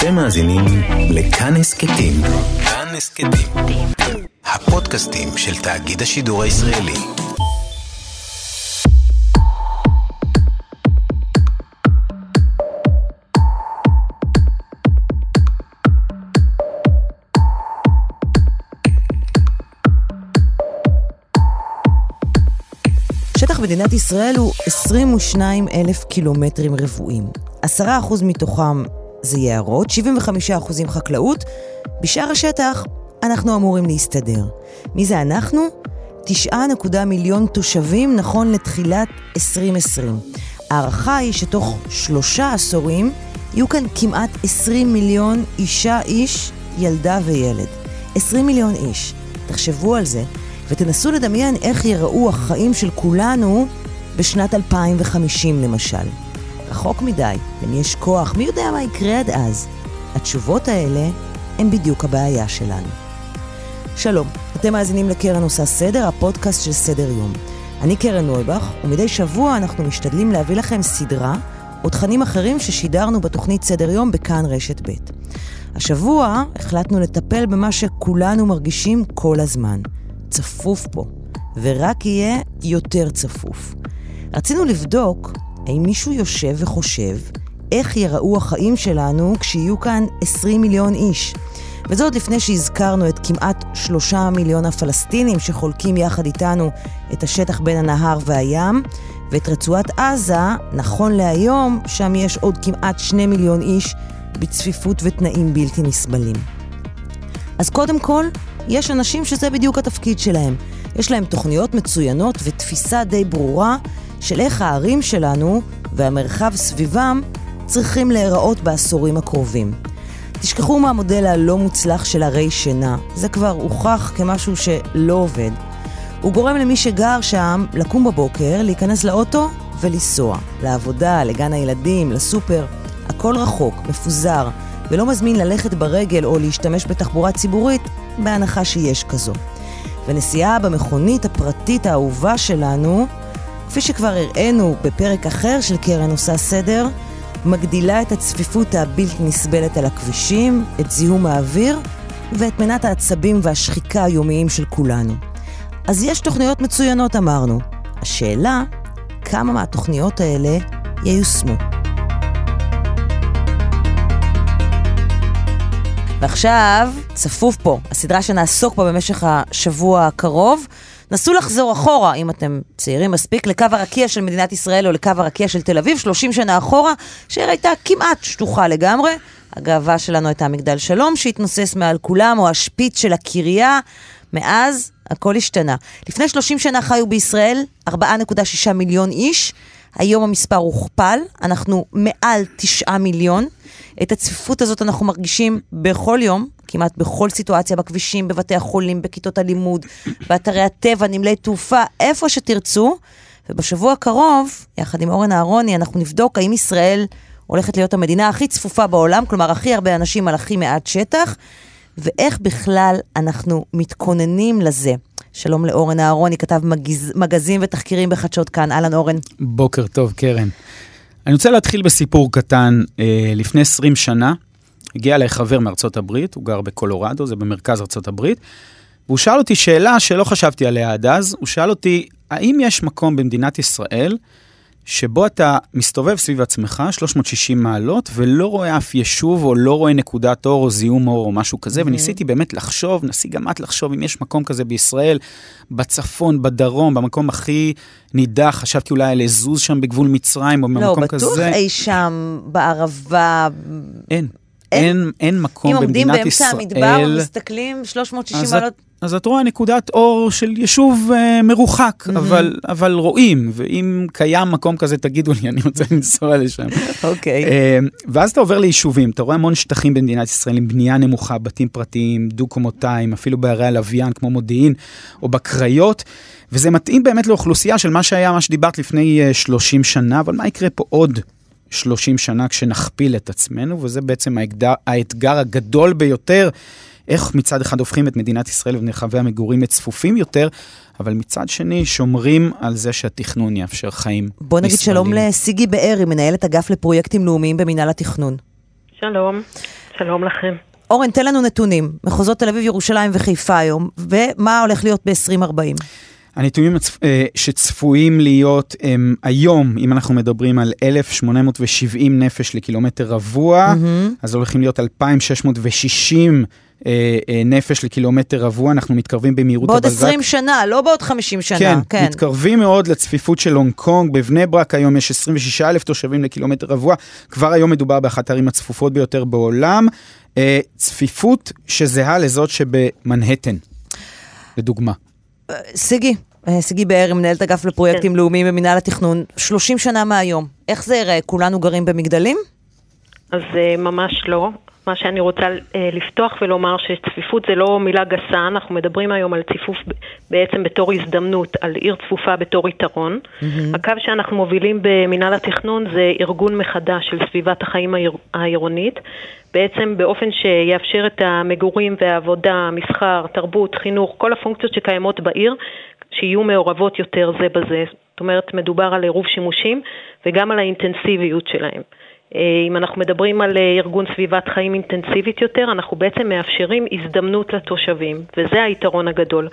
אתם 0.00 0.14
מאזינים 0.14 0.64
לכאן 1.10 1.56
הסכתים. 1.56 2.12
כאן 2.64 2.94
הסכתים. 2.96 3.30
הפודקאסטים 4.44 5.28
של 5.36 5.62
תאגיד 5.62 6.02
השידור 6.02 6.42
הישראלי. 6.42 6.92
שטח 23.38 23.60
מדינת 23.60 23.92
ישראל 23.92 24.34
הוא 24.38 24.52
22 24.66 25.68
אלף 25.68 26.04
קילומטרים 26.04 26.74
רבועים. 26.74 27.24
10% 27.66 27.68
מתוכם 28.22 28.82
זה 29.22 29.38
יערות, 29.38 29.86
75% 29.90 30.88
חקלאות. 30.88 31.44
בשאר 32.02 32.30
השטח 32.30 32.84
אנחנו 33.22 33.56
אמורים 33.56 33.86
להסתדר. 33.86 34.44
מי 34.94 35.04
זה 35.04 35.22
אנחנו? 35.22 35.60
9 36.24 37.04
מיליון 37.04 37.46
תושבים 37.46 38.16
נכון 38.16 38.52
לתחילת 38.52 39.08
2020. 39.36 40.18
ההערכה 40.70 41.16
היא 41.16 41.32
שתוך 41.32 41.78
שלושה 41.88 42.52
עשורים 42.52 43.12
יהיו 43.54 43.68
כאן 43.68 43.84
כמעט 43.94 44.30
20 44.44 44.92
מיליון 44.92 45.44
אישה, 45.58 46.00
איש, 46.02 46.52
ילדה 46.78 47.18
וילד. 47.24 47.68
20 48.14 48.46
מיליון 48.46 48.74
איש. 48.74 49.14
תחשבו 49.46 49.94
על 49.96 50.04
זה, 50.04 50.24
ותנסו 50.68 51.10
לדמיין 51.10 51.56
איך 51.62 51.84
ייראו 51.84 52.28
החיים 52.28 52.74
של 52.74 52.90
כולנו 52.94 53.66
בשנת 54.16 54.54
2050 54.54 55.62
למשל. 55.62 56.06
רחוק 56.70 57.02
מדי, 57.02 57.36
למי 57.62 57.76
יש 57.76 57.94
כוח, 57.94 58.36
מי 58.36 58.44
יודע 58.44 58.62
מה 58.72 58.82
יקרה 58.82 59.20
עד 59.20 59.30
אז? 59.30 59.68
התשובות 60.14 60.68
האלה 60.68 61.08
הן 61.58 61.70
בדיוק 61.70 62.04
הבעיה 62.04 62.48
שלנו. 62.48 62.88
שלום, 63.96 64.26
אתם 64.56 64.72
מאזינים 64.72 65.08
לקרן 65.08 65.42
עושה 65.42 65.64
סדר, 65.64 66.08
הפודקאסט 66.08 66.64
של 66.64 66.72
סדר 66.72 67.10
יום. 67.10 67.32
אני 67.80 67.96
קרן 67.96 68.26
נויבך, 68.26 68.70
ומדי 68.84 69.08
שבוע 69.08 69.56
אנחנו 69.56 69.84
משתדלים 69.84 70.32
להביא 70.32 70.56
לכם 70.56 70.82
סדרה 70.82 71.36
או 71.84 71.90
תכנים 71.90 72.22
אחרים 72.22 72.58
ששידרנו 72.58 73.20
בתוכנית 73.20 73.62
סדר 73.62 73.90
יום 73.90 74.10
בכאן 74.12 74.46
רשת 74.46 74.88
ב'. 74.88 74.92
השבוע 75.74 76.44
החלטנו 76.56 77.00
לטפל 77.00 77.46
במה 77.46 77.72
שכולנו 77.72 78.46
מרגישים 78.46 79.04
כל 79.14 79.40
הזמן. 79.40 79.80
צפוף 80.30 80.86
פה, 80.86 81.04
ורק 81.56 82.06
יהיה 82.06 82.38
יותר 82.62 83.10
צפוף. 83.10 83.74
רצינו 84.34 84.64
לבדוק 84.64 85.32
האם 85.66 85.82
מישהו 85.82 86.12
יושב 86.12 86.54
וחושב 86.56 87.16
איך 87.72 87.96
ייראו 87.96 88.36
החיים 88.36 88.76
שלנו 88.76 89.34
כשיהיו 89.40 89.80
כאן 89.80 90.04
20 90.20 90.60
מיליון 90.60 90.94
איש. 90.94 91.34
וזה 91.90 92.04
עוד 92.04 92.14
לפני 92.14 92.40
שהזכרנו 92.40 93.08
את 93.08 93.26
כמעט 93.26 93.64
שלושה 93.74 94.30
מיליון 94.30 94.66
הפלסטינים 94.66 95.38
שחולקים 95.38 95.96
יחד 95.96 96.26
איתנו 96.26 96.70
את 97.12 97.22
השטח 97.22 97.60
בין 97.60 97.76
הנהר 97.76 98.18
והים, 98.24 98.82
ואת 99.30 99.48
רצועת 99.48 99.98
עזה, 99.98 100.36
נכון 100.72 101.12
להיום, 101.12 101.80
שם 101.86 102.14
יש 102.14 102.36
עוד 102.36 102.58
כמעט 102.62 102.98
שני 102.98 103.26
מיליון 103.26 103.62
איש 103.62 103.94
בצפיפות 104.38 105.02
ותנאים 105.04 105.54
בלתי 105.54 105.82
נסבלים. 105.82 106.36
אז 107.58 107.70
קודם 107.70 107.98
כל, 107.98 108.24
יש 108.68 108.90
אנשים 108.90 109.24
שזה 109.24 109.50
בדיוק 109.50 109.78
התפקיד 109.78 110.18
שלהם. 110.18 110.56
יש 110.96 111.10
להם 111.10 111.24
תוכניות 111.24 111.74
מצוינות 111.74 112.38
ותפיסה 112.42 113.04
די 113.04 113.24
ברורה 113.24 113.76
של 114.20 114.40
איך 114.40 114.62
הערים 114.62 115.02
שלנו 115.02 115.62
והמרחב 115.92 116.52
סביבם 116.54 117.20
צריכים 117.66 118.10
להיראות 118.10 118.60
בעשורים 118.60 119.16
הקרובים. 119.16 119.72
תשכחו 120.32 120.78
מהמודל 120.78 121.26
הלא 121.26 121.58
מוצלח 121.58 122.04
של 122.04 122.22
הרי 122.22 122.50
שינה, 122.50 122.96
זה 123.14 123.28
כבר 123.28 123.50
הוכח 123.50 124.12
כמשהו 124.16 124.56
שלא 124.56 125.14
עובד. 125.14 125.50
הוא 126.22 126.32
גורם 126.32 126.56
למי 126.56 126.76
שגר 126.76 127.20
שם 127.20 127.66
לקום 127.74 128.04
בבוקר, 128.04 128.62
להיכנס 128.62 129.04
לאוטו 129.04 129.48
ולנסוע. 129.80 130.38
לעבודה, 130.62 131.24
לגן 131.24 131.52
הילדים, 131.52 132.12
לסופר. 132.12 132.66
הכל 133.08 133.36
רחוק, 133.36 133.74
מפוזר, 133.88 134.48
ולא 134.90 135.06
מזמין 135.06 135.36
ללכת 135.36 135.74
ברגל 135.74 136.24
או 136.24 136.38
להשתמש 136.38 136.86
בתחבורה 136.86 137.32
ציבורית, 137.32 137.82
בהנחה 138.18 138.64
שיש 138.64 139.04
כזו. 139.04 139.32
ונסיעה 140.06 140.58
במכונית 140.58 141.24
הפרטית 141.24 141.86
האהובה 141.86 142.38
שלנו, 142.38 143.06
כפי 143.70 143.80
שכבר 143.80 144.06
הראינו 144.06 144.76
בפרק 144.82 145.26
אחר 145.26 145.60
של 145.60 145.76
קרן 145.76 146.10
עושה 146.10 146.36
סדר, 146.36 146.88
מגדילה 147.44 148.02
את 148.02 148.12
הצפיפות 148.12 148.74
הבלתי 148.74 149.22
נסבלת 149.22 149.76
על 149.76 149.84
הכבישים, 149.84 150.64
את 150.80 150.90
זיהום 150.90 151.26
האוויר 151.26 151.78
ואת 152.32 152.58
מנת 152.58 152.84
העצבים 152.84 153.40
והשחיקה 153.42 154.04
היומיים 154.04 154.48
של 154.48 154.64
כולנו. 154.64 155.14
אז 155.86 156.02
יש 156.02 156.20
תוכניות 156.20 156.60
מצוינות 156.60 157.16
אמרנו. 157.16 157.58
השאלה, 158.02 158.62
כמה 159.24 159.52
מהתוכניות 159.52 160.20
האלה 160.20 160.58
ייושמו. 161.04 161.54
ועכשיו, 166.20 166.92
צפוף 167.14 167.56
פה, 167.56 167.78
הסדרה 167.90 168.22
שנעסוק 168.22 168.74
בה 168.74 168.84
במשך 168.84 169.24
השבוע 169.26 170.06
הקרוב. 170.06 170.66
נסו 171.10 171.32
לחזור 171.32 171.72
אחורה, 171.72 172.14
אם 172.14 172.30
אתם 172.30 172.60
צעירים 172.76 173.10
מספיק, 173.10 173.46
לקו 173.46 173.66
הרקיע 173.72 174.08
של 174.08 174.20
מדינת 174.20 174.52
ישראל 174.52 174.86
או 174.86 174.92
לקו 174.92 175.10
הרקיע 175.16 175.48
של 175.48 175.62
תל 175.62 175.78
אביב, 175.78 175.98
30 175.98 176.32
שנה 176.32 176.58
אחורה, 176.58 176.92
שהעיר 177.28 177.50
הייתה 177.50 177.70
כמעט 177.84 178.24
שטוחה 178.24 178.68
לגמרי. 178.68 179.12
הגאווה 179.56 179.98
שלנו 179.98 180.28
הייתה 180.28 180.48
מגדל 180.48 180.78
שלום 180.78 181.16
שהתנוסס 181.16 181.74
מעל 181.76 181.98
כולם, 181.98 182.38
או 182.38 182.48
השפיץ 182.48 182.98
של 182.98 183.12
הקריה. 183.12 183.80
מאז 184.32 184.92
הכל 185.10 185.36
השתנה. 185.36 185.76
לפני 186.08 186.28
30 186.28 186.58
שנה 186.58 186.82
חיו 186.82 187.06
בישראל 187.06 187.62
4.6 187.90 188.72
מיליון 188.72 189.10
איש, 189.10 189.52
היום 189.94 190.22
המספר 190.22 190.56
הוכפל, 190.56 191.18
אנחנו 191.42 191.84
מעל 191.92 192.44
9 192.56 192.98
מיליון. 192.98 193.46
את 194.02 194.12
הצפיפות 194.12 194.62
הזאת 194.62 194.82
אנחנו 194.82 195.06
מרגישים 195.06 195.60
בכל 195.72 196.18
יום, 196.22 196.48
כמעט 196.70 196.96
בכל 196.96 197.30
סיטואציה, 197.30 197.76
בכבישים, 197.76 198.28
בבתי 198.28 198.54
החולים, 198.54 199.02
בכיתות 199.02 199.38
הלימוד, 199.38 199.86
באתרי 200.28 200.60
הטבע, 200.60 201.06
נמלי 201.06 201.36
תעופה, 201.36 201.82
איפה 202.00 202.28
שתרצו. 202.28 202.96
ובשבוע 203.50 203.92
הקרוב, 203.92 204.66
יחד 204.78 205.02
עם 205.02 205.08
אורן 205.08 205.32
אהרוני, 205.32 205.76
אנחנו 205.76 206.00
נבדוק 206.00 206.38
האם 206.38 206.52
ישראל 206.52 207.06
הולכת 207.46 207.76
להיות 207.76 207.94
המדינה 207.94 208.28
הכי 208.28 208.48
צפופה 208.48 208.86
בעולם, 208.86 209.26
כלומר 209.26 209.50
הכי 209.50 209.74
הרבה 209.74 209.96
אנשים 209.96 210.28
על 210.28 210.34
הכי 210.34 210.56
מעט 210.56 210.86
שטח, 210.86 211.36
ואיך 211.98 212.38
בכלל 212.40 212.96
אנחנו 213.16 213.64
מתכוננים 213.74 214.60
לזה. 214.60 214.94
שלום 215.32 215.64
לאורן 215.64 216.00
אהרוני, 216.00 216.38
כתב 216.38 216.60
מגז... 216.64 217.12
מגזים 217.16 217.60
ותחקירים 217.64 218.08
בחדשות 218.08 218.48
כאן. 218.48 218.72
אהלן 218.72 218.94
אורן. 218.94 219.16
בוקר 219.40 219.86
טוב, 219.86 220.12
קרן. 220.12 220.48
אני 221.26 221.32
רוצה 221.34 221.50
להתחיל 221.50 221.82
בסיפור 221.82 222.32
קטן. 222.32 222.82
אה, 222.98 223.32
לפני 223.36 223.60
20 223.60 223.96
שנה 223.96 224.34
הגיע 224.96 225.14
אליי 225.14 225.28
חבר 225.28 225.58
מארצות 225.58 225.96
הברית, 225.96 226.34
הוא 226.34 226.44
גר 226.44 226.60
בקולורדו, 226.60 227.26
זה 227.26 227.36
במרכז 227.36 227.80
ארצות 227.80 228.08
הברית, 228.08 228.40
והוא 229.06 229.18
שאל 229.18 229.38
אותי 229.38 229.54
שאלה 229.54 230.00
שלא 230.00 230.24
חשבתי 230.24 230.66
עליה 230.66 230.92
עד 230.92 231.06
אז, 231.06 231.36
הוא 231.38 231.46
שאל 231.46 231.70
אותי, 231.70 232.08
האם 232.30 232.58
יש 232.60 232.82
מקום 232.82 233.16
במדינת 233.16 233.58
ישראל 233.58 234.16
שבו 234.84 235.26
אתה 235.26 235.58
מסתובב 235.74 236.16
סביב 236.16 236.40
עצמך 236.40 236.82
360 236.90 237.62
מעלות 237.62 238.10
ולא 238.14 238.46
רואה 238.46 238.76
אף 238.76 238.94
יישוב 238.94 239.44
או 239.44 239.54
לא 239.54 239.78
רואה 239.78 239.92
נקודת 239.92 240.46
אור 240.46 240.64
או 240.64 240.70
זיהום 240.70 241.08
אור 241.08 241.26
או 241.26 241.32
משהו 241.32 241.60
כזה, 241.60 241.82
mm-hmm. 241.82 241.86
וניסיתי 241.86 242.24
באמת 242.24 242.52
לחשוב, 242.54 243.04
נסי 243.04 243.28
גם 243.28 243.50
את 243.50 243.60
לחשוב 243.60 243.92
אם 243.92 244.02
יש 244.02 244.20
מקום 244.20 244.44
כזה 244.44 244.64
בישראל, 244.64 245.18
בצפון, 245.70 246.42
בדרום, 246.42 246.94
במקום 246.94 247.28
הכי 247.28 247.74
נידח, 248.14 248.58
חשבתי 248.60 248.90
אולי 248.90 249.16
לזוז 249.16 249.60
שם 249.60 249.80
בגבול 249.80 250.08
מצרים 250.08 250.62
או 250.62 250.68
במקום 250.68 251.02
לא, 251.02 251.08
כזה. 251.08 251.26
לא, 251.26 251.32
בטוח 251.32 251.54
אי 251.54 251.68
שם 251.68 252.40
בערבה. 252.44 253.48
אין. 254.10 254.39
אין, 254.72 255.10
אין, 255.20 255.40
מקום 255.40 255.76
במדינת 255.80 256.26
ישראל. 256.26 256.50
אם 256.50 256.56
עומדים 256.56 256.76
באמצע 256.76 256.84
המדבר 256.86 257.08
ומסתכלים 257.08 257.84
360 257.84 258.44
מעלות... 258.50 258.74
אז 259.00 259.14
את 259.14 259.26
רואה 259.26 259.42
נקודת 259.42 259.90
אור 259.90 260.30
של 260.30 260.50
יישוב 260.56 261.10
אה, 261.14 261.42
מרוחק, 261.42 262.04
mm-hmm. 262.06 262.18
אבל, 262.18 262.56
אבל 262.68 262.92
רואים, 262.92 263.50
ואם 263.52 264.06
קיים 264.12 264.50
מקום 264.50 264.76
כזה, 264.76 264.98
תגידו 264.98 265.32
לי, 265.42 265.48
אני 265.50 265.60
רוצה 265.64 265.84
לנסוע 265.90 266.36
לשם. 266.36 266.66
אוקיי. 267.04 267.44
Okay. 267.44 267.48
אה, 267.48 267.78
ואז 268.08 268.30
אתה 268.30 268.40
עובר 268.40 268.58
ליישובים, 268.58 269.10
אתה 269.10 269.22
רואה 269.22 269.34
המון 269.34 269.54
שטחים 269.54 269.94
במדינת 269.94 270.28
ישראל 270.28 270.56
עם 270.56 270.68
בנייה 270.68 270.98
נמוכה, 270.98 271.38
בתים 271.38 271.68
פרטיים, 271.68 272.28
דו-קומותיים, 272.28 273.12
אפילו 273.12 273.38
בערי 273.38 273.66
הלוויין 273.66 274.12
כמו 274.12 274.30
מודיעין, 274.30 274.74
או 275.22 275.28
בקריות, 275.28 276.04
וזה 276.52 276.70
מתאים 276.70 277.02
באמת 277.02 277.26
לאוכלוסייה 277.26 277.78
של 277.78 277.90
מה 277.90 278.02
שהיה, 278.02 278.32
מה 278.32 278.40
שדיברת 278.40 278.78
לפני 278.78 279.20
אה, 279.22 279.34
30 279.34 279.84
שנה, 279.84 280.20
אבל 280.20 280.34
מה 280.34 280.46
יקרה 280.46 280.70
פה 280.70 280.84
עוד 280.88 281.20
30 281.70 282.18
שנה 282.18 282.48
כשנכפיל 282.48 283.16
את 283.16 283.30
עצמנו, 283.30 283.82
וזה 283.82 284.00
בעצם 284.00 284.38
האתגר, 284.38 284.74
האתגר 284.86 285.38
הגדול 285.38 285.92
ביותר. 285.92 286.48
איך 287.08 287.34
מצד 287.34 287.60
אחד 287.60 287.80
הופכים 287.80 288.08
את 288.08 288.16
מדינת 288.16 288.48
ישראל 288.48 288.76
ומרחבי 288.76 289.18
המגורים 289.18 289.62
לצפופים 289.62 290.16
יותר, 290.16 290.48
אבל 291.00 291.12
מצד 291.12 291.48
שני 291.48 291.84
שומרים 291.84 292.52
על 292.60 292.74
זה 292.74 292.92
שהתכנון 292.92 293.56
יאפשר 293.56 293.90
חיים 293.90 294.28
בוא 294.40 294.60
נגיד 294.60 294.72
ישראלים. 294.72 295.04
שלום 295.04 295.12
לסיגי 295.14 295.66
בארי, 295.66 296.04
מנהלת 296.04 296.44
אגף 296.44 296.70
לפרויקטים 296.70 297.26
לאומיים 297.26 297.56
במינהל 297.56 297.88
התכנון. 297.88 298.36
שלום. 299.00 299.42
שלום 299.98 300.24
לכם. 300.24 300.54
אורן, 300.90 301.10
תן 301.10 301.26
לנו 301.26 301.42
נתונים, 301.42 301.92
מחוזות 302.04 302.38
תל 302.38 302.48
אביב, 302.48 302.64
ירושלים 302.64 303.10
וחיפה 303.14 303.58
היום, 303.58 303.88
ומה 303.98 304.60
הולך 304.60 304.84
להיות 304.84 305.00
ב-2040? 305.06 305.84
הנתונים 306.36 306.76
הצפ... 306.76 307.04
אה, 307.04 307.24
שצפויים 307.34 308.20
להיות 308.20 308.76
הם 308.82 309.14
היום, 309.22 309.78
אם 309.78 309.92
אנחנו 309.92 310.14
מדברים 310.14 310.58
על 310.58 310.72
1,870 310.82 312.18
נפש 312.18 312.54
לקילומטר 312.54 313.06
רבוע, 313.06 313.74
mm-hmm. 313.74 314.14
אז 314.22 314.34
הולכים 314.34 314.60
להיות 314.60 314.80
2,660 314.80 316.44
אה, 316.86 317.18
אה, 317.28 317.42
נפש 317.44 317.84
לקילומטר 317.84 318.44
רבוע, 318.44 318.72
אנחנו 318.72 318.94
מתקרבים 318.94 319.36
במהירות 319.36 319.68
בעוד 319.68 319.86
הבזק. 319.86 320.00
בעוד 320.00 320.08
20 320.08 320.22
שנה, 320.22 320.66
לא 320.66 320.82
בעוד 320.82 321.02
50 321.02 321.42
שנה. 321.42 321.58
כן, 321.58 321.78
כן, 321.88 322.04
מתקרבים 322.04 322.58
מאוד 322.58 322.88
לצפיפות 322.88 323.38
של 323.38 323.54
הונג 323.54 323.72
קונג. 323.72 324.12
בבני 324.12 324.46
ברק 324.46 324.74
היום 324.74 324.96
יש 324.96 325.10
26 325.10 325.60
אלף 325.60 325.84
תושבים 325.84 326.24
לקילומטר 326.24 326.66
רבוע. 326.66 326.94
כבר 327.30 327.52
היום 327.52 327.70
מדובר 327.70 328.00
באחת 328.00 328.30
הערים 328.30 328.48
הצפופות 328.48 328.92
ביותר 328.92 329.24
בעולם. 329.24 329.86
אה, 330.38 330.60
צפיפות 330.76 331.52
שזהה 331.66 332.18
לזאת 332.18 332.50
שבמנהטן, 332.50 333.56
לדוגמה. 334.56 334.92
סיגי, 335.74 336.14
סיגי 336.60 336.84
בארי, 336.84 337.12
מנהלת 337.12 337.42
אגף 337.42 337.64
לפרויקטים 337.64 338.12
כן. 338.12 338.16
לאומיים 338.16 338.46
במינהל 338.46 338.78
התכנון, 338.78 339.24
30 339.36 339.78
שנה 339.78 340.04
מהיום, 340.04 340.46
איך 340.68 340.84
זה 340.84 340.96
יראה? 340.96 341.18
כולנו 341.26 341.60
גרים 341.60 341.84
במגדלים? 341.84 342.36
אז 343.32 343.42
ממש 343.78 344.12
לא. 344.28 344.48
מה 344.86 344.96
שאני 344.96 345.20
רוצה 345.20 345.46
אה, 345.74 345.90
לפתוח 345.92 346.38
ולומר 346.42 346.76
שצפיפות 346.78 347.44
זה 347.48 347.54
לא 347.54 347.80
מילה 347.80 348.04
גסה, 348.04 348.46
אנחנו 348.46 348.74
מדברים 348.74 349.12
היום 349.12 349.32
על 349.32 349.42
ציפוף 349.42 349.76
בעצם 350.30 350.62
בתור 350.62 350.92
הזדמנות, 350.92 351.56
על 351.60 351.74
עיר 351.74 351.96
צפופה 352.06 352.36
בתור 352.36 352.68
יתרון. 352.68 353.20
Mm-hmm. 353.22 353.46
הקו 353.74 353.92
שאנחנו 353.98 354.36
מובילים 354.36 354.78
במינהל 354.82 355.34
התכנון 355.34 355.90
זה 355.90 356.12
ארגון 356.20 356.56
מחדש 356.56 357.08
של 357.10 357.18
סביבת 357.30 357.62
החיים 357.62 357.94
העיר, 357.94 358.12
העירונית, 358.34 359.00
בעצם 359.54 359.96
באופן 359.96 360.32
שיאפשר 360.32 361.06
את 361.06 361.22
המגורים 361.24 361.96
והעבודה, 362.00 362.54
המסחר, 362.54 363.26
תרבות, 363.32 363.74
חינוך, 363.74 364.14
כל 364.18 364.32
הפונקציות 364.32 364.74
שקיימות 364.74 365.20
בעיר, 365.20 365.54
שיהיו 366.10 366.42
מעורבות 366.42 366.98
יותר 366.98 367.32
זה 367.40 367.48
בזה. 367.48 367.84
זאת 368.10 368.20
אומרת, 368.20 368.54
מדובר 368.54 368.94
על 368.94 369.02
עירוב 369.02 369.26
שימושים 369.26 369.82
וגם 370.26 370.50
על 370.50 370.58
האינטנסיביות 370.58 371.48
שלהם. 371.48 371.82
אה, 372.34 372.40
אם 372.66 372.76
אנחנו 372.76 373.00
מדברים 373.00 373.40
על 373.40 373.56
אה, 373.56 373.62
ארגון 373.78 374.04
סביבת 374.14 374.48
חיים 374.48 374.74
אינטנסיבית 374.74 375.40
יותר, 375.40 375.64
אנחנו 375.72 375.96
בעצם 375.96 376.28
מאפשרים 376.28 376.86
הזדמנות 376.92 377.52
לתושבים, 377.52 378.16
וזה 378.36 378.62
היתרון 378.62 379.08
הגדול. 379.08 379.48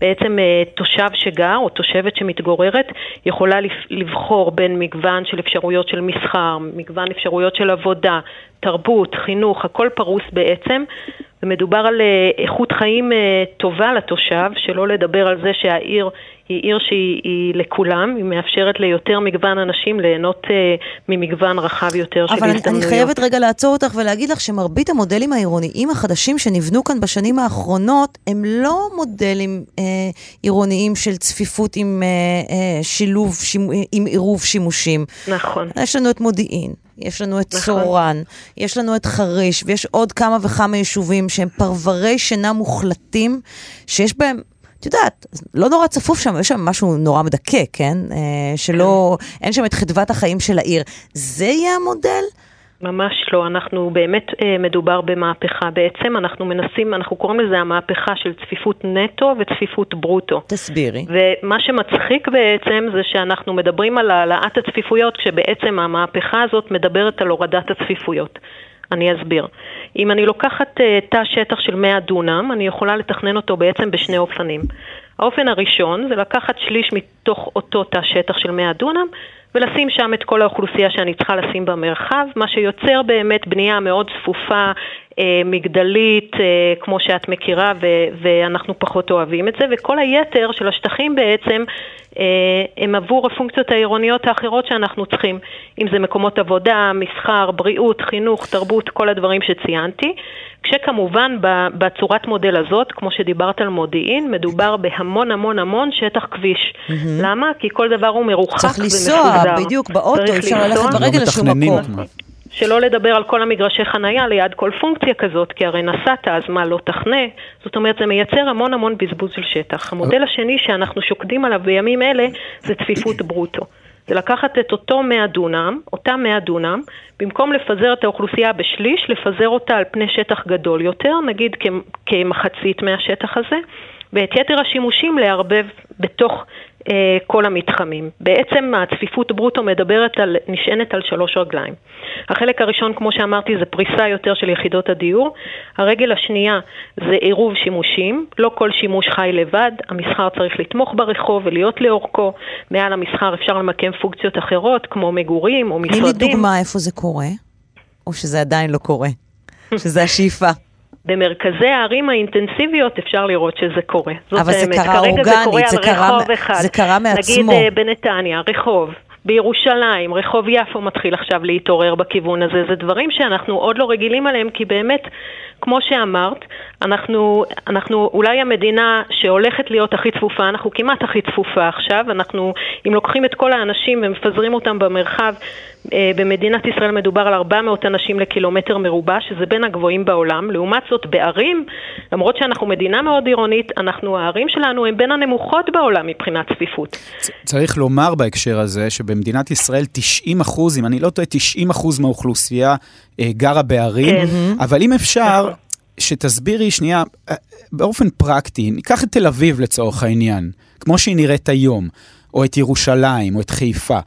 בעצם 0.00 0.38
אה, 0.38 0.62
תושב 0.74 1.08
שגר 1.14 1.56
או 1.56 1.68
תושבת 1.68 2.16
שמתגוררת 2.16 2.86
יכולה 3.26 3.56
לבחור 3.90 4.50
בין 4.50 4.78
מגוון 4.78 5.24
של 5.24 5.40
אפשרויות 5.40 5.88
של 5.88 6.00
מסחר, 6.00 6.58
מגוון 6.76 7.10
אפשרויות 7.10 7.56
של 7.56 7.70
עבודה, 7.70 8.20
תרבות, 8.60 9.14
חינוך, 9.14 9.64
הכל 9.64 9.88
פרוס 9.94 10.22
בעצם, 10.32 10.84
ומדובר 11.42 11.78
על 11.78 12.00
איכות 12.38 12.72
חיים 12.72 13.12
טובה 13.56 13.92
לתושב, 13.94 14.50
שלא 14.56 14.88
לדבר 14.88 15.28
על 15.28 15.40
זה 15.40 15.50
שהעיר 15.54 16.10
היא 16.48 16.62
עיר 16.62 16.78
שהיא 16.78 17.54
לכולם, 17.54 18.16
היא 18.16 18.24
מאפשרת 18.24 18.80
ליותר 18.80 19.20
מגוון 19.20 19.58
אנשים 19.58 20.00
ליהנות 20.00 20.42
uh, 20.44 20.50
ממגוון 21.08 21.58
רחב 21.58 21.94
יותר 21.94 22.26
של 22.26 22.34
הזדמנויות. 22.34 22.66
אבל 22.66 22.76
אני 22.76 22.86
חייבת 22.86 23.18
רגע 23.18 23.38
לעצור 23.38 23.72
אותך 23.72 23.94
ולהגיד 23.96 24.30
לך 24.30 24.40
שמרבית 24.40 24.90
המודלים 24.90 25.32
העירוניים 25.32 25.90
החדשים 25.90 26.38
שנבנו 26.38 26.84
כאן 26.84 27.00
בשנים 27.00 27.38
האחרונות, 27.38 28.18
הם 28.26 28.44
לא 28.44 28.88
מודלים 28.96 29.64
uh, 29.76 29.80
עירוניים 30.42 30.96
של 30.96 31.16
צפיפות 31.16 31.76
עם 31.76 32.02
uh, 32.02 32.50
uh, 32.50 32.54
שילוב, 32.82 33.34
שימ... 33.34 33.70
עם 33.92 34.06
עירוב 34.06 34.42
שימושים. 34.42 35.04
נכון. 35.28 35.68
יש 35.76 35.96
לנו 35.96 36.10
את 36.10 36.20
מודיעין. 36.20 36.72
יש 36.98 37.22
לנו 37.22 37.40
את 37.40 37.54
נכון. 37.54 37.82
צורן, 37.82 38.22
יש 38.56 38.78
לנו 38.78 38.96
את 38.96 39.06
חריש, 39.06 39.64
ויש 39.66 39.86
עוד 39.90 40.12
כמה 40.12 40.36
וכמה 40.42 40.76
יישובים 40.76 41.28
שהם 41.28 41.48
פרברי 41.48 42.18
שינה 42.18 42.52
מוחלטים, 42.52 43.40
שיש 43.86 44.18
בהם 44.18 44.40
את 44.80 44.86
יודעת, 44.86 45.26
לא 45.54 45.68
נורא 45.68 45.86
צפוף 45.86 46.18
שם, 46.18 46.34
יש 46.40 46.48
שם 46.48 46.60
משהו 46.64 46.96
נורא 46.96 47.22
מדכא, 47.22 47.64
כן? 47.72 47.96
אה, 48.12 48.56
שלא, 48.56 49.16
אין 49.42 49.52
שם 49.52 49.64
את 49.64 49.74
חדוות 49.74 50.10
החיים 50.10 50.40
של 50.40 50.58
העיר. 50.58 50.82
זה 51.14 51.44
יהיה 51.44 51.76
המודל? 51.76 52.24
ממש 52.82 53.12
לא, 53.32 53.46
אנחנו 53.46 53.90
באמת 53.90 54.26
אה, 54.42 54.58
מדובר 54.58 55.00
במהפכה. 55.00 55.70
בעצם 55.70 56.16
אנחנו 56.16 56.44
מנסים, 56.44 56.94
אנחנו 56.94 57.16
קוראים 57.16 57.40
לזה 57.40 57.58
המהפכה 57.58 58.12
של 58.16 58.32
צפיפות 58.32 58.84
נטו 58.84 59.34
וצפיפות 59.38 59.94
ברוטו. 59.94 60.42
תסבירי. 60.46 61.06
ומה 61.08 61.56
שמצחיק 61.60 62.28
בעצם 62.28 62.84
זה 62.92 63.00
שאנחנו 63.02 63.52
מדברים 63.52 63.98
על 63.98 64.10
העלאת 64.10 64.58
הצפיפויות, 64.58 65.16
כשבעצם 65.16 65.78
המהפכה 65.78 66.42
הזאת 66.42 66.70
מדברת 66.70 67.20
על 67.20 67.28
הורדת 67.28 67.70
הצפיפויות. 67.70 68.38
אני 68.92 69.14
אסביר. 69.14 69.46
אם 69.98 70.10
אני 70.10 70.26
לוקחת 70.26 70.80
uh, 70.80 71.06
תא 71.10 71.24
שטח 71.24 71.60
של 71.60 71.74
100 71.74 72.00
דונם, 72.00 72.50
אני 72.52 72.66
יכולה 72.66 72.96
לתכנן 72.96 73.36
אותו 73.36 73.56
בעצם 73.56 73.90
בשני 73.90 74.18
אופנים. 74.18 74.60
האופן 75.18 75.48
הראשון 75.48 76.08
זה 76.08 76.14
לקחת 76.16 76.54
שליש 76.58 76.88
מתוך 76.92 77.50
אותו 77.56 77.84
תא 77.84 78.00
שטח 78.02 78.38
של 78.38 78.50
100 78.50 78.72
דונם 78.72 79.06
ולשים 79.54 79.90
שם 79.90 80.14
את 80.14 80.24
כל 80.24 80.42
האוכלוסייה 80.42 80.90
שאני 80.90 81.14
צריכה 81.14 81.36
לשים 81.36 81.64
במרחב, 81.64 82.26
מה 82.36 82.48
שיוצר 82.48 83.02
באמת 83.06 83.48
בנייה 83.48 83.80
מאוד 83.80 84.10
צפופה, 84.10 84.72
מגדלית, 85.44 86.30
אה, 86.34 86.74
כמו 86.80 87.00
שאת 87.00 87.28
מכירה, 87.28 87.72
ו- 87.80 88.08
ואנחנו 88.22 88.78
פחות 88.78 89.10
אוהבים 89.10 89.48
את 89.48 89.54
זה, 89.60 89.66
וכל 89.70 89.98
היתר 89.98 90.50
של 90.52 90.68
השטחים 90.68 91.14
בעצם 91.14 91.64
אה, 92.18 92.24
הם 92.76 92.94
עבור 92.94 93.26
הפונקציות 93.26 93.70
העירוניות 93.70 94.26
האחרות 94.26 94.66
שאנחנו 94.66 95.06
צריכים, 95.06 95.38
אם 95.80 95.86
זה 95.92 95.98
מקומות 95.98 96.38
עבודה, 96.38 96.92
מסחר, 96.94 97.50
בריאות, 97.50 98.00
חינוך, 98.10 98.46
תרבות, 98.46 98.88
כל 98.88 99.08
הדברים 99.08 99.40
שציינתי. 99.42 100.14
כשכמובן 100.62 101.36
בצורת 101.78 102.26
מודל 102.26 102.56
הזאת, 102.56 102.92
כמו 102.92 103.10
שדיברת 103.10 103.60
על 103.60 103.68
מודיעין, 103.68 104.30
מדובר 104.30 104.76
בהמון 104.76 105.30
המון 105.30 105.58
המון 105.58 105.90
שטח 105.92 106.26
כביש. 106.30 106.72
Mm-hmm. 106.88 106.92
למה? 107.22 107.46
כי 107.58 107.68
כל 107.72 107.88
דבר 107.96 108.08
הוא 108.08 108.24
מרוחק 108.24 108.52
ומפוזר. 108.52 108.68
צריך 108.68 108.78
לנסוע, 108.78 109.64
בדיוק, 109.64 109.90
באוטו, 109.90 110.22
אפשר 110.38 110.68
ללכת 110.68 111.00
ברגל 111.00 111.22
לשום 111.22 111.48
מקום. 111.60 112.25
שלא 112.58 112.80
לדבר 112.80 113.14
על 113.14 113.24
כל 113.24 113.42
המגרשי 113.42 113.84
חנייה 113.84 114.28
ליד 114.28 114.54
כל 114.54 114.70
פונקציה 114.80 115.14
כזאת, 115.14 115.52
כי 115.52 115.66
הרי 115.66 115.82
נסעת, 115.82 116.28
אז 116.28 116.42
מה 116.48 116.64
לא 116.64 116.78
תחנה? 116.84 117.22
זאת 117.64 117.76
אומרת, 117.76 117.96
זה 117.98 118.06
מייצר 118.06 118.48
המון 118.48 118.74
המון 118.74 118.94
בזבוז 118.98 119.30
של 119.34 119.42
שטח. 119.54 119.92
המודל 119.92 120.22
השני 120.22 120.58
שאנחנו 120.58 121.02
שוקדים 121.02 121.44
עליו 121.44 121.60
בימים 121.64 122.02
אלה 122.02 122.26
זה 122.60 122.74
צפיפות 122.74 123.22
ברוטו. 123.22 123.62
זה 124.06 124.14
לקחת 124.14 124.58
את 124.58 124.72
אותו 124.72 125.02
100 125.02 125.26
דונם, 125.26 125.80
אותם 125.92 126.20
100 126.22 126.40
דונם, 126.40 126.80
במקום 127.20 127.52
לפזר 127.52 127.92
את 127.92 128.04
האוכלוסייה 128.04 128.52
בשליש, 128.52 129.06
לפזר 129.08 129.48
אותה 129.48 129.76
על 129.76 129.84
פני 129.90 130.08
שטח 130.08 130.46
גדול 130.46 130.82
יותר, 130.82 131.20
נגיד 131.26 131.56
כמחצית 132.06 132.82
מהשטח 132.82 133.36
הזה, 133.36 133.56
ואת 134.12 134.30
יתר 134.34 134.60
השימושים 134.60 135.18
לערבב 135.18 135.66
בתוך 136.00 136.44
כל 137.26 137.44
המתחמים. 137.46 138.10
בעצם 138.20 138.72
הצפיפות 138.74 139.32
ברוטו 139.32 139.62
מדברת 139.62 140.18
על, 140.18 140.36
נשענת 140.48 140.94
על 140.94 141.00
שלוש 141.04 141.36
רגליים. 141.36 141.74
החלק 142.28 142.60
הראשון, 142.60 142.92
כמו 142.94 143.12
שאמרתי, 143.12 143.52
זה 143.58 143.64
פריסה 143.64 144.08
יותר 144.08 144.34
של 144.34 144.48
יחידות 144.48 144.88
הדיור. 144.88 145.34
הרגל 145.78 146.12
השנייה 146.12 146.60
זה 146.96 147.16
עירוב 147.20 147.54
שימושים. 147.64 148.26
לא 148.38 148.50
כל 148.54 148.70
שימוש 148.72 149.08
חי 149.08 149.30
לבד, 149.32 149.72
המסחר 149.88 150.28
צריך 150.28 150.60
לתמוך 150.60 150.94
ברחוב 150.96 151.42
ולהיות 151.46 151.80
לאורכו. 151.80 152.32
מעל 152.70 152.92
המסחר 152.92 153.34
אפשר 153.34 153.52
למקם 153.52 153.90
פונקציות 154.00 154.38
אחרות, 154.38 154.86
כמו 154.90 155.12
מגורים 155.12 155.70
או 155.70 155.78
משרדים. 155.78 156.12
תני 156.12 156.26
לי 156.26 156.32
דוגמה 156.32 156.58
איפה 156.58 156.78
זה 156.78 156.92
קורה, 156.92 157.28
או 158.06 158.12
שזה 158.12 158.40
עדיין 158.40 158.70
לא 158.70 158.78
קורה, 158.78 159.08
שזה 159.82 160.02
השאיפה. 160.02 160.65
במרכזי 161.06 161.66
הערים 161.66 162.10
האינטנסיביות 162.10 162.98
אפשר 162.98 163.26
לראות 163.26 163.56
שזה 163.56 163.82
קורה. 163.86 164.14
אבל 164.32 164.52
זה 164.52 164.66
קרה 164.72 164.98
אורגנית, 164.98 165.68
זה, 165.68 165.78
קרה, 165.78 166.18
זה 166.54 166.68
קרה 166.68 166.98
מעצמו. 166.98 167.52
נגיד 167.52 167.64
אה, 167.64 167.68
בנתניה, 167.74 168.40
רחוב. 168.48 168.90
בירושלים, 169.26 170.14
רחוב 170.14 170.48
יפו 170.48 170.80
מתחיל 170.80 171.14
עכשיו 171.14 171.44
להתעורר 171.44 171.94
בכיוון 171.94 172.42
הזה, 172.42 172.64
זה 172.68 172.74
דברים 172.74 173.10
שאנחנו 173.10 173.54
עוד 173.54 173.78
לא 173.78 173.90
רגילים 173.90 174.26
עליהם, 174.26 174.50
כי 174.50 174.64
באמת, 174.64 175.02
כמו 175.60 175.78
שאמרת, 175.80 176.44
אנחנו, 176.82 177.44
אנחנו 177.66 178.10
אולי 178.14 178.40
המדינה 178.40 179.02
שהולכת 179.10 179.70
להיות 179.70 179.94
הכי 179.94 180.10
צפופה, 180.10 180.48
אנחנו 180.48 180.70
כמעט 180.70 181.02
הכי 181.02 181.22
צפופה 181.22 181.68
עכשיו, 181.68 182.04
אנחנו, 182.10 182.54
אם 182.86 182.94
לוקחים 182.94 183.24
את 183.24 183.34
כל 183.34 183.52
האנשים 183.52 184.02
ומפזרים 184.06 184.54
אותם 184.54 184.78
במרחב, 184.78 185.34
במדינת 186.16 186.62
ישראל 186.66 186.90
מדובר 186.90 187.20
על 187.20 187.34
400 187.34 187.86
אנשים 187.86 188.20
לקילומטר 188.20 188.78
מרובע, 188.78 189.18
שזה 189.28 189.46
בין 189.46 189.64
הגבוהים 189.64 190.04
בעולם. 190.04 190.50
לעומת 190.50 190.82
זאת, 190.90 191.06
בערים, 191.10 191.64
למרות 192.12 192.36
שאנחנו 192.38 192.66
מדינה 192.66 193.02
מאוד 193.02 193.26
עירונית, 193.26 193.72
אנחנו, 193.76 194.18
הערים 194.18 194.48
שלנו 194.48 194.86
הן 194.86 194.96
בין 194.96 195.12
הנמוכות 195.12 195.66
בעולם 195.72 196.06
מבחינת 196.06 196.46
צפיפות. 196.52 196.96
צריך 197.44 197.78
לומר 197.78 198.14
בהקשר 198.14 198.58
הזה, 198.58 198.90
שבמדינת 198.90 199.50
ישראל 199.50 199.84
90 199.92 200.40
אחוז, 200.40 200.78
אם 200.78 200.86
אני 200.86 200.98
לא 200.98 201.10
טועה, 201.10 201.26
90 201.30 201.70
אחוז 201.70 201.98
מהאוכלוסייה 201.98 202.76
אה, 203.20 203.30
גרה 203.32 203.62
בערים, 203.62 204.26
כן. 204.26 204.26
אבל 204.60 204.82
אם 204.82 204.92
אפשר... 204.92 205.50
שתסבירי 205.98 206.70
שנייה, 206.70 207.02
אה, 207.30 207.34
באופן 207.72 208.10
פרקטי, 208.10 208.70
ניקח 208.70 209.04
את 209.04 209.08
תל 209.12 209.26
אביב 209.26 209.60
לצורך 209.60 210.02
העניין, 210.02 210.50
כמו 210.80 210.98
שהיא 210.98 211.16
נראית 211.16 211.48
היום, 211.48 211.88
או 212.34 212.44
את 212.44 212.56
ירושלים, 212.56 213.36
או 213.36 213.40
את 213.40 213.50
חיפה. 213.50 213.98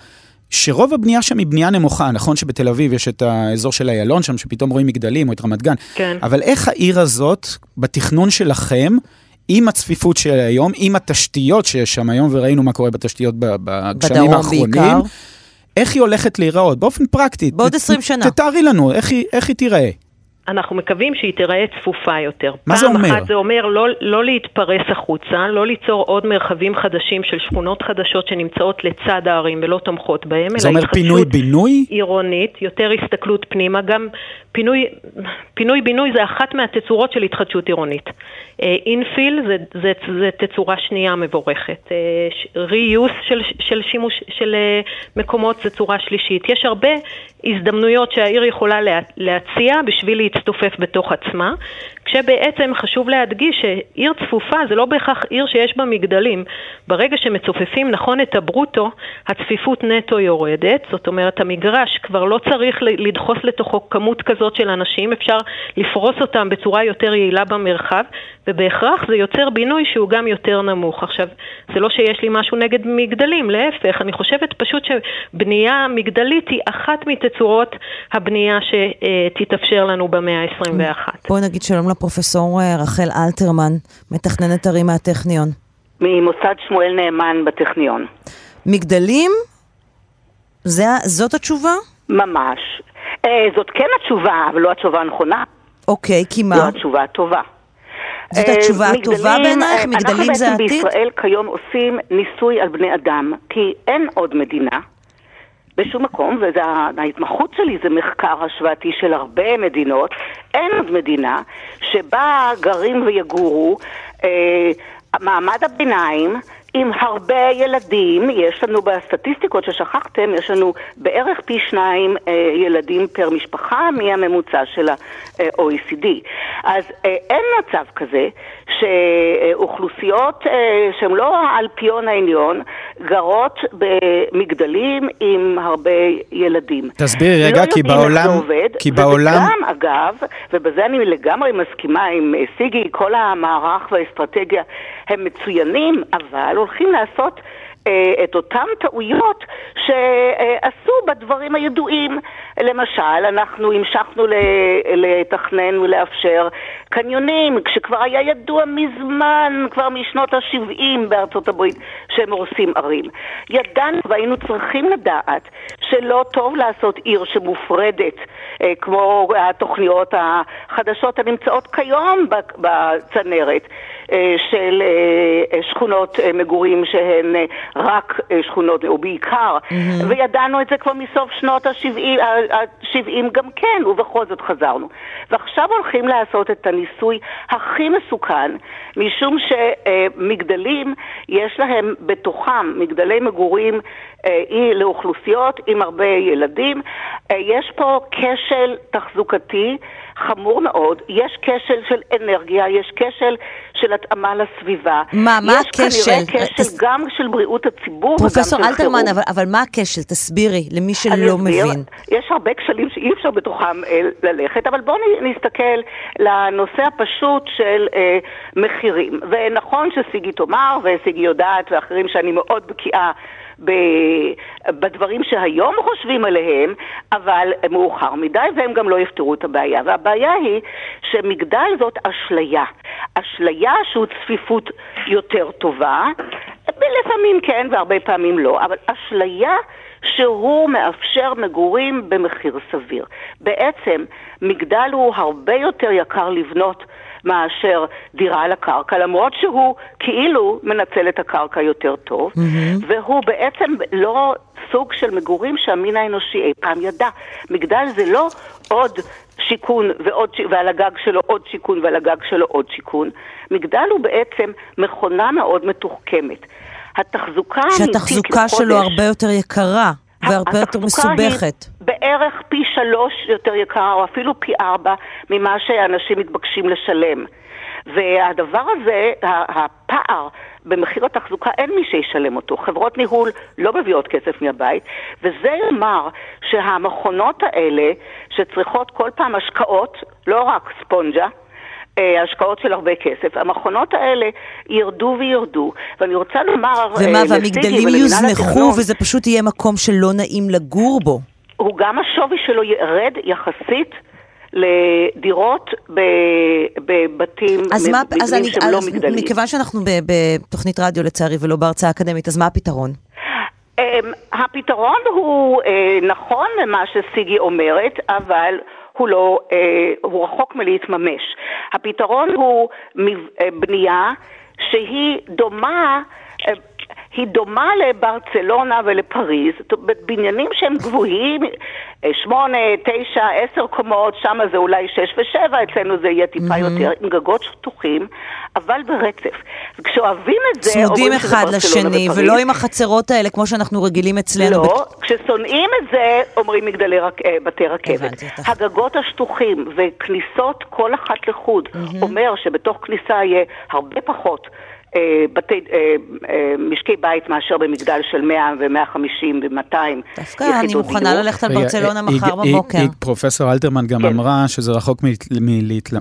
שרוב 0.50 0.94
הבנייה 0.94 1.22
שם 1.22 1.38
היא 1.38 1.48
בנייה 1.48 1.70
נמוכה, 1.70 2.12
נכון 2.12 2.36
שבתל 2.36 2.68
אביב 2.68 2.94
יש 2.94 3.08
את 3.08 3.22
האזור 3.22 3.72
של 3.72 3.90
איילון 3.90 4.24
שם, 4.24 4.38
שפתאום 4.38 4.70
רואים 4.70 4.88
מגדלים, 4.88 5.28
או 5.28 5.34
את 5.34 5.42
רמת 5.42 5.62
גן, 5.62 5.74
כן. 5.96 6.18
אבל 6.24 6.42
איך 6.42 6.68
העיר 6.68 7.00
הזאת, 7.00 7.48
בתכנון 7.78 8.30
שלכם, 8.30 8.94
עם 9.48 9.68
הצפיפות 9.68 10.18
של 10.18 10.32
היום, 10.40 10.72
עם 10.76 10.96
התשתיות 10.96 11.66
שיש 11.66 11.94
שם 11.96 12.10
היום, 12.10 12.30
וראינו 12.32 12.64
מה 12.64 12.74
קורה 12.74 12.92
בתשתיות 12.92 13.36
בגשמים 13.38 14.34
האחרונים, 14.34 14.72
בעיקר. 14.72 15.00
איך 15.78 15.94
היא 15.94 16.02
הולכת 16.02 16.40
להיראות, 16.40 16.80
באופן 16.80 17.06
פרקטי. 17.06 17.52
בעוד 17.52 17.72
ת- 17.72 17.76
20 17.76 18.00
ת- 18.00 18.04
שנה. 18.04 18.32
תתארי 18.32 18.62
לנו, 18.62 18.92
איך 18.92 19.12
היא, 19.12 19.24
איך 19.34 19.48
היא 19.48 19.56
תיראה. 19.56 19.90
אנחנו 20.50 20.76
מקווים 20.76 21.16
שהיא 21.16 21.34
תיראה 21.34 21.66
צפופה 21.80 22.20
יותר. 22.20 22.54
מה 22.68 22.76
זה 22.76 22.86
אומר? 22.86 23.00
פעם 23.00 23.12
אחת 23.12 23.26
זה 23.26 23.34
אומר 23.34 23.66
לא, 23.66 23.88
לא 24.02 24.26
להתפרס 24.26 24.82
החוצה, 24.88 25.48
לא 25.48 25.68
ליצור 25.68 26.04
עוד 26.04 26.26
מרחבים 26.26 26.76
חדשים 26.76 27.24
של 27.24 27.38
שכונות 27.40 27.82
חדשות 27.82 28.28
שנמצאות 28.28 28.84
לצד 28.84 29.28
הערים 29.28 29.60
ולא 29.64 29.80
תומכות 29.86 30.26
בהם, 30.26 30.50
זה 30.58 30.70
אלא 30.70 30.78
אומר 30.78 30.88
פינוי-בינוי? 30.94 31.86
עירונית, 31.90 32.62
יותר 32.62 32.90
הסתכלות 33.02 33.46
פנימה, 33.50 33.82
גם 33.82 34.08
פינוי, 34.52 34.86
פינוי-בינוי 35.54 36.12
זה 36.16 36.24
אחת 36.24 36.54
מהתצורות 36.54 37.12
של 37.12 37.24
התחדשות 37.24 37.68
עירונית. 37.68 38.10
אינפיל 38.60 39.42
זה, 39.48 39.58
זה, 39.82 39.92
זה 40.20 40.30
תצורה 40.40 40.76
שנייה 40.78 41.16
מבורכת. 41.16 41.92
ריוס 42.56 43.12
של, 43.28 43.42
של 43.60 43.82
שימוש, 43.82 44.14
של 44.30 44.56
אה, 44.56 44.82
מקומות 45.16 45.58
זה 45.64 45.70
צורה 45.70 46.00
שלישית. 46.00 46.50
יש 46.50 46.66
הרבה 46.66 46.90
הזדמנויות 47.44 48.12
שהעיר 48.12 48.44
יכולה 48.44 48.82
לה, 48.82 49.00
להציע 49.18 49.76
בשביל 49.86 50.18
להצטופף 50.18 50.80
בתוך 50.80 51.12
עצמה, 51.12 51.54
כשבעצם 52.12 52.72
חשוב 52.76 53.10
להדגיש 53.10 53.62
שעיר 53.62 54.14
צפופה 54.14 54.58
זה 54.70 54.76
לא 54.76 54.86
בהכרח 54.86 55.24
עיר 55.30 55.46
שיש 55.48 55.78
בה 55.78 55.86
מגדלים. 55.86 56.44
ברגע 56.88 57.18
שמצופפים 57.18 57.92
נכון 57.92 58.22
את 58.22 58.36
הברוטו, 58.36 58.92
הצפיפות 59.28 59.84
נטו 59.84 60.20
יורדת, 60.20 60.82
זאת 60.92 61.08
אומרת 61.08 61.40
המגרש 61.40 61.98
כבר 62.04 62.24
לא 62.24 62.40
צריך 62.50 62.78
לדחוס 62.82 63.38
לתוכו 63.44 63.90
כמות 63.90 64.22
כזאת 64.22 64.56
של 64.56 64.70
אנשים, 64.70 65.14
אפשר 65.14 65.38
לפרוס 65.78 66.16
אותם 66.22 66.50
בצורה 66.50 66.84
יותר 66.84 67.14
יעילה 67.14 67.46
במרחב, 67.46 68.04
ובהכרח 68.50 69.08
זה 69.08 69.16
יוצר 69.16 69.50
בינוי 69.50 69.84
שהוא 69.94 70.10
גם 70.10 70.28
יותר 70.28 70.62
נמוך. 70.62 71.04
עכשיו, 71.04 71.28
זה 71.74 71.80
לא 71.80 71.90
שיש 71.90 72.20
לי 72.22 72.28
משהו 72.32 72.58
נגד 72.58 72.80
מגדלים, 72.86 73.50
להפך, 73.50 74.02
אני 74.02 74.14
חושבת 74.14 74.54
פשוט 74.58 74.84
שבנייה 74.86 75.88
מגדלית 75.96 76.46
היא 76.50 76.60
אחת 76.70 77.08
מתצורות 77.08 77.76
הבנייה 78.14 78.58
שתתאפשר 78.62 79.86
לנו 79.86 80.08
במאה 80.08 80.42
ה-21. 80.42 81.12
בואי 81.30 81.42
נגיד 81.42 81.62
שלום 81.62 81.90
לפרופסור 81.90 82.62
אה, 82.62 82.76
רחל 82.84 83.10
אלתרמן, 83.26 83.74
מתכננת 84.12 84.68
ערים 84.68 84.86
מהטכניון. 84.86 85.50
ממוסד 86.02 86.56
שמואל 86.68 86.94
נאמן 86.96 87.46
בטכניון. 87.46 88.06
מגדלים? 88.66 89.32
זה, 90.64 90.84
זאת 91.04 91.34
התשובה? 91.34 91.74
ממש. 92.10 92.60
אה, 93.26 93.48
זאת 93.56 93.70
כן 93.70 93.88
התשובה, 94.02 94.48
אבל 94.52 94.62
לא 94.62 94.72
התשובה 94.72 95.02
הנכונה. 95.02 95.44
אוקיי, 95.88 96.24
כי 96.30 96.44
מה? 96.44 96.56
זו 96.56 96.68
התשובה 96.68 97.04
הטובה. 97.04 97.42
זאת 98.34 98.50
אה, 98.50 98.54
התשובה 98.54 98.88
הטובה 98.88 99.36
בעינייך? 99.44 99.86
מגדלים 99.86 100.34
זה 100.34 100.50
העתיד? 100.50 100.72
אנחנו 100.72 100.84
בעצם 100.84 100.88
בישראל 100.88 101.10
כיום 101.22 101.48
עושים 101.48 102.00
ניסוי 102.12 102.62
על 102.62 102.68
בני 102.68 102.96
אדם, 102.96 103.34
כי 103.50 103.74
אין 103.88 104.08
עוד 104.14 104.36
מדינה 104.36 104.80
בשום 105.78 106.04
מקום, 106.04 106.42
וההתמחות 106.96 107.54
שלי 107.58 107.78
זה 107.84 107.90
מחקר 107.90 108.44
השוואתי 108.44 108.92
של 109.00 109.14
הרבה 109.14 109.58
מדינות, 109.58 110.12
אין 110.54 110.72
עוד 110.78 110.92
מדינה 110.92 111.42
שבה 111.82 112.52
גרים 112.60 113.06
ויגורו 113.06 113.78
אה, 114.24 114.72
מעמד 115.22 115.64
הביניים 115.64 116.36
עם 116.74 116.92
הרבה 117.00 117.50
ילדים, 117.54 118.30
יש 118.30 118.64
לנו 118.64 118.82
בסטטיסטיקות 118.82 119.64
ששכחתם, 119.64 120.34
יש 120.34 120.50
לנו 120.50 120.74
בערך 120.98 121.42
פי 121.46 121.60
שניים 121.70 122.18
אה, 122.28 122.34
ילדים 122.56 123.08
פר 123.08 123.30
משפחה 123.30 123.92
מהממוצע 123.92 124.66
של 124.76 124.90
ה-OECD. 124.90 126.06
אז 126.64 126.84
אה, 127.06 127.16
אין 127.30 127.44
מצב 127.60 127.84
כזה 127.96 128.28
שאוכלוסיות 128.80 130.44
אה, 130.48 130.90
שהן 131.00 131.12
לא 131.12 131.38
האלפיון 131.38 132.08
העליון 132.08 132.62
גרות 133.02 133.60
במגדלים 133.74 135.10
עם 135.20 135.60
הרבה 135.60 135.92
ילדים. 136.32 136.90
תסבירי 136.98 137.44
רגע, 137.44 137.62
לא 137.62 137.72
כי 137.72 137.80
יודעים 137.80 137.86
איך 137.86 137.96
בעולם... 137.96 138.24
זה 138.24 138.30
עובד, 138.30 138.70
כי 138.80 138.92
בעולם... 138.92 139.34
וגם, 139.34 139.70
אגב, 139.70 140.16
ובזה 140.54 140.86
אני 140.86 141.06
לגמרי 141.06 141.52
מסכימה 141.52 142.06
עם 142.06 142.36
אה, 142.36 142.44
סיגי, 142.58 142.88
כל 142.92 143.14
המערך 143.14 143.92
והאסטרטגיה 143.92 144.64
הם 145.10 145.24
מצוינים, 145.24 146.04
אבל 146.14 146.56
הולכים 146.58 146.92
לעשות 146.92 147.40
את 148.24 148.36
אותן 148.36 148.66
טעויות 148.80 149.44
שעשו 149.76 150.92
בדברים 151.08 151.56
הידועים. 151.56 152.20
למשל, 152.64 153.26
אנחנו 153.28 153.72
המשכנו 153.72 154.26
לתכנן 154.96 155.78
ולאפשר 155.80 156.48
קניונים, 156.90 157.60
כשכבר 157.66 158.02
היה 158.02 158.22
ידוע 158.22 158.66
מזמן, 158.66 159.66
כבר 159.72 159.90
משנות 159.90 160.34
ה-70 160.34 161.10
בארצות 161.10 161.48
הברית, 161.48 161.76
שהם 162.16 162.32
הורסים 162.32 162.74
ערים. 162.76 163.06
ידענו 163.50 164.00
והיינו 164.06 164.38
צריכים 164.48 164.90
לדעת 164.90 165.50
שלא 165.82 166.26
טוב 166.34 166.56
לעשות 166.56 166.98
עיר 166.98 167.24
שמופרדת, 167.26 168.16
אה, 168.62 168.74
כמו 168.82 169.28
התוכניות 169.38 170.14
החדשות 170.18 171.20
הנמצאות 171.20 171.68
כיום 171.68 172.26
בצנרת. 172.58 173.68
של 174.52 174.84
שכונות 175.62 176.20
מגורים 176.34 176.86
שהן 176.86 177.36
רק 177.80 178.20
שכונות, 178.42 178.86
או 178.86 178.98
בעיקר, 178.98 179.58
mm-hmm. 179.58 180.06
וידענו 180.08 180.62
את 180.62 180.68
זה 180.70 180.78
כבר 180.78 180.94
מסוף 180.94 181.32
שנות 181.32 181.66
ה-70 181.66 183.32
גם 183.32 183.52
כן, 183.56 183.86
ובכל 183.86 184.26
זאת 184.26 184.42
חזרנו. 184.42 184.90
ועכשיו 185.32 185.70
הולכים 185.70 186.08
לעשות 186.08 186.52
את 186.52 186.68
הניסוי 186.68 187.20
הכי 187.50 187.90
מסוכן, 187.90 188.52
משום 188.98 189.38
שמגדלים, 189.40 190.96
יש 191.30 191.60
להם 191.60 191.96
בתוכם, 192.00 192.80
מגדלי 192.80 193.20
מגורים 193.20 193.80
לאוכלוסיות 194.76 195.60
עם 195.68 195.82
הרבה 195.82 196.06
ילדים, 196.06 196.82
יש 197.30 197.72
פה 197.76 198.00
כשל 198.12 198.76
תחזוקתי. 198.90 199.78
חמור 200.28 200.62
מאוד, 200.62 201.02
יש 201.10 201.38
כשל 201.42 201.82
של 201.90 202.02
אנרגיה, 202.22 202.70
יש 202.70 202.92
כשל 202.96 203.36
של 203.74 203.94
התאמה 203.94 204.34
לסביבה. 204.36 205.04
מה, 205.14 205.40
מה 205.46 205.60
הכשל? 205.60 205.84
יש 205.88 206.10
כנראה 206.30 206.46
כשל 206.46 206.54
תס... 206.56 206.78
גם 206.82 207.04
של 207.18 207.28
בריאות 207.28 207.66
הציבור 207.66 208.18
פרופסור 208.18 208.60
אלתרמן, 208.60 209.08
אבל, 209.12 209.22
אבל 209.30 209.44
מה 209.52 209.62
הכשל? 209.62 210.04
תסבירי, 210.04 210.70
למי 210.72 210.94
שלא 210.94 211.14
אסביר, 211.14 211.36
מבין. 211.36 211.84
יש 212.12 212.26
הרבה 212.30 212.54
כשלים 212.54 212.90
שאי 212.90 213.14
אפשר 213.14 213.32
בתוכם 213.32 213.84
אה, 213.88 214.02
ללכת, 214.24 214.68
אבל 214.68 214.82
בואו 214.82 214.98
נסתכל 215.22 215.80
לנושא 216.20 216.84
הפשוט 216.88 217.44
של 217.58 217.88
אה, 217.96 218.20
מחירים. 218.56 219.20
ונכון 219.30 219.90
שסיגי 219.96 220.32
תאמר, 220.32 220.78
וסיגי 220.84 221.22
יודעת, 221.22 221.72
ואחרים 221.72 222.08
שאני 222.08 222.32
מאוד 222.32 222.64
בקיאה 222.68 223.12
בדברים 224.70 225.24
שהיום 225.24 225.76
חושבים 225.82 226.26
עליהם, 226.26 226.74
אבל 227.12 227.52
מאוחר 227.70 228.16
מדי 228.16 228.48
והם 228.56 228.74
גם 228.74 228.90
לא 228.90 229.00
יפתרו 229.00 229.34
את 229.34 229.44
הבעיה. 229.44 229.82
והבעיה 229.86 230.34
היא 230.34 230.62
שמגדל 231.12 231.72
זאת 231.80 231.98
אשליה. 232.04 232.64
אשליה 233.16 233.74
שהוא 233.92 234.06
צפיפות 234.06 234.70
יותר 235.08 235.52
טובה, 235.52 236.08
לפעמים 237.06 237.42
כן 237.42 237.68
והרבה 237.72 238.00
פעמים 238.00 238.40
לא, 238.40 238.62
אבל 238.66 238.76
אשליה 238.86 239.56
שהוא 240.04 240.70
מאפשר 240.70 241.34
מגורים 241.34 242.10
במחיר 242.10 242.60
סביר. 242.72 243.06
בעצם 243.42 244.06
מגדל 244.42 244.90
הוא 244.94 245.16
הרבה 245.16 245.54
יותר 245.54 245.92
יקר 245.92 246.30
לבנות 246.30 246.84
מאשר 247.26 247.86
דירה 248.16 248.42
על 248.44 248.52
הקרקע, 248.52 248.98
למרות 248.98 249.34
שהוא 249.42 249.76
כאילו 250.00 250.60
מנצל 250.64 251.10
את 251.10 251.20
הקרקע 251.20 251.62
יותר 251.62 251.96
טוב, 251.96 252.32
mm-hmm. 252.32 252.86
והוא 252.88 253.22
בעצם 253.26 253.74
לא 253.92 254.36
סוג 254.72 254.94
של 254.94 255.16
מגורים 255.16 255.56
שהמין 255.58 255.98
האנושי 255.98 256.38
אי 256.38 256.54
פעם 256.60 256.82
ידע. 256.82 257.10
מגדל 257.50 257.86
זה 257.96 258.06
לא 258.06 258.28
עוד 258.68 259.00
שיכון 259.40 259.92
ועוד, 260.06 260.30
ועל 260.50 260.68
הגג 260.68 260.92
שלו 261.04 261.22
עוד 261.26 261.42
שיכון 261.52 261.80
ועל 261.84 261.96
הגג 261.96 262.18
שלו 262.30 262.46
עוד 262.46 262.66
שיכון. 262.76 263.10
מגדל 263.52 263.88
הוא 263.92 264.00
בעצם 264.00 264.52
מכונה 264.78 265.32
מאוד 265.32 265.66
מתוחכמת. 265.66 266.46
התחזוקה 266.98 267.62
האמיתית 267.62 267.96
לחודש... 267.96 268.10
שהתחזוקה 268.10 268.50
שלו 268.50 268.76
הרבה 268.76 269.04
יותר 269.04 269.30
יקרה. 269.30 269.92
והרבה 270.30 270.60
יותר 270.60 270.80
מסובכת. 270.80 271.64
היא 271.64 271.88
בערך 272.02 272.42
פי 272.50 272.64
שלוש 272.76 273.14
יותר 273.30 273.56
יקרה, 273.56 273.94
או 273.94 274.04
אפילו 274.04 274.40
פי 274.40 274.54
ארבע, 274.62 274.96
ממה 275.30 275.56
שאנשים 275.60 276.20
מתבקשים 276.20 276.70
לשלם. 276.70 277.26
והדבר 277.86 278.66
הזה, 278.72 279.12
הפער 279.24 280.28
במחיר 280.66 281.06
התחזוקה, 281.06 281.50
אין 281.58 281.70
מי 281.76 281.84
שישלם 281.84 282.36
אותו. 282.36 282.58
חברות 282.58 282.98
ניהול 282.98 283.30
לא 283.58 283.74
מביאות 283.74 284.08
כסף 284.08 284.42
מהבית, 284.42 284.84
וזה 285.22 285.50
יאמר 285.66 286.08
שהמכונות 286.50 287.44
האלה, 287.44 287.92
שצריכות 288.30 288.92
כל 288.92 289.10
פעם 289.16 289.36
השקעות, 289.36 289.98
לא 290.28 290.42
רק 290.42 290.70
ספונג'ה, 290.82 291.28
השקעות 292.24 292.60
של 292.62 292.74
הרבה 292.74 292.92
כסף. 292.96 293.38
המכונות 293.38 293.94
האלה 293.94 294.26
ירדו 294.70 295.16
וירדו, 295.20 295.72
ואני 296.00 296.16
רוצה 296.16 296.44
לומר 296.44 296.88
ומה, 297.00 297.20
אה, 297.20 297.24
והמגדלים 297.30 297.88
יוזנחו 297.88 298.74
וזה 298.78 298.96
פשוט 298.96 299.28
יהיה 299.28 299.42
מקום 299.42 299.78
שלא 299.78 300.14
נעים 300.14 300.50
לגור 300.50 301.00
בו. 301.04 301.20
הוא 301.58 301.78
גם 301.78 302.00
השווי 302.00 302.38
שלו 302.46 302.64
ירד 302.64 303.14
יחסית 303.24 303.92
לדירות 304.54 305.70
בבתים, 306.78 307.60
אז 307.74 307.88
מה, 307.88 308.02
אז 308.24 308.34
אני, 308.34 308.44
שהם 308.44 308.72
לא 308.72 308.78
אז 308.78 308.88
מגדלים. 308.88 309.16
מכיוון 309.16 309.48
שאנחנו 309.48 309.80
בתוכנית 310.06 310.80
רדיו 310.80 311.04
לצערי 311.04 311.36
ולא 311.42 311.56
בהרצאה 311.56 311.90
אקדמית, 311.90 312.28
אז 312.28 312.38
מה 312.38 312.46
הפתרון? 312.46 312.92
אמ, 313.80 314.12
הפתרון 314.34 315.02
הוא 315.14 315.62
אה, 315.66 316.00
נכון 316.02 316.48
למה 316.62 316.84
שסיגי 316.94 317.40
אומרת, 317.40 317.94
אבל 318.10 318.54
לא, 319.08 319.40
אה, 319.52 319.94
הוא 320.04 320.24
רחוק 320.24 320.56
מלהתממש. 320.56 321.22
הפתרון 321.74 322.30
הוא 322.36 322.70
אה, 323.42 323.48
בנייה 323.60 324.12
שהיא 324.72 325.20
דומה, 325.30 326.02
אה, 326.48 326.54
היא 327.12 327.28
דומה 327.28 327.70
לברצלונה 327.76 328.82
ולפריז, 328.86 329.54
זאת 329.60 329.72
אומרת, 329.72 329.98
בניינים 330.06 330.50
שהם 330.54 330.78
גבוהים, 330.78 331.42
אה, 332.04 332.10
שמונה, 332.24 332.58
תשע, 332.84 333.26
עשר 333.28 333.68
קומות, 333.68 334.14
שם 334.22 334.38
זה 334.52 334.58
אולי 334.58 334.88
שש 334.88 335.14
ושבע, 335.18 335.64
אצלנו 335.64 335.98
זה 336.02 336.08
יהיה 336.08 336.28
טיפה 336.28 336.58
יותר, 336.58 336.92
עם 337.02 337.10
גגות 337.10 337.44
שטוחים, 337.44 338.08
אבל 338.56 338.82
ברצף. 338.88 339.38
וכשאווהבים 339.80 340.42
את 340.56 340.64
זה, 340.64 340.72
צמודים 340.72 341.14
אחד 341.14 341.46
לשני, 341.56 342.10
ופריז. 342.10 342.20
ולא 342.20 342.38
עם 342.38 342.50
החצרות 342.50 343.12
האלה 343.12 343.30
כמו 343.30 343.48
שאנחנו 343.48 343.84
רגילים 343.84 344.18
אצלנו. 344.18 344.64
לא, 344.64 344.86
כששונאים 345.02 345.70
את 345.82 345.88
זה, 345.92 346.22
אומרים 346.38 346.66
מגדלי 346.66 347.00
רק, 347.00 347.22
אה, 347.26 347.38
בתי 347.44 347.68
רכבת. 347.68 347.96
הבנתי 347.96 348.26
אותך. 348.26 348.50
הגגות 348.50 348.96
השטוחים 348.96 349.66
וכניסות 349.76 350.64
כל 350.70 350.94
אחת 350.94 351.28
לחוד, 351.28 351.70
אומר 352.02 352.34
שבתוך 352.44 352.78
כניסה 352.82 353.24
יהיה 353.24 353.44
הרבה 353.72 354.02
פחות 354.02 354.48
בתי, 355.34 355.54
אה, 355.74 355.96
אה, 356.30 356.54
משקי 356.72 356.96
בית 357.02 357.30
מאשר 357.30 357.58
במגדל 357.58 358.00
של 358.12 358.22
100 358.22 358.54
ו-150 358.60 359.36
ו-200 359.42 359.76
דווקא 360.18 360.44
אני 360.44 360.66
יחידות 360.66 360.86
מוכנה 360.86 361.00
דיור. 361.00 361.22
ללכת 361.22 361.44
על 361.44 361.54
ברצלונה 361.54 362.00
אה, 362.00 362.06
מחר 362.06 362.36
בבוקר. 362.36 362.78
פרופסור 363.00 363.52
אלתרמן 363.52 363.88
גם 363.88 364.02
כן. 364.02 364.08
אמרה 364.08 364.48
שזה 364.48 364.72
רחוק 364.72 365.02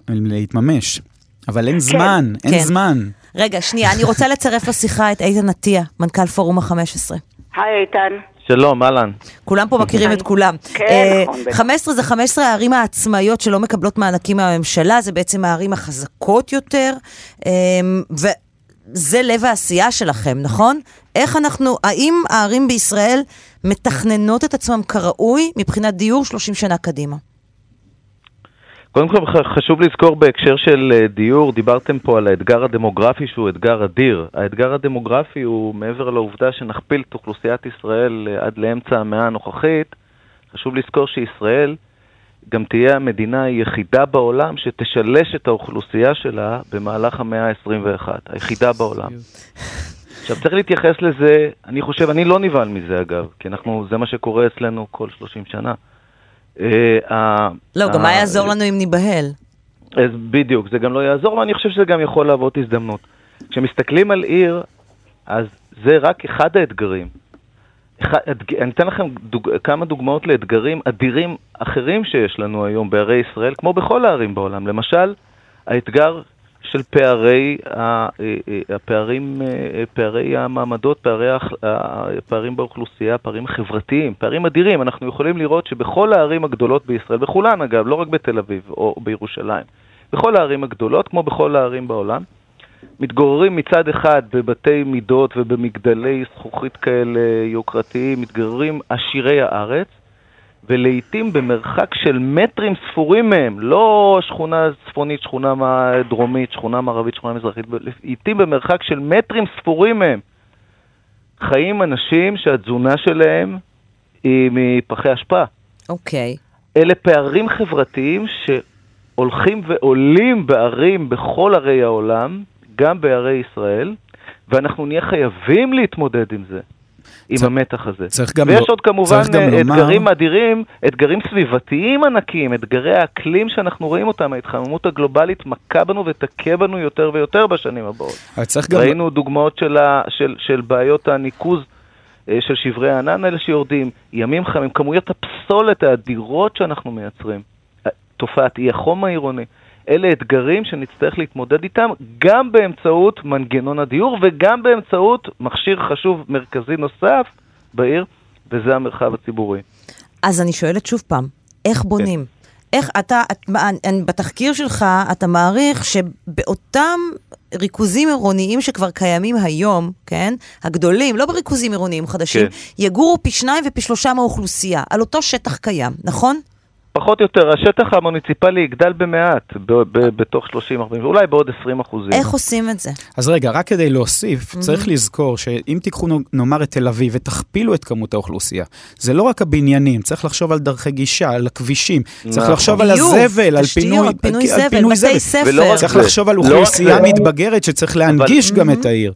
מלהתממש. 0.09 1.01
אבל 1.49 1.69
אין 1.69 1.79
זמן, 1.79 2.25
אין 2.45 2.53
כן. 2.53 2.59
זמן. 2.59 2.99
רגע, 3.35 3.61
שנייה, 3.61 3.93
אני 3.93 4.05
רוצה 4.05 4.29
לצרף 4.29 4.69
לשיחה 4.69 5.13
את 5.13 5.21
איתן 5.21 5.49
עטיה, 5.49 5.83
מנכ"ל 6.01 6.27
פורום 6.27 6.59
ה-15. 6.59 7.15
היי 7.57 7.81
איתן. 7.81 8.17
שלום, 8.47 8.83
אהלן. 8.83 9.11
כולם 9.45 9.69
פה 9.69 9.79
מכירים 9.79 10.13
את 10.13 10.23
כולם. 10.23 10.57
כן, 10.75 10.85
אה, 10.85 11.23
נכון, 11.23 11.41
בטח. 11.47 11.57
15 11.57 11.95
זה 11.95 12.03
15 12.03 12.45
הערים 12.45 12.73
העצמאיות 12.73 13.41
שלא 13.41 13.61
מקבלות 13.61 13.99
מענקים 13.99 14.37
מהממשלה, 14.37 15.01
זה 15.01 15.13
בעצם 15.13 15.45
הערים 15.45 15.73
החזקות 15.73 16.53
יותר, 16.53 16.93
וזה 18.93 19.21
לב 19.25 19.45
העשייה 19.45 19.91
שלכם, 19.91 20.39
נכון? 20.43 20.81
איך 21.15 21.37
אנחנו, 21.37 21.77
האם 21.85 22.15
הערים 22.31 22.69
בישראל 22.69 23.21
מתכננות 23.65 24.45
את 24.45 24.55
עצמם 24.55 24.81
כראוי 24.89 25.53
מבחינת 25.59 25.95
דיור 25.95 26.25
30 26.25 26.55
שנה 26.55 26.79
קדימה? 26.79 27.17
קודם 28.93 29.09
כל 29.09 29.27
חשוב 29.57 29.81
לזכור 29.81 30.17
בהקשר 30.17 30.57
של 30.57 30.93
אה, 30.95 31.09
דיור, 31.09 31.53
דיברתם 31.53 31.99
פה 31.99 32.19
על 32.19 32.27
האתגר 32.27 32.65
הדמוגרפי 32.65 33.27
שהוא 33.27 33.49
אתגר 33.49 33.85
אדיר. 33.85 34.29
האתגר 34.35 34.75
הדמוגרפי 34.75 35.43
הוא 35.43 35.75
מעבר 35.75 36.11
לעובדה 36.11 36.53
שנכפיל 36.53 37.03
את 37.09 37.15
אוכלוסיית 37.15 37.67
ישראל 37.67 38.29
אה, 38.31 38.47
עד 38.47 38.59
לאמצע 38.59 38.97
המאה 38.97 39.27
הנוכחית, 39.27 39.97
חשוב 40.53 40.75
לזכור 40.75 41.07
שישראל 41.07 41.77
גם 42.49 42.65
תהיה 42.65 42.97
המדינה 42.97 43.43
היחידה 43.43 44.07
בעולם 44.07 44.57
שתשלש 44.57 45.35
את 45.35 45.47
האוכלוסייה 45.47 46.15
שלה 46.15 46.61
במהלך 46.73 47.21
המאה 47.21 47.49
ה-21, 47.49 48.09
היחידה 48.29 48.73
בעולם. 48.73 49.11
עכשיו 50.21 50.37
צריך 50.43 50.55
להתייחס 50.55 50.95
לזה, 51.01 51.51
אני 51.67 51.83
חושב, 51.83 52.11
אני 52.11 52.25
לא 52.25 52.39
נבהל 52.39 52.69
מזה 52.69 53.01
אגב, 53.01 53.27
כי 53.39 53.49
אנחנו, 53.49 53.87
זה 53.91 53.97
מה 53.97 54.07
שקורה 54.07 54.47
אצלנו 54.47 54.87
כל 54.91 55.09
30 55.19 55.45
שנה. 55.47 55.75
אה, 56.61 57.49
לא, 57.77 57.89
גם 57.95 58.03
מה 58.03 58.13
יעזור 58.13 58.49
לנו 58.49 58.65
אם 58.69 58.79
ניבהל? 58.79 59.25
אז 59.97 60.11
בדיוק, 60.31 60.69
זה 60.71 60.79
גם 60.79 60.93
לא 60.93 61.01
יעזור, 61.01 61.35
ואני 61.35 61.55
חושב 61.55 61.69
שזה 61.69 61.85
גם 61.85 62.01
יכול 62.01 62.27
להוות 62.27 62.59
הזדמנות. 62.59 63.01
כשמסתכלים 63.51 64.11
על 64.11 64.23
עיר, 64.23 64.63
אז 65.27 65.47
זה 65.85 65.99
רק 65.99 66.25
אחד 66.25 66.57
האתגרים. 66.57 67.09
אני 68.61 68.71
אתן 68.71 68.87
לכם 68.87 69.09
דוג, 69.23 69.51
כמה 69.65 69.85
דוגמאות 69.85 70.27
לאתגרים 70.27 70.81
אדירים 70.85 71.37
אחרים 71.59 72.05
שיש 72.05 72.39
לנו 72.39 72.65
היום 72.65 72.91
בערי 72.91 73.23
ישראל, 73.31 73.55
כמו 73.59 73.73
בכל 73.73 74.05
הערים 74.05 74.35
בעולם. 74.35 74.67
למשל, 74.67 75.15
האתגר 75.67 76.23
של 76.63 76.83
פערי, 76.83 77.59
אה, 77.67 78.09
אה, 78.21 78.75
הפערים, 78.75 79.43
אה, 79.43 79.85
פערי 79.95 80.37
המעמדות, 80.37 80.99
פערי, 80.99 81.29
הפערים 81.63 82.57
באוכלוסייה, 82.57 83.19
פערים 83.19 83.47
חברתיים, 83.47 84.15
פערים 84.19 84.47
אדירים. 84.47 84.83
אנחנו 84.83 85.09
יכולים 85.09 85.37
לראות 85.37 85.67
שבכל 85.67 86.13
הערים 86.13 86.45
הגדולות 86.45 86.87
בישראל, 86.87 87.19
בכולן 87.19 87.63
אגב, 87.63 87.87
לא 87.87 87.95
רק 87.95 88.09
בתל 88.09 88.39
אביב 88.39 88.63
או 88.71 88.95
בירושלים, 89.01 89.65
בכל 90.13 90.37
הערים 90.37 90.65
הגדולות, 90.65 91.09
כמו 91.09 91.23
בכל 91.23 91.57
הערים 91.57 91.89
בעולם, 91.89 92.23
מתגוררים 93.01 93.57
מצד 93.57 93.89
אחד 93.89 94.23
בבתי 94.33 94.83
מידות 94.83 95.37
ובמגדלי 95.37 96.25
זכוכית 96.35 96.77
כאלה 96.77 97.21
יוקרתיים, 97.45 98.21
מתגוררים 98.21 98.81
עשירי 98.89 99.41
הארץ, 99.43 99.89
ולעיתים 100.69 101.33
במרחק 101.33 101.95
של 101.95 102.19
מטרים 102.19 102.73
ספורים 102.91 103.31
מהם, 103.31 103.61
לא 103.61 104.19
שכונה 104.23 104.69
צפונית, 104.91 105.23
שכונה 105.23 105.55
דרומית, 106.09 106.53
שכונה 106.53 106.81
מערבית, 106.81 107.15
שכונה 107.15 107.35
מזרחית, 107.35 107.65
לעיתים 108.03 108.39
במרחק 108.39 108.83
של 108.83 108.99
מטרים 108.99 109.45
ספורים 109.61 109.99
מהם, 109.99 110.21
חיים 111.41 111.83
אנשים 111.83 112.37
שהתזונה 112.37 112.97
שלהם 112.97 113.59
היא 114.25 114.51
מפחי 114.53 115.15
אשפה. 115.15 115.43
אוקיי. 115.89 116.37
אלה 116.77 116.95
פערים 116.95 117.49
חברתיים 117.49 118.27
שהולכים 118.27 119.63
ועולים 119.67 120.47
בערים 120.47 121.09
בכל 121.09 121.53
ערי 121.55 121.83
העולם, 121.83 122.43
גם 122.81 123.01
בערי 123.01 123.43
ישראל, 123.51 123.95
ואנחנו 124.49 124.87
נהיה 124.87 125.01
חייבים 125.01 125.73
להתמודד 125.73 126.33
עם 126.33 126.45
זה, 126.49 126.61
עם 127.29 127.37
צריך- 127.37 127.47
המתח 127.51 127.87
הזה. 127.87 128.09
צריך 128.09 128.37
גם 128.37 128.49
ויש 128.49 128.61
לא- 128.61 128.67
עוד 128.69 128.81
כמובן 128.81 129.23
אה, 129.35 129.47
לומר- 129.51 129.61
אתגרים 129.75 130.09
אדירים, 130.09 130.65
אתגרים 130.87 131.19
סביבתיים 131.31 132.05
ענקיים, 132.05 132.55
אתגרי 132.55 132.95
האקלים 132.97 133.49
שאנחנו 133.49 133.87
רואים 133.89 134.09
אותם, 134.09 134.33
ההתחממות 134.33 134.87
הגלובלית 134.87 135.47
מכה 135.47 135.85
בנו 135.85 136.07
ותכה 136.07 136.57
בנו 136.57 136.79
יותר 136.79 137.11
ויותר 137.15 137.47
בשנים 137.47 137.85
הבאות. 137.85 138.19
צריך 138.47 138.71
גם... 138.71 138.79
ראינו 138.81 139.11
דוגמאות 139.11 139.59
של, 139.59 139.77
ה, 139.77 140.03
של, 140.09 140.35
של 140.39 140.61
בעיות 140.61 141.09
הניקוז 141.09 141.61
אה, 142.29 142.39
של 142.41 142.55
שברי 142.55 142.91
הענן 142.91 143.25
האלה 143.25 143.39
שיורדים, 143.39 143.91
ימים 144.13 144.45
חמים, 144.45 144.71
כמויות 144.71 145.11
הפסולת 145.11 145.83
האדירות 145.83 146.57
שאנחנו 146.57 146.91
מייצרים, 146.91 147.41
אה, 147.87 147.91
תופעת 148.17 148.59
אי 148.59 148.71
החום 148.71 149.05
העירוני. 149.05 149.45
אלה 149.89 150.13
אתגרים 150.13 150.65
שנצטרך 150.65 151.19
להתמודד 151.19 151.63
איתם 151.63 151.91
גם 152.19 152.53
באמצעות 152.53 153.25
מנגנון 153.25 153.79
הדיור 153.79 154.19
וגם 154.23 154.63
באמצעות 154.63 155.29
מכשיר 155.41 155.79
חשוב 155.89 156.25
מרכזי 156.29 156.77
נוסף 156.79 157.27
בעיר, 157.75 158.05
וזה 158.51 158.75
המרחב 158.75 159.15
הציבורי. 159.15 159.61
אז 160.23 160.41
אני 160.41 160.53
שואלת 160.53 160.87
שוב 160.87 161.03
פעם, 161.07 161.27
איך 161.65 161.85
בונים? 161.85 162.25
איך 162.73 162.91
אתה, 162.99 163.23
את, 163.33 163.39
בתחקיר 164.05 164.53
שלך 164.53 164.85
אתה 165.13 165.27
מעריך 165.27 165.85
שבאותם 165.85 166.99
ריכוזים 167.55 168.09
עירוניים 168.09 168.61
שכבר 168.61 168.91
קיימים 168.91 169.37
היום, 169.37 169.93
כן? 170.07 170.35
הגדולים, 170.65 171.17
לא 171.17 171.27
בריכוזים 171.27 171.73
עירוניים 171.73 172.07
חדשים, 172.07 172.47
כן. 172.49 172.57
יגורו 172.79 173.19
פי 173.23 173.31
שניים 173.31 173.65
ופי 173.67 173.81
שלושה 173.81 174.15
מהאוכלוסייה, 174.15 174.83
על 174.91 175.01
אותו 175.01 175.23
שטח 175.23 175.57
קיים, 175.57 175.93
נכון? 176.05 176.41
פחות 177.01 177.21
או 177.21 177.25
יותר, 177.25 177.51
השטח 177.51 177.95
המוניציפלי 177.95 178.61
יגדל 178.61 178.93
במעט, 178.93 179.57
ב- 179.67 179.73
ב- 179.73 180.17
בתוך 180.17 180.47
30-40, 180.47 181.03
אולי 181.03 181.27
בעוד 181.27 181.51
20 181.61 181.81
אחוזים. 181.81 182.13
איך 182.13 182.29
עושים 182.29 182.71
את 182.71 182.81
זה? 182.81 182.91
אז 183.17 183.29
רגע, 183.29 183.51
רק 183.51 183.67
כדי 183.67 183.91
להוסיף, 183.91 184.57
צריך 184.59 184.89
לזכור 184.89 185.39
שאם 185.39 185.79
תיקחו 185.83 186.09
נאמר 186.33 186.63
את 186.63 186.71
תל 186.71 186.89
אביב 186.89 187.13
ותכפילו 187.17 187.75
את 187.75 187.85
כמות 187.85 188.15
האוכלוסייה, 188.15 188.65
זה 188.99 189.15
לא 189.15 189.23
רק 189.23 189.43
הבניינים, 189.43 190.03
צריך 190.03 190.25
לחשוב 190.25 190.53
על 190.53 190.59
דרכי 190.59 190.91
גישה, 190.91 191.31
על 191.31 191.47
הכבישים, 191.47 192.03
צריך 192.03 192.39
נכון. 192.39 192.53
לחשוב 192.53 192.81
על 192.81 192.91
הזבל, 192.91 193.57
על 193.57 193.65
פינוי, 193.65 194.09
פינוי 194.21 194.51
על 194.53 194.61
זבל, 194.61 194.69
פינוי 194.71 194.95
בתי 194.95 195.21
ספר. 195.21 195.77
צריך 195.77 195.97
לחשוב 195.97 196.29
על 196.29 196.39
אוכלוסייה. 196.39 196.99
מתבגרת 197.03 197.65
שצריך 197.65 197.97
להנגיש 197.97 198.53
גם 198.53 198.71
את 198.71 198.87
העיר. 198.87 199.13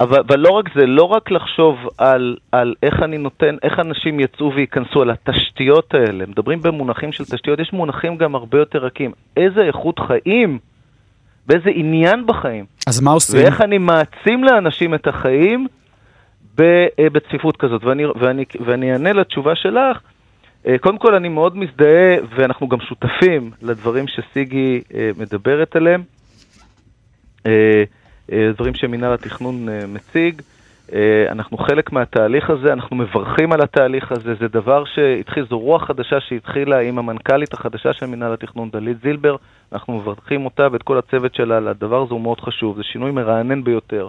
אבל, 0.00 0.18
אבל 0.18 0.38
לא 0.38 0.50
רק 0.50 0.64
זה, 0.74 0.86
לא 0.86 1.02
רק 1.02 1.30
לחשוב 1.30 1.76
על, 1.98 2.36
על 2.52 2.74
איך 2.82 3.02
אני 3.02 3.18
נותן, 3.18 3.56
איך 3.62 3.78
אנשים 3.78 4.20
יצאו 4.20 4.52
וייכנסו, 4.54 5.02
על 5.02 5.10
התשתיות 5.10 5.94
האלה. 5.94 6.26
מדברים 6.26 6.62
במונחים 6.62 7.12
של 7.12 7.24
תשתיות, 7.24 7.58
יש 7.58 7.72
מונחים 7.72 8.16
גם 8.16 8.34
הרבה 8.34 8.58
יותר 8.58 8.78
רכים. 8.78 9.12
איזה 9.36 9.60
איכות 9.62 9.98
חיים, 9.98 10.58
באיזה 11.46 11.70
עניין 11.74 12.26
בחיים, 12.26 12.64
אז 12.86 13.00
מה 13.00 13.10
עושים? 13.10 13.40
ואיך 13.40 13.60
אני 13.60 13.78
מעצים 13.78 14.44
לאנשים 14.44 14.94
את 14.94 15.06
החיים 15.06 15.66
אה, 16.60 16.86
בצפיפות 17.12 17.56
כזאת. 17.56 17.84
ואני, 17.84 18.06
ואני, 18.06 18.44
ואני 18.66 18.92
אענה 18.92 19.12
לתשובה 19.12 19.54
שלך. 19.54 19.98
אה, 20.66 20.78
קודם 20.78 20.98
כל, 20.98 21.14
אני 21.14 21.28
מאוד 21.28 21.56
מזדהה, 21.56 22.16
ואנחנו 22.36 22.68
גם 22.68 22.80
שותפים 22.80 23.50
לדברים 23.62 24.04
שסיגי 24.08 24.82
אה, 24.94 25.10
מדברת 25.18 25.76
עליהם. 25.76 26.02
אה, 28.32 28.50
דברים 28.54 28.74
שמינהל 28.74 29.12
התכנון 29.12 29.68
אה, 29.68 29.86
מציג. 29.86 30.42
אה, 30.92 31.26
אנחנו 31.30 31.58
חלק 31.58 31.92
מהתהליך 31.92 32.50
הזה, 32.50 32.72
אנחנו 32.72 32.96
מברכים 32.96 33.52
על 33.52 33.60
התהליך 33.60 34.12
הזה, 34.12 34.34
זה 34.34 34.48
דבר 34.48 34.84
שהתחיל, 34.84 35.46
זו 35.50 35.58
רוח 35.58 35.84
חדשה 35.84 36.20
שהתחילה 36.20 36.80
עם 36.80 36.98
המנכ"לית 36.98 37.54
החדשה 37.54 37.92
של 37.92 38.06
מינהל 38.06 38.32
התכנון, 38.32 38.70
דלית 38.70 38.96
זילבר, 39.02 39.36
אנחנו 39.72 39.96
מברכים 39.96 40.44
אותה 40.44 40.68
ואת 40.72 40.82
כל 40.82 40.98
הצוות 40.98 41.34
שלה 41.34 41.56
על 41.56 41.68
הדבר 41.68 42.02
הזה, 42.02 42.14
הוא 42.14 42.20
מאוד 42.20 42.40
חשוב, 42.40 42.76
זה 42.76 42.82
שינוי 42.82 43.10
מרענן 43.10 43.64
ביותר. 43.64 44.08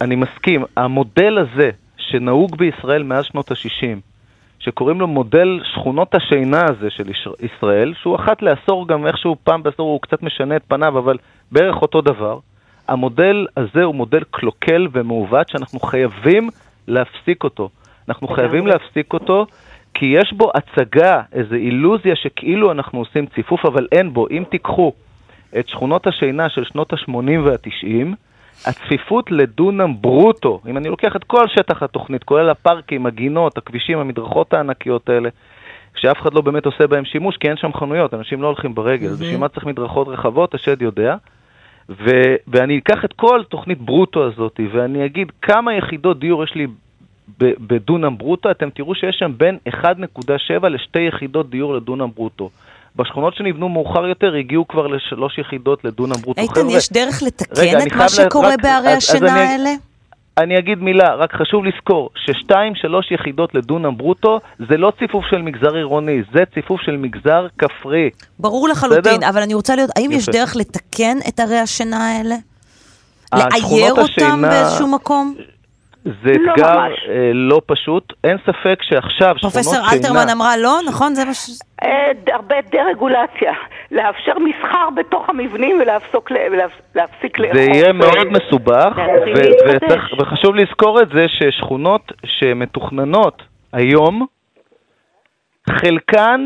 אני 0.00 0.16
מסכים, 0.16 0.64
המודל 0.76 1.38
הזה 1.38 1.70
שנהוג 1.96 2.56
בישראל 2.56 3.02
מאז 3.02 3.24
שנות 3.24 3.50
ה-60, 3.50 3.98
שקוראים 4.58 5.00
לו 5.00 5.06
מודל 5.06 5.60
שכונות 5.64 6.14
השינה 6.14 6.62
הזה 6.64 6.90
של 6.90 7.10
ישראל, 7.40 7.94
שהוא 8.02 8.16
אחת 8.16 8.42
לעשור 8.42 8.88
גם 8.88 9.06
איכשהו 9.06 9.36
פעם 9.44 9.62
בעשור 9.62 9.88
הוא 9.88 10.00
קצת 10.02 10.22
משנה 10.22 10.56
את 10.56 10.62
פניו, 10.68 10.98
אבל 10.98 11.16
בערך 11.52 11.82
אותו 11.82 12.00
דבר. 12.00 12.38
המודל 12.88 13.46
הזה 13.56 13.82
הוא 13.82 13.94
מודל 13.94 14.22
קלוקל 14.30 14.88
ומעוות 14.92 15.48
שאנחנו 15.48 15.80
חייבים 15.80 16.48
להפסיק 16.88 17.44
אותו. 17.44 17.68
אנחנו 18.08 18.28
חייבים 18.28 18.66
להפסיק 18.66 19.12
אותו 19.12 19.46
כי 19.94 20.06
יש 20.06 20.32
בו 20.32 20.50
הצגה, 20.54 21.20
איזו 21.32 21.54
אילוזיה 21.54 22.16
שכאילו 22.16 22.72
אנחנו 22.72 22.98
עושים 22.98 23.26
ציפוף, 23.26 23.64
אבל 23.64 23.86
אין 23.92 24.12
בו. 24.12 24.26
אם 24.30 24.44
תיקחו 24.50 24.92
את 25.58 25.68
שכונות 25.68 26.06
השינה 26.06 26.48
של 26.48 26.64
שנות 26.64 26.92
ה-80 26.92 27.40
וה-90, 27.44 28.06
הצפיפות 28.66 29.30
לדונם 29.30 29.94
ברוטו, 30.00 30.60
אם 30.66 30.76
אני 30.76 30.88
לוקח 30.88 31.16
את 31.16 31.24
כל 31.24 31.48
שטח 31.48 31.82
התוכנית, 31.82 32.24
כולל 32.24 32.50
הפארקים, 32.50 33.06
הגינות, 33.06 33.58
הכבישים, 33.58 33.98
המדרכות 33.98 34.54
הענקיות 34.54 35.08
האלה, 35.08 35.28
שאף 35.94 36.20
אחד 36.20 36.34
לא 36.34 36.40
באמת 36.40 36.66
עושה 36.66 36.86
בהם 36.86 37.04
שימוש, 37.04 37.36
כי 37.36 37.48
אין 37.48 37.56
שם 37.56 37.72
חנויות, 37.72 38.14
אנשים 38.14 38.42
לא 38.42 38.46
הולכים 38.46 38.74
ברגל, 38.74 39.08
אז 39.08 39.20
בשביל 39.20 39.38
מה 39.38 39.48
צריך 39.48 39.66
מדרכות 39.66 40.08
רחבות, 40.08 40.54
השד 40.54 40.82
יודע. 40.82 41.16
ו- 41.88 42.34
ואני 42.48 42.78
אקח 42.78 43.04
את 43.04 43.12
כל 43.12 43.42
תוכנית 43.48 43.78
ברוטו 43.80 44.24
הזאת, 44.26 44.60
ואני 44.72 45.06
אגיד 45.06 45.32
כמה 45.42 45.74
יחידות 45.74 46.18
דיור 46.18 46.44
יש 46.44 46.54
לי 46.54 46.66
בדונם 47.38 48.18
ברוטו, 48.18 48.50
אתם 48.50 48.70
תראו 48.70 48.94
שיש 48.94 49.16
שם 49.18 49.32
בין 49.36 49.58
1.7 49.68 49.88
לשתי 50.68 51.00
יחידות 51.00 51.50
דיור 51.50 51.74
לדונם 51.74 52.08
ברוטו. 52.14 52.50
בשכונות 52.96 53.34
שנבנו 53.34 53.68
מאוחר 53.68 54.06
יותר 54.06 54.34
הגיעו 54.34 54.68
כבר 54.68 54.86
לשלוש 54.86 55.38
יחידות 55.38 55.84
לדונם 55.84 56.12
ברוטו. 56.22 56.40
איתן, 56.40 56.60
יש 56.70 56.92
דרך 56.92 57.22
לתקן 57.22 57.60
רגע, 57.62 57.78
את 57.86 57.92
מה 57.92 58.02
לה- 58.02 58.08
שקורה 58.08 58.48
רק- 58.48 58.62
בערי 58.62 58.88
השינה 58.92 59.32
אני- 59.32 59.40
האלה? 59.40 59.70
אני 60.38 60.58
אגיד 60.58 60.78
מילה, 60.78 61.14
רק 61.14 61.32
חשוב 61.34 61.64
לזכור 61.64 62.10
ששתיים, 62.16 62.74
שלוש 62.74 63.10
יחידות 63.10 63.54
לדונם 63.54 63.96
ברוטו 63.96 64.40
זה 64.68 64.76
לא 64.76 64.92
ציפוף 64.98 65.24
של 65.30 65.42
מגזר 65.42 65.74
עירוני, 65.74 66.22
זה 66.34 66.40
ציפוף 66.54 66.80
של 66.80 66.96
מגזר 66.96 67.46
כפרי. 67.58 68.10
ברור 68.38 68.68
לחלוטין, 68.68 69.02
בסדר? 69.14 69.28
אבל 69.28 69.42
אני 69.42 69.54
רוצה 69.54 69.76
להיות, 69.76 69.90
האם 69.96 70.12
יש 70.12 70.22
יפה. 70.22 70.32
דרך 70.32 70.56
לתקן 70.56 71.16
את 71.28 71.40
ערי 71.40 71.58
השינה 71.58 72.08
האלה? 72.08 72.34
השכונות 73.32 73.72
לאייר 73.72 73.92
אותם 73.92 74.02
השינה- 74.04 74.48
באיזשהו 74.48 74.86
מקום? 74.88 75.34
זה 76.04 76.10
לא 76.40 76.52
אתגר 76.52 76.78
ממש. 76.78 76.98
אה, 77.08 77.30
לא 77.34 77.60
פשוט, 77.66 78.12
אין 78.24 78.36
ספק 78.46 78.78
שעכשיו 78.82 79.34
שכונות 79.36 79.40
פרופסור 79.54 79.74
שינה... 79.74 79.92
אלתרמן 79.92 80.28
אמרה 80.32 80.56
לא, 80.56 80.78
נכון? 80.88 81.14
זה 81.14 81.24
מה 81.24 81.34
ש... 81.34 81.50
אה, 81.84 81.88
הרבה 82.34 82.56
דה-רגולציה, 82.72 83.52
לאפשר 83.90 84.32
מסחר 84.38 84.90
בתוך 84.96 85.28
המבנים 85.28 85.76
ולהפסוק 85.80 86.30
ל- 86.30 86.36
ולהפ- 86.52 86.82
להפסיק 86.94 87.38
לאכוף. 87.38 87.56
זה 87.56 87.62
יהיה 87.62 87.86
אה, 87.86 87.92
מאוד 87.92 88.26
מסובך, 88.30 88.88
ו-. 88.96 89.68
וצריך- 89.76 90.12
וחשוב 90.18 90.54
לזכור 90.54 91.02
את 91.02 91.08
זה 91.14 91.26
ששכונות 91.28 92.12
שמתוכננות 92.26 93.42
היום, 93.72 94.26
חלקן, 95.70 96.44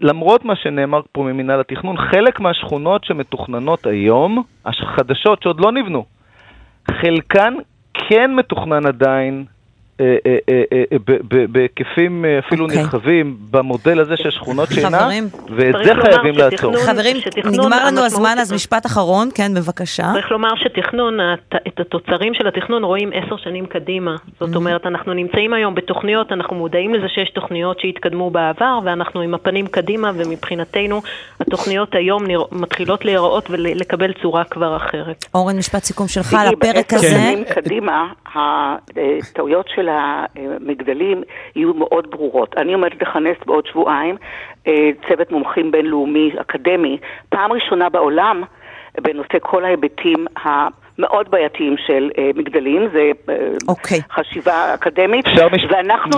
למרות 0.00 0.44
מה 0.44 0.56
שנאמר 0.56 1.00
פה 1.12 1.22
ממינהל 1.22 1.60
התכנון, 1.60 1.96
חלק 2.10 2.40
מהשכונות 2.40 3.04
שמתוכננות 3.04 3.86
היום, 3.86 4.42
החדשות 4.66 5.42
שעוד 5.42 5.60
לא 5.60 5.72
נבנו, 5.72 6.04
חלקן 7.00 7.54
כן 8.08 8.34
מתוכנן 8.34 8.86
עדיין 8.86 9.44
אה, 10.00 10.16
אה, 10.26 10.62
אה, 10.72 10.96
בהיקפים 11.48 12.24
אפילו 12.38 12.64
אוקיי. 12.64 12.82
נרחבים 12.82 13.36
במודל 13.50 14.00
הזה 14.00 14.16
של 14.16 14.30
שכונות 14.30 14.68
שינה. 14.68 15.08
ואת 15.56 15.74
זה 15.84 15.92
חייבים 15.94 16.34
לעצור. 16.34 16.76
חברים, 16.76 17.16
נגמר 17.44 17.86
לנו 17.86 18.00
הזמן, 18.00 18.36
אז 18.40 18.52
משפט 18.52 18.86
אחרון, 18.86 19.28
כן, 19.34 19.54
בבקשה. 19.54 20.10
צריך 20.14 20.30
לומר 20.30 20.56
שתכנון, 20.56 21.18
את 21.68 21.80
התוצרים 21.80 22.34
של 22.34 22.46
התכנון 22.46 22.84
רואים 22.84 23.10
עשר 23.14 23.36
שנים 23.36 23.66
קדימה. 23.66 24.16
זאת 24.40 24.56
אומרת, 24.56 24.86
אנחנו 24.86 25.14
נמצאים 25.14 25.54
היום 25.54 25.74
בתוכניות, 25.74 26.32
אנחנו 26.32 26.56
מודעים 26.56 26.94
לזה 26.94 27.08
שיש 27.08 27.30
תוכניות 27.30 27.80
שהתקדמו 27.80 28.30
בעבר, 28.30 28.78
ואנחנו 28.84 29.20
עם 29.20 29.34
הפנים 29.34 29.66
קדימה, 29.66 30.10
ומבחינתנו 30.14 31.02
התוכניות 31.40 31.94
היום 31.94 32.24
מתחילות 32.52 33.04
להיראות 33.04 33.50
ולקבל 33.50 34.12
צורה 34.22 34.44
כבר 34.44 34.76
אחרת. 34.76 35.24
אורן, 35.34 35.56
משפט 35.56 35.84
סיכום 35.84 36.08
שלך 36.08 36.34
על 36.34 36.46
הפרק 36.46 36.92
בעשר 36.92 36.96
הזה. 36.96 37.08
שנים 37.08 37.44
קדימה, 37.44 38.06
הטעויות 38.34 39.66
של 39.74 39.83
המגדלים 39.90 41.22
יהיו 41.56 41.74
מאוד 41.74 42.10
ברורות. 42.10 42.54
אני 42.56 42.72
עומדת 42.72 43.02
לכנס 43.02 43.36
בעוד 43.46 43.66
שבועיים 43.66 44.16
אה, 44.66 44.90
צוות 45.08 45.32
מומחים 45.32 45.70
בינלאומי 45.70 46.30
אקדמי, 46.40 46.98
פעם 47.28 47.52
ראשונה 47.52 47.88
בעולם 47.88 48.42
בנושא 49.00 49.38
כל 49.42 49.64
ההיבטים 49.64 50.26
המאוד 50.44 51.30
בעייתיים 51.30 51.74
של 51.86 52.10
אה, 52.18 52.30
מגדלים, 52.34 52.82
זה 52.92 53.10
אה, 53.28 53.34
אוקיי. 53.68 54.00
חשיבה 54.12 54.74
אקדמית, 54.74 55.26
מש- 55.26 55.64
ואנחנו 55.70 56.10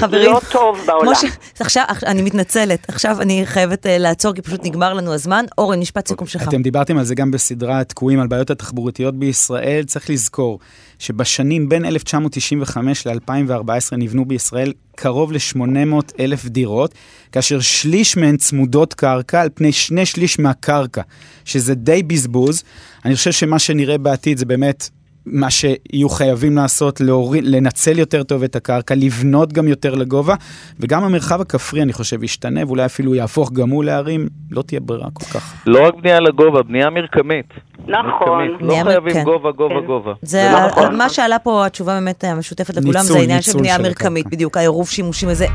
חברים, 0.00 0.30
לא 0.30 0.40
טוב 0.52 0.80
בעולם. 0.86 1.14
ש... 1.14 1.24
עכשיו, 1.60 1.84
אני 2.06 2.22
מתנצלת, 2.22 2.88
עכשיו 2.88 3.16
אני 3.20 3.42
חייבת 3.44 3.86
אה, 3.86 3.98
לעצור, 3.98 4.34
כי 4.34 4.42
פשוט 4.42 4.60
נגמר 4.64 4.94
לנו 4.94 5.14
הזמן. 5.14 5.44
אורן, 5.58 5.80
משפט 5.80 6.08
סיכום 6.08 6.26
שלך. 6.26 6.48
אתם 6.48 6.62
דיברתם 6.62 6.98
על 6.98 7.04
זה 7.04 7.14
גם 7.14 7.30
בסדרה 7.30 7.84
תקועים 7.84 8.20
על 8.20 8.26
בעיות 8.26 8.50
התחבורתיות 8.50 9.14
בישראל. 9.14 9.82
צריך 9.86 10.10
לזכור 10.10 10.58
שבשנים 10.98 11.68
בין 11.68 11.84
1995 11.84 13.06
ל-2014 13.06 13.96
נבנו 13.96 14.24
בישראל 14.24 14.72
קרוב 14.94 15.32
ל-800 15.32 16.12
אלף 16.20 16.46
דירות, 16.46 16.94
כאשר 17.32 17.60
שליש 17.60 18.16
מהן 18.16 18.36
צמודות 18.36 18.94
קרקע 18.94 19.42
על 19.42 19.48
פני 19.54 19.72
שני 19.72 20.06
שליש 20.06 20.38
מהקרקע, 20.38 21.02
שזה 21.44 21.74
די 21.74 22.02
בזבוז. 22.02 22.62
אני 23.04 23.14
חושב 23.14 23.32
שמה 23.32 23.58
שנראה 23.58 23.98
בעתיד 23.98 24.38
זה 24.38 24.44
באמת 24.44 24.88
מה 25.26 25.50
שיהיו 25.50 26.08
חייבים 26.08 26.56
לעשות, 26.56 27.00
להוריד, 27.00 27.44
לנצל 27.46 27.98
יותר 27.98 28.22
טוב 28.22 28.42
את 28.42 28.56
הקרקע, 28.56 28.94
לבנות 28.94 29.52
גם 29.52 29.68
יותר 29.68 29.94
לגובה, 29.94 30.34
וגם 30.80 31.04
המרחב 31.04 31.40
הכפרי, 31.40 31.82
אני 31.82 31.92
חושב, 31.92 32.22
ישתנה, 32.24 32.60
ואולי 32.66 32.84
אפילו 32.84 33.14
יהפוך 33.14 33.52
גם 33.52 33.70
הוא 33.70 33.84
לערים, 33.84 34.28
לא 34.50 34.62
תהיה 34.62 34.80
ברירה 34.80 35.08
כל 35.12 35.24
כך. 35.24 35.54
לא 35.66 35.86
רק 35.86 35.94
בנייה 36.02 36.20
לגובה, 36.20 36.62
בנייה 36.62 36.90
מרקמית. 36.90 37.46
נכון. 37.88 38.02
מרקמית. 38.48 38.60
לא 38.60 38.84
חייבים 38.84 39.12
כן. 39.12 39.24
גובה, 39.24 39.50
גובה, 39.52 39.74
כן. 39.80 39.86
גובה. 39.86 40.12
זה 40.22 40.48
לא 40.52 40.58
ה- 40.58 40.66
נכון. 40.66 40.96
מה 40.96 41.08
שעלה 41.08 41.38
פה, 41.38 41.66
התשובה 41.66 41.94
באמת 41.94 42.24
המשותפת 42.24 42.76
לכולם, 42.76 42.86
ניצול, 42.86 43.02
זה 43.02 43.18
העניין 43.18 43.42
של 43.42 43.58
בנייה 43.58 43.78
מרקמית. 43.78 44.26
בדיוק, 44.26 44.56
העירוב 44.56 44.88
שימושים 44.88 45.28
הזה. 45.28 45.46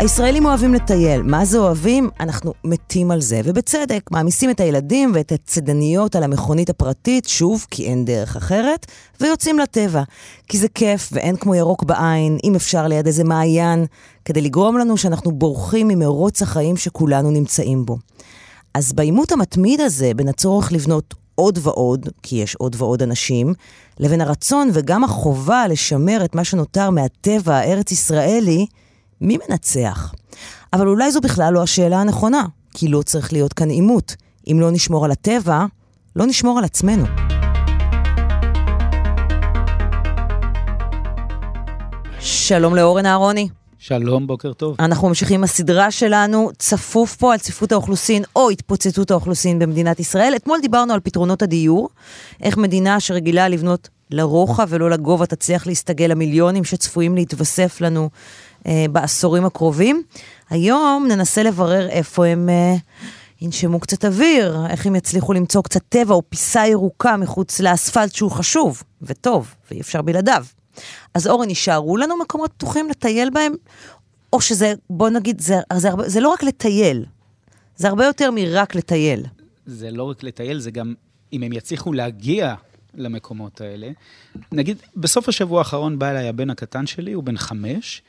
הישראלים 0.00 0.44
אוהבים 0.46 0.74
לטייל. 0.74 1.22
מה 1.22 1.44
זה 1.44 1.58
אוהבים? 1.58 2.10
אנחנו 2.20 2.54
מתים 2.64 3.10
על 3.10 3.20
זה, 3.20 3.40
ובצדק. 3.44 4.10
מעמיסים 4.10 4.50
את 4.50 4.60
הילדים 4.60 5.12
ואת 5.14 5.32
הצידניות 5.32 6.16
על 6.16 6.22
המכונית 6.22 6.70
הפרטית, 6.70 7.28
שוב, 7.28 7.66
כי 7.70 7.86
אין 7.86 8.04
דרך 8.04 8.36
אחרת, 8.36 8.86
ויוצאים 9.20 9.58
לטבע. 9.58 10.02
כי 10.48 10.58
זה 10.58 10.68
כיף 10.68 11.08
ואין 11.12 11.36
כמו 11.36 11.54
ירוק 11.54 11.84
בעין, 11.84 12.38
אם 12.44 12.54
אפשר 12.54 12.86
ליד 12.86 13.06
איזה 13.06 13.24
מעיין, 13.24 13.86
כדי 14.24 14.40
לגרום 14.40 14.78
לנו 14.78 14.96
שאנחנו 14.96 15.32
בורחים 15.32 15.88
ממרוץ 15.88 16.42
החיים 16.42 16.76
שכולנו 16.76 17.30
נמצאים 17.30 17.86
בו. 17.86 17.98
אז 18.74 18.92
בעימות 18.92 19.32
המתמיד 19.32 19.80
הזה 19.80 20.12
בין 20.16 20.28
הצורך 20.28 20.72
לבנות 20.72 21.14
עוד 21.34 21.58
ועוד, 21.62 22.08
כי 22.22 22.36
יש 22.36 22.54
עוד 22.54 22.76
ועוד 22.78 23.02
אנשים, 23.02 23.54
לבין 23.98 24.20
הרצון 24.20 24.70
וגם 24.72 25.04
החובה 25.04 25.68
לשמר 25.68 26.24
את 26.24 26.34
מה 26.34 26.44
שנותר 26.44 26.90
מהטבע 26.90 27.54
הארץ-ישראלי, 27.54 28.66
מי 29.20 29.38
מנצח? 29.48 30.14
אבל 30.72 30.88
אולי 30.88 31.12
זו 31.12 31.20
בכלל 31.20 31.54
לא 31.54 31.62
השאלה 31.62 32.00
הנכונה, 32.00 32.44
כי 32.74 32.88
לא 32.88 33.02
צריך 33.02 33.32
להיות 33.32 33.52
כאן 33.52 33.70
עימות. 33.70 34.16
אם 34.50 34.56
לא 34.60 34.70
נשמור 34.70 35.04
על 35.04 35.10
הטבע, 35.10 35.64
לא 36.16 36.26
נשמור 36.26 36.58
על 36.58 36.64
עצמנו. 36.64 37.04
שלום 42.20 42.76
לאורן 42.76 43.06
אהרוני. 43.06 43.48
שלום, 43.78 44.26
בוקר 44.26 44.52
טוב. 44.52 44.76
אנחנו 44.78 45.08
ממשיכים 45.08 45.40
עם 45.40 45.44
הסדרה 45.44 45.90
שלנו, 45.90 46.50
צפוף 46.58 47.16
פה 47.16 47.32
על 47.32 47.38
צפיפות 47.38 47.72
האוכלוסין 47.72 48.22
או 48.36 48.50
התפוצצות 48.50 49.10
האוכלוסין 49.10 49.58
במדינת 49.58 50.00
ישראל. 50.00 50.32
אתמול 50.36 50.58
דיברנו 50.62 50.94
על 50.94 51.00
פתרונות 51.00 51.42
הדיור, 51.42 51.88
איך 52.42 52.56
מדינה 52.56 53.00
שרגילה 53.00 53.48
לבנות 53.48 53.88
לרוחב 54.10 54.66
ולא 54.68 54.90
לגובה 54.90 55.26
תצליח 55.26 55.66
להסתגל 55.66 56.06
למיליונים 56.06 56.64
שצפויים 56.64 57.14
להתווסף 57.14 57.80
לנו 57.80 58.10
בעשורים 58.92 59.44
הקרובים. 59.44 60.02
היום 60.50 61.06
ננסה 61.08 61.42
לברר 61.42 61.88
איפה 61.88 62.26
הם 62.26 62.48
אה, 62.48 62.74
ינשמו 63.40 63.80
קצת 63.80 64.04
אוויר, 64.04 64.66
איך 64.70 64.86
הם 64.86 64.96
יצליחו 64.96 65.32
למצוא 65.32 65.62
קצת 65.62 65.80
טבע 65.88 66.14
או 66.14 66.22
פיסה 66.28 66.66
ירוקה 66.66 67.16
מחוץ 67.16 67.60
לאספלט 67.60 68.14
שהוא 68.14 68.30
חשוב 68.30 68.82
וטוב, 69.02 69.54
ואי 69.70 69.80
אפשר 69.80 70.02
בלעדיו. 70.02 70.44
אז 71.14 71.26
אורן, 71.26 71.48
יישארו 71.48 71.96
לנו 71.96 72.18
מקומות 72.18 72.50
פתוחים 72.52 72.88
לטייל 72.90 73.30
בהם? 73.30 73.52
או 74.32 74.40
שזה, 74.40 74.74
בוא 74.90 75.10
נגיד, 75.10 75.40
זה, 75.40 75.56
זה, 75.76 75.88
הרבה- 75.88 76.08
זה 76.08 76.20
לא 76.20 76.28
רק 76.28 76.42
לטייל, 76.42 77.04
זה 77.76 77.88
הרבה 77.88 78.04
יותר 78.06 78.30
מרק 78.30 78.74
לטייל. 78.74 79.22
זה 79.66 79.90
לא 79.90 80.02
רק 80.04 80.22
לטייל, 80.22 80.58
זה 80.60 80.70
גם 80.70 80.94
אם 81.32 81.42
הם 81.42 81.52
יצליחו 81.52 81.92
להגיע 81.92 82.54
למקומות 82.94 83.60
האלה. 83.60 83.90
נגיד, 84.52 84.76
בסוף 84.96 85.28
השבוע 85.28 85.58
האחרון 85.58 85.98
בא 85.98 86.10
אליי 86.10 86.28
הבן 86.28 86.50
הקטן 86.50 86.86
שלי, 86.86 87.12
הוא 87.12 87.24
בן 87.24 87.36
חמש, 87.36 88.02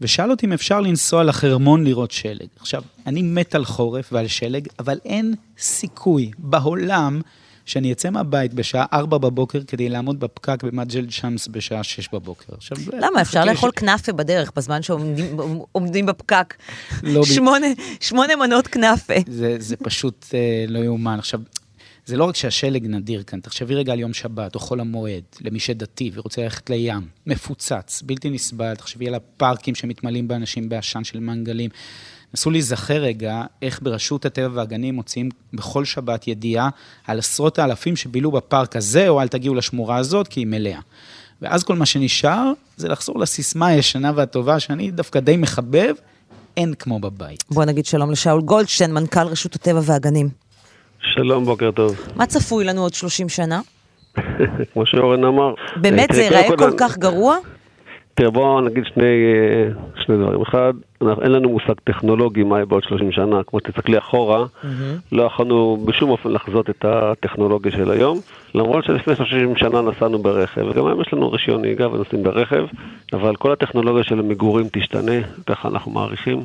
ושאל 0.00 0.30
אותי 0.30 0.46
אם 0.46 0.52
אפשר 0.52 0.80
לנסוע 0.80 1.24
לחרמון 1.24 1.84
לראות 1.84 2.10
שלג. 2.10 2.46
עכשיו, 2.60 2.82
אני 3.06 3.22
מת 3.22 3.54
על 3.54 3.64
חורף 3.64 4.12
ועל 4.12 4.26
שלג, 4.26 4.68
אבל 4.78 4.98
אין 5.04 5.34
סיכוי 5.58 6.30
בעולם 6.38 7.20
שאני 7.68 7.92
אצא 7.92 8.10
מהבית 8.10 8.54
בשעה 8.54 8.86
4 8.92 9.18
בבוקר 9.18 9.60
כדי 9.66 9.88
לעמוד 9.88 10.20
בפקק 10.20 10.64
במג'ל 10.64 11.10
שמס 11.10 11.48
בשעה 11.48 11.82
6 11.82 12.08
בבוקר. 12.12 12.52
עכשיו, 12.56 12.76
למה? 12.92 13.22
אפשר 13.22 13.44
לאכול 13.44 13.70
כנאפה 13.76 14.12
בדרך 14.12 14.52
בזמן 14.56 14.82
שעומדים 14.82 16.06
בפקק. 16.06 16.54
לא 17.02 17.24
שמונה, 17.24 17.66
שמונה 18.00 18.36
מנות 18.36 18.66
כנאפה. 18.66 19.14
זה, 19.26 19.56
זה 19.58 19.76
פשוט 19.76 20.26
אה, 20.34 20.64
לא 20.68 20.78
יאומן. 20.78 21.18
עכשיו, 21.18 21.40
זה 22.08 22.16
לא 22.16 22.24
רק 22.24 22.36
שהשלג 22.36 22.86
נדיר 22.86 23.22
כאן, 23.22 23.40
תחשבי 23.40 23.74
רגע 23.74 23.92
על 23.92 24.00
יום 24.00 24.12
שבת 24.12 24.54
או 24.54 24.60
חול 24.60 24.80
המועד, 24.80 25.22
למי 25.40 25.60
שדתי 25.60 26.10
ורוצה 26.14 26.42
ללכת 26.42 26.70
לים, 26.70 27.08
מפוצץ, 27.26 28.02
בלתי 28.06 28.30
נסבל, 28.30 28.74
תחשבי 28.74 29.08
על 29.08 29.14
הפארקים 29.14 29.74
שמתמלאים 29.74 30.28
באנשים 30.28 30.68
בעשן 30.68 31.04
של 31.04 31.20
מנגלים. 31.20 31.70
נסו 32.34 32.50
להיזכר 32.50 33.02
רגע 33.02 33.42
איך 33.62 33.82
ברשות 33.82 34.24
הטבע 34.24 34.48
והגנים 34.54 34.94
מוציאים 34.94 35.28
בכל 35.52 35.84
שבת 35.84 36.28
ידיעה 36.28 36.68
על 37.06 37.18
עשרות 37.18 37.58
האלפים 37.58 37.96
שבילו 37.96 38.30
בפארק 38.30 38.76
הזה, 38.76 39.08
או 39.08 39.20
אל 39.20 39.28
תגיעו 39.28 39.54
לשמורה 39.54 39.96
הזאת, 39.96 40.28
כי 40.28 40.40
היא 40.40 40.46
מלאה. 40.46 40.80
ואז 41.42 41.64
כל 41.64 41.76
מה 41.76 41.86
שנשאר 41.86 42.52
זה 42.76 42.88
לחזור 42.88 43.18
לסיסמה 43.18 43.66
הישנה 43.66 44.12
והטובה, 44.14 44.60
שאני 44.60 44.90
דווקא 44.90 45.20
די 45.20 45.36
מחבב, 45.36 45.94
אין 46.56 46.74
כמו 46.74 46.98
בבית. 46.98 47.44
בוא 47.50 47.64
נגיד 47.64 47.86
שלום 47.86 48.10
לשאול 48.10 48.42
גולדשטיין, 48.42 48.92
מנכ"ל 48.92 49.26
רשות 49.26 49.54
הטבע 49.54 49.80
והגנים. 49.84 50.47
שלום, 51.00 51.44
בוקר 51.44 51.70
טוב. 51.70 51.96
מה 52.16 52.26
צפוי 52.26 52.64
לנו 52.64 52.80
עוד 52.82 52.94
30 52.94 53.28
שנה? 53.28 53.60
כמו 54.72 54.86
שאורן 54.86 55.24
אמר. 55.24 55.54
באמת 55.76 56.10
אה, 56.10 56.16
זה 56.16 56.22
ייראה 56.22 56.56
כל 56.56 56.70
כך 56.78 56.98
גרוע? 56.98 57.36
תראה, 58.14 58.30
בואו 58.30 58.60
נגיד 58.60 58.84
שני, 58.94 59.04
אה, 59.04 59.68
שני 60.04 60.16
דברים. 60.16 60.42
אחד, 60.42 60.72
אנחנו- 61.02 61.22
אין 61.22 61.32
לנו 61.32 61.48
מושג 61.48 61.74
טכנולוגי 61.84 62.42
מה 62.42 62.56
יהיה 62.56 62.66
בעוד 62.66 62.82
30 62.84 63.12
שנה. 63.12 63.40
כמו 63.46 63.58
שתסתכלי 63.60 63.98
אחורה, 63.98 64.44
לא 65.12 65.22
יכולנו 65.22 65.82
בשום 65.84 66.10
אופן 66.10 66.30
לחזות 66.32 66.70
את 66.70 66.84
הטכנולוגיה 66.84 67.72
של 67.72 67.90
היום. 67.90 68.20
למרות 68.54 68.84
שלפני 68.84 69.16
30 69.16 69.56
שנה 69.56 69.82
נסענו 69.82 70.18
ברכב, 70.18 70.66
וגם 70.70 70.86
היום 70.86 71.00
יש 71.00 71.12
לנו 71.12 71.32
רישיון 71.32 71.60
נהיגה 71.60 71.88
ונוסעים 71.88 72.22
ברכב, 72.22 72.66
אבל 73.12 73.36
כל 73.36 73.52
הטכנולוגיה 73.52 74.04
של 74.04 74.18
המגורים 74.18 74.66
תשתנה, 74.72 75.12
ככה 75.46 75.68
אנחנו 75.68 75.90
מעריכים. 75.90 76.42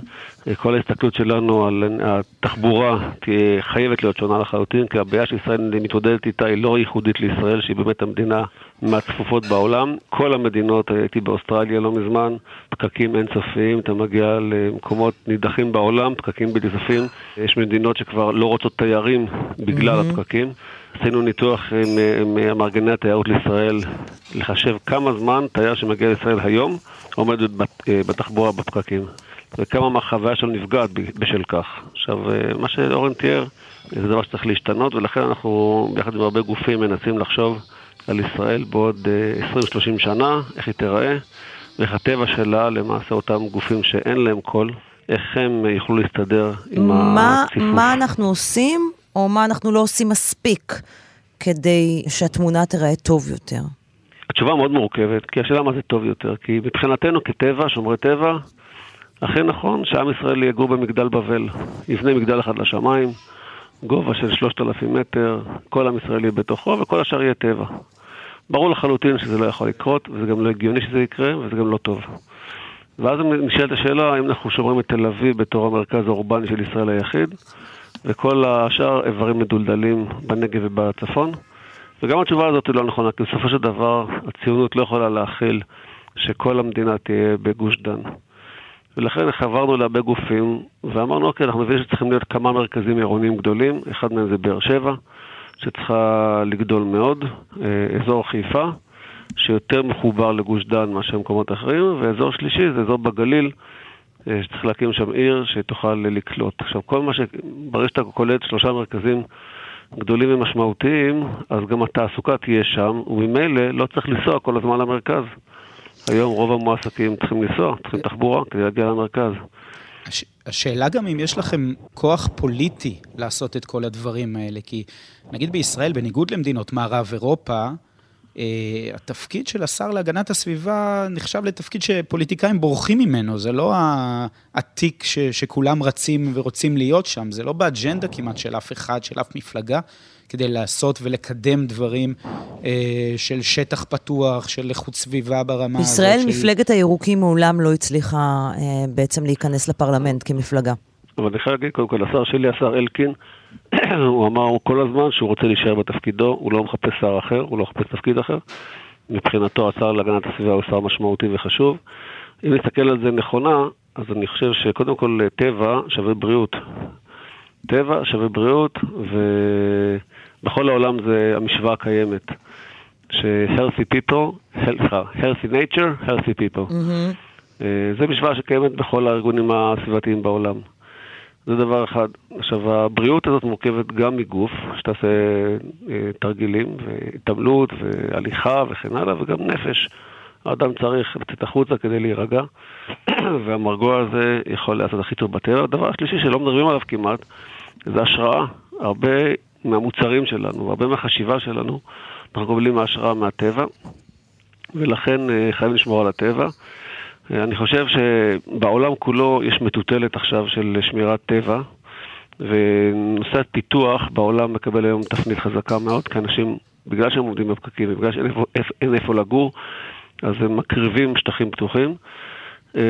כל 0.58 0.76
ההסתכלות 0.76 1.13
שלנו 1.13 1.68
על 1.68 1.84
התחבורה 2.02 3.10
תהיה 3.20 3.62
חייבת 3.62 4.04
להיות 4.04 4.18
שונה 4.18 4.39
לחלוטין, 4.39 4.88
כי 4.88 5.00
הבעיה 5.00 5.26
שישראל 5.26 5.72
מתמודדת 5.82 6.26
איתה 6.26 6.46
היא 6.46 6.63
לא 6.63 6.80
ייחודית 6.80 7.20
לישראל, 7.20 7.62
שהיא 7.62 7.76
באמת 7.76 8.02
המדינה 8.02 8.44
מהצפופות 8.82 9.46
בעולם. 9.46 9.96
כל 10.10 10.34
המדינות, 10.34 10.92
הייתי 10.92 11.22
באוסטרליה 11.22 11.80
לא 11.80 11.92
מזמן, 11.92 12.34
פקקים 12.70 13.16
אינסופיים, 13.16 13.80
אתה 13.80 13.94
מגיע 13.94 14.39
למקומות 14.42 15.13
נידחים 15.28 15.72
בעולם, 15.72 16.16
פקקים 16.16 16.54
בלתי 16.54 16.68
סופיים. 16.70 17.04
יש 17.38 17.58
מדינות 17.58 17.98
שכבר 17.98 18.32
לא 18.32 18.46
רוצות 18.46 18.78
תיירים 18.78 19.26
בגלל 19.60 20.00
הפקקים. 20.00 20.54
עשינו 20.99 21.21
ניתוח 21.21 21.62
עם, 21.73 21.97
עם 22.21 22.58
מארגני 22.58 22.91
התיירות 22.91 23.27
לישראל, 23.27 23.79
לחשב 24.36 24.75
כמה 24.86 25.13
זמן 25.13 25.45
תייר 25.51 25.75
שמגיע 25.75 26.10
לישראל 26.10 26.39
היום 26.39 26.77
עומד 27.15 27.41
אה, 27.41 28.01
בתחבורה 28.08 28.51
בפקקים. 28.51 29.06
וכמה 29.58 29.89
מהחוויה 29.89 30.36
שלו 30.36 30.49
נפגעת 30.49 30.89
בשל 30.93 31.43
כך. 31.47 31.65
עכשיו, 31.91 32.32
אה, 32.32 32.53
מה 32.60 32.69
שאורן 32.69 33.13
תיאר, 33.13 33.45
זה 33.89 34.08
דבר 34.08 34.23
שצריך 34.23 34.45
להשתנות, 34.45 34.95
ולכן 34.95 35.21
אנחנו, 35.21 35.91
ביחד 35.95 36.15
עם 36.15 36.21
הרבה 36.21 36.41
גופים, 36.41 36.79
מנסים 36.79 37.19
לחשוב 37.19 37.62
על 38.08 38.19
ישראל 38.19 38.63
בעוד 38.63 39.08
אה, 39.08 39.60
20-30 39.97 39.99
שנה, 39.99 40.41
איך 40.58 40.67
היא 40.67 40.75
תיראה, 40.75 41.17
ואיך 41.79 41.93
הטבע 41.93 42.27
שלה, 42.27 42.69
למעשה 42.69 43.15
אותם 43.15 43.47
גופים 43.51 43.84
שאין 43.84 44.17
להם 44.17 44.41
קול, 44.41 44.71
איך 45.10 45.21
הם 45.36 45.65
אה, 45.65 45.71
יוכלו 45.71 45.97
להסתדר 45.97 46.53
עם 46.71 46.88
מה, 46.88 47.43
הציפוף. 47.43 47.63
מה 47.63 47.93
אנחנו 47.93 48.25
עושים, 48.25 48.91
או 49.15 49.30
מה 49.30 49.45
אנחנו 49.45 49.71
לא 49.71 49.80
עושים 49.80 50.10
מספיק, 50.10 50.73
כדי 51.39 52.04
שהתמונה 52.10 52.65
תיראה 52.65 52.95
טוב 52.95 53.32
יותר? 53.32 53.62
התשובה 54.30 54.56
מאוד 54.56 54.71
מורכבת, 54.71 55.26
כי 55.26 55.39
השאלה 55.39 55.62
מה 55.62 55.73
זה 55.73 55.82
טוב 55.82 56.06
יותר. 56.06 56.36
כי 56.36 56.60
מבחינתנו 56.63 57.23
כטבע, 57.23 57.69
שומרי 57.69 57.97
טבע, 57.97 58.38
הכי 59.21 59.43
נכון 59.43 59.86
שעם 59.86 60.12
ישראל 60.12 60.43
יגור 60.43 60.67
במגדל 60.67 61.08
בבל. 61.08 61.47
יבנה 61.88 62.13
מגדל 62.13 62.39
אחד 62.39 62.60
לשמיים, 62.60 63.10
גובה 63.84 64.13
של 64.13 64.34
3,000 64.34 64.93
מטר, 64.93 65.41
כל 65.69 65.88
עם 65.88 65.97
ישראל 65.97 66.19
יהיה 66.19 66.32
בתוכו 66.32 66.78
וכל 66.82 67.02
השאר 67.02 67.21
יהיה 67.21 67.34
טבע. 67.34 67.65
ברור 68.49 68.69
לחלוטין 68.69 69.17
שזה 69.17 69.38
לא 69.38 69.45
יכול 69.45 69.69
לקרות, 69.69 70.10
וזה 70.10 70.26
גם 70.26 70.45
לא 70.45 70.49
הגיוני 70.49 70.82
שזה 70.82 70.99
יקרה, 70.99 71.38
וזה 71.38 71.56
גם 71.56 71.71
לא 71.71 71.78
טוב. 71.78 72.02
ואז 72.99 73.19
נשאלת 73.19 73.71
השאלה 73.71 74.13
האם 74.13 74.30
אנחנו 74.30 74.52
שומרים 74.52 74.80
את 74.80 74.88
תל 74.88 75.06
אביב 75.06 75.38
בתור 75.38 75.67
המרכז 75.67 76.08
האורבני 76.08 76.47
של 76.47 76.62
ישראל 76.62 76.89
היחיד, 76.89 77.36
וכל 78.06 78.44
השאר 78.46 79.06
איברים 79.06 79.39
מדולדלים 79.39 80.06
בנגב 80.28 80.62
ובצפון. 80.63 81.32
וגם 82.04 82.20
התשובה 82.20 82.48
הזאת 82.48 82.68
היא 82.68 82.76
לא 82.76 82.84
נכונה, 82.84 83.12
כי 83.12 83.24
בסופו 83.24 83.50
של 83.50 83.58
דבר 83.58 84.06
הציונות 84.28 84.76
לא 84.76 84.84
יכולה 84.84 85.10
להכיל 85.10 85.62
שכל 86.16 86.60
המדינה 86.60 86.98
תהיה 86.98 87.38
בגוש 87.38 87.78
דן. 87.82 88.02
ולכן 88.98 89.32
חברנו 89.32 89.78
להרבה 89.78 90.02
גופים, 90.02 90.60
ואמרנו, 90.84 91.28
אוקיי, 91.28 91.46
אנחנו 91.46 91.62
מבינים 91.62 91.84
שצריכים 91.84 92.10
להיות 92.12 92.24
כמה 92.24 92.52
מרכזים 92.52 92.98
עירוניים 92.98 93.36
גדולים, 93.38 93.80
אחד 93.92 94.13
מהם 94.13 94.30
זה 94.30 94.38
באר 94.38 94.60
שבע, 94.60 94.94
שצריכה 95.58 96.44
לגדול 96.46 96.84
מאוד, 96.84 97.26
אה, 97.62 98.02
אזור 98.02 98.30
חיפה, 98.30 98.70
שיותר 99.36 99.84
מחובר 99.84 100.32
לגוש 100.32 100.66
דן 100.66 100.89
מאשר 100.94 101.18
מקומות 101.20 101.52
אחרים, 101.52 101.84
ואזור 102.02 102.32
שלישי 102.32 102.72
זה 102.76 102.82
אזור 102.82 102.98
בגליל, 102.98 103.52
שצריך 104.23 104.65
להקים 104.65 104.93
שם 104.93 105.12
עיר 105.12 105.45
שתוכל 105.45 105.93
לקלוט. 105.93 106.53
עכשיו, 106.59 106.81
כל 106.86 107.01
מה 107.01 107.13
ש... 107.13 107.19
ברגע 107.43 107.88
שאתה 107.88 108.03
קולט 108.03 108.41
שלושה 108.49 108.71
מרכזים 108.71 109.23
גדולים 109.99 110.33
ומשמעותיים, 110.33 111.23
אז 111.49 111.59
גם 111.69 111.83
התעסוקה 111.83 112.38
תהיה 112.38 112.63
שם, 112.63 113.01
וממילא 113.07 113.71
לא 113.71 113.88
צריך 113.93 114.09
לנסוע 114.09 114.39
כל 114.39 114.57
הזמן 114.57 114.79
למרכז. 114.79 115.23
היום 116.09 116.33
רוב 116.33 116.51
המועסקים 116.51 117.15
צריכים 117.15 117.43
לנסוע, 117.43 117.75
צריכים 117.81 118.01
תחבורה 118.01 118.45
כדי 118.51 118.62
להגיע 118.62 118.86
למרכז. 118.86 119.31
הש... 120.05 120.25
השאלה 120.45 120.89
גם 120.89 121.07
אם 121.07 121.19
יש 121.19 121.38
לכם 121.38 121.73
כוח 121.93 122.29
פוליטי 122.36 122.99
לעשות 123.17 123.57
את 123.57 123.65
כל 123.65 123.83
הדברים 123.83 124.36
האלה, 124.36 124.59
כי 124.63 124.83
נגיד 125.31 125.51
בישראל, 125.51 125.93
בניגוד 125.93 126.31
למדינות 126.31 126.73
מערב 126.73 127.09
אירופה, 127.13 127.53
אה, 127.53 127.71
התפקיד 128.93 129.48
של 129.48 129.63
השר 129.63 129.89
להגנת 129.91 130.30
הסביבה 130.30 131.08
נחשב 131.10 131.46
לתפקיד 131.46 131.82
שפוליטיקאים 131.82 132.62
בורחים 132.62 132.98
ממנו, 132.98 133.38
זה 133.38 133.52
לא 133.52 133.74
התיק 134.56 135.04
ש, 135.04 135.19
שכולם 135.19 135.84
רצים 135.84 136.32
ורוצים 136.36 136.78
להיות 136.78 137.06
שם, 137.06 137.32
זה 137.32 137.43
לא 137.43 137.54
באג'נדה 137.54 138.08
כמעט 138.08 138.38
של 138.38 138.56
אף 138.58 138.72
אחד, 138.72 139.04
של 139.04 139.19
אף 139.19 139.36
מפלגה, 139.36 139.80
כדי 140.30 140.48
לעשות 140.48 141.00
ולקדם 141.02 141.65
דברים 141.67 142.13
אה, 142.65 142.72
של 143.17 143.41
שטח 143.41 143.84
פתוח, 143.84 144.48
של 144.48 144.69
איכות 144.69 144.96
סביבה 144.96 145.43
ברמה 145.43 145.80
בישראל 145.80 146.19
הזאת. 146.19 146.32
של- 146.32 146.39
מפלגת 146.39 146.69
הירוקים 146.69 147.19
מעולם 147.19 147.62
לא 147.62 147.74
הצליחה 147.74 148.17
אה, 148.17 148.62
בעצם 148.96 149.26
להיכנס 149.26 149.67
לפרלמנט 149.69 150.22
כמפלגה. 150.26 150.74
אבל 151.17 151.28
אני 151.28 151.39
חייב 151.39 151.56
להגיד, 151.56 151.72
קודם 151.72 151.88
כל, 151.88 152.04
השר 152.10 152.24
שלי, 152.24 152.50
השר 152.50 152.78
אלקין, 152.80 153.13
הוא 154.08 154.28
אמר 154.28 154.58
כל 154.63 154.82
הזמן 154.82 155.12
שהוא 155.12 155.30
רוצה 155.30 155.48
להישאר 155.48 155.76
בתפקידו, 155.76 156.38
הוא 156.39 156.54
לא 156.54 156.63
מחפש 156.63 156.94
שר 157.00 157.20
אחר, 157.20 157.39
הוא 157.39 157.58
לא 157.58 157.63
מחפש 157.63 157.88
תפקיד 157.92 158.18
אחר. 158.18 158.38
מבחינתו 159.10 159.70
השר 159.70 159.92
להגנת 159.92 160.26
הסביבה 160.26 160.54
הוא 160.54 160.63
שר 160.70 160.80
משמעותי 160.80 161.26
וחשוב. 161.34 161.78
אם 162.44 162.54
נסתכל 162.54 162.89
על 162.89 163.00
זה 163.04 163.12
נכונה, 163.12 163.68
אז 163.96 164.06
אני 164.12 164.28
חושב 164.28 164.54
שקודם 164.54 164.96
כל 164.96 165.20
טבע 165.36 165.82
שווה 165.88 166.13
בריאות. 166.13 166.56
טבע 167.68 168.00
שווה 168.04 168.28
בריאות, 168.28 168.80
ובכל 170.44 170.70
העולם 170.70 170.98
זה 171.06 171.34
המשוואה 171.36 171.74
הקיימת. 171.74 172.32
ש-healthy 173.10 173.86
people, 173.96 174.56
health, 174.56 174.94
healthy 175.16 175.48
nature, 175.52 176.08
healthy 176.08 176.34
people. 176.42 176.74
אה, 177.62 177.94
זו 177.98 178.08
משוואה 178.08 178.36
שקיימת 178.36 178.72
בכל 178.72 179.08
הארגונים 179.08 179.52
הסביבתיים 179.52 180.24
בעולם. 180.24 180.56
זה 181.45 181.56
דבר 181.56 181.84
אחד. 181.84 182.08
עכשיו, 182.39 182.73
הבריאות 182.73 183.27
הזאת 183.27 183.43
מורכבת 183.43 183.91
גם 183.91 184.17
מגוף, 184.17 184.51
שתעשה 184.77 185.08
אה, 185.89 186.12
תרגילים, 186.19 186.67
והתעמלות, 186.86 187.69
והליכה 187.79 188.63
וכן 188.69 188.95
הלאה, 188.95 189.21
וגם 189.21 189.38
נפש. 189.39 189.89
האדם 190.45 190.73
צריך 190.82 191.17
לצאת 191.17 191.43
החוצה 191.43 191.77
כדי 191.77 191.99
להירגע, 191.99 192.41
והמרגוע 193.45 193.99
הזה 193.99 194.41
יכול 194.49 194.77
לעשות 194.77 194.99
הכי 194.99 195.15
טוב 195.15 195.32
בטבע. 195.32 195.63
הדבר 195.63 195.89
השלישי 195.89 196.19
שלא 196.23 196.39
מדברים 196.39 196.67
עליו 196.67 196.82
כמעט, 196.88 197.25
זה 197.86 198.01
השראה. 198.01 198.45
הרבה 198.79 199.10
מהמוצרים 199.65 200.25
שלנו, 200.25 200.69
הרבה 200.69 200.88
מהחשיבה 200.88 201.39
שלנו, 201.39 201.79
אנחנו 202.25 202.47
קובלים 202.47 202.75
מהשראה 202.75 203.13
מהטבע, 203.13 203.65
ולכן 204.75 205.29
אה, 205.29 205.49
חייבים 205.51 205.75
לשמור 205.75 206.01
על 206.01 206.08
הטבע. 206.08 206.47
אני 207.31 207.55
חושב 207.55 207.86
שבעולם 207.88 208.95
כולו 208.99 209.41
יש 209.43 209.62
מטוטלת 209.62 210.15
עכשיו 210.15 210.47
של 210.47 210.77
שמירת 210.81 211.19
טבע, 211.25 211.62
ונושא 212.39 213.39
הפיתוח 213.39 214.01
בעולם 214.12 214.53
מקבל 214.53 214.86
היום 214.86 215.01
תפנית 215.03 215.39
חזקה 215.39 215.79
מאוד, 215.79 216.07
כי 216.07 216.19
אנשים, 216.19 216.57
בגלל 216.88 217.09
שהם 217.09 217.23
עומדים 217.23 217.47
בפקקים 217.47 217.89
ובגלל 217.91 218.12
שאין 218.12 218.25
איפה, 218.25 218.45
אין 218.81 218.95
איפה 218.95 219.15
לגור, 219.15 219.51
אז 220.23 220.36
הם 220.39 220.57
מקריבים 220.57 221.15
שטחים 221.17 221.51
פתוחים. 221.51 221.95
אה, 222.77 222.81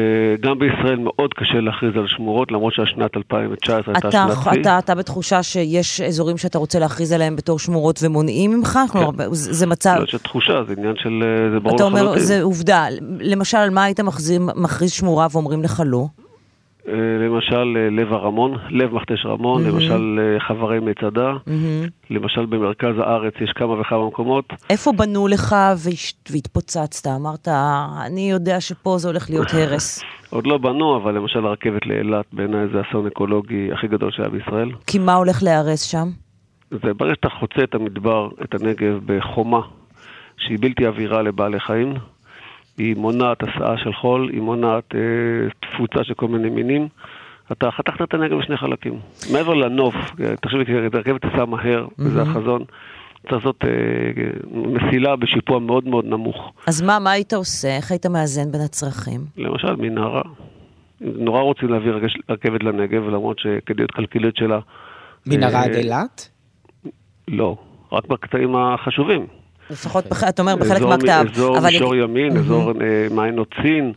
גם 0.42 0.60
בישראל 0.60 1.00
מאוד 1.00 1.34
קשה 1.34 1.60
להכריז 1.60 1.96
על 1.96 2.08
שמורות, 2.08 2.52
למרות 2.52 2.74
שהשנת 2.74 3.18
2019 3.18 3.94
הייתה 3.94 4.12
שנת 4.12 4.54
שיא. 4.54 4.62
אתה, 4.62 4.80
אתה 4.80 4.96
בתחושה 4.96 5.44
שיש 5.44 6.02
אזורים 6.02 6.38
שאתה 6.38 6.58
רוצה 6.58 6.80
להכריז 6.80 7.12
עליהם 7.12 7.36
בתור 7.36 7.60
שמורות 7.60 8.00
ומונעים 8.04 8.52
ממך? 8.52 8.70
כן. 8.74 8.88
כלומר, 8.88 9.34
זה, 9.34 9.54
זה 9.54 9.68
מצב... 9.68 9.96
זה 10.12 10.20
תחושה, 10.20 10.64
זה 10.68 10.74
עניין 10.78 10.96
של... 10.96 11.24
אה, 11.24 11.52
זה 11.54 11.60
ברור 11.60 11.76
לחלוטין. 11.76 11.98
אתה 11.98 12.10
אומר, 12.10 12.20
זה 12.20 12.42
עובדה. 12.42 12.86
למשל, 13.20 13.58
על 13.58 13.70
מה 13.70 13.84
היית 13.84 14.00
מכריז, 14.00 14.32
מכריז 14.56 14.92
שמורה 14.92 15.28
ואומרים 15.32 15.64
לך 15.64 15.84
לא? 15.86 16.06
אה, 16.88 16.94
למשל 17.20 17.78
אה, 17.78 17.90
לב 17.90 18.14
הרמון, 18.14 18.58
לב 18.70 18.94
מכתש 18.94 19.26
רמון, 19.26 19.66
mm-hmm. 19.66 19.70
למשל 19.70 20.20
אה, 20.20 20.40
חברי 20.40 20.80
מצדה, 20.80 21.32
mm-hmm. 21.32 21.90
למשל 22.10 22.46
במרכז 22.46 23.00
הארץ 23.00 23.34
יש 23.42 23.52
כמה 23.56 23.82
וכמה 23.82 24.08
מקומות. 24.08 24.46
איפה 24.70 24.92
בנו 24.92 25.28
לך 25.28 25.56
והתפוצצת? 26.32 27.08
אמרת, 27.16 27.48
אני 28.06 28.32
יודע 28.32 28.62
שפה 28.62 28.98
זה 28.98 29.08
הולך 29.08 29.30
להיות 29.30 29.48
הרס. 29.60 30.04
עוד 30.30 30.48
לא 30.48 30.58
בנו, 30.58 30.98
אבל 30.98 31.16
למשל 31.16 31.46
הרכבת 31.46 31.86
לאילת 31.86 32.26
בעיניי 32.34 32.68
זה 32.74 32.82
אסון 32.82 33.08
אקולוגי 33.08 33.70
הכי 33.74 33.88
גדול 33.88 34.12
שהיה 34.12 34.30
בישראל. 34.30 34.72
כי 34.88 35.00
מה 35.00 35.14
הולך 35.14 35.44
להיהרס 35.44 35.82
שם? 35.82 36.08
זה 36.72 36.94
ברגע 36.94 37.14
שאתה 37.16 37.30
חוצה 37.30 37.64
את 37.64 37.76
המדבר, 37.76 38.30
את 38.44 38.62
הנגב, 38.62 39.00
בחומה 39.06 39.62
שהיא 40.38 40.58
בלתי 40.62 40.86
עבירה 40.86 41.22
לבעלי 41.22 41.60
חיים. 41.60 41.94
היא 42.78 42.96
מונעת 42.96 43.44
הסעה 43.44 43.78
של 43.78 43.94
חול, 43.94 44.30
היא 44.34 44.42
מונעת 44.42 44.96
אה, 44.96 45.00
תפוצה 45.60 46.04
של 46.04 46.14
כל 46.14 46.28
מיני 46.28 46.50
מינים. 46.50 46.88
אתה 47.52 47.72
חתכת 47.72 48.02
את 48.02 48.14
הנגב 48.14 48.38
בשני 48.38 48.58
חלקים. 48.58 49.00
מעבר 49.34 49.54
לנוף, 49.54 49.96
תחשבי, 50.42 50.88
את 50.88 50.96
הרכבת 50.96 51.22
תיסע 51.22 51.46
מהר, 51.46 51.86
mm-hmm. 51.86 52.02
וזה 52.02 52.22
החזון. 52.22 52.64
צריך 53.22 53.34
לעשות 53.34 53.64
אה, 53.66 53.70
מסילה 54.52 55.16
בשיפוע 55.16 55.60
מאוד 55.60 55.88
מאוד 55.88 56.06
נמוך. 56.06 56.54
אז 56.68 56.82
מה, 56.82 57.00
מה 57.00 57.12
היית 57.12 57.34
עושה? 57.34 57.68
איך 57.78 57.92
היית 57.92 58.06
מאזן 58.06 58.52
בין 58.52 58.62
הצרכים? 58.62 59.22
למשל, 59.38 59.76
מנהרה. 59.76 60.22
נורא 61.02 61.42
רוצים 61.42 61.70
להביא 61.70 61.92
רכבת 62.30 62.64
לנגב, 62.64 63.04
למרות 63.10 63.40
שכדאיות 63.40 63.92
כלכלית 63.92 64.36
שלה... 64.36 64.60
מנהרה 65.28 65.60
אה, 65.60 65.64
עד 65.64 65.76
אילת? 65.76 66.30
לא, 67.28 67.58
רק 67.92 68.08
בקטעים 68.08 68.56
החשובים. 68.56 69.28
לפחות, 69.74 70.06
בח... 70.06 70.24
אתה 70.24 70.42
אומר, 70.42 70.56
בחלק 70.56 70.82
מהכתב. 70.82 71.26
אזור 71.34 71.60
מישור 71.60 71.96
ימין, 71.96 72.38
אזור 72.38 72.72
אה, 72.82 73.08
מעין 73.12 73.38
עוצין, 73.38 73.94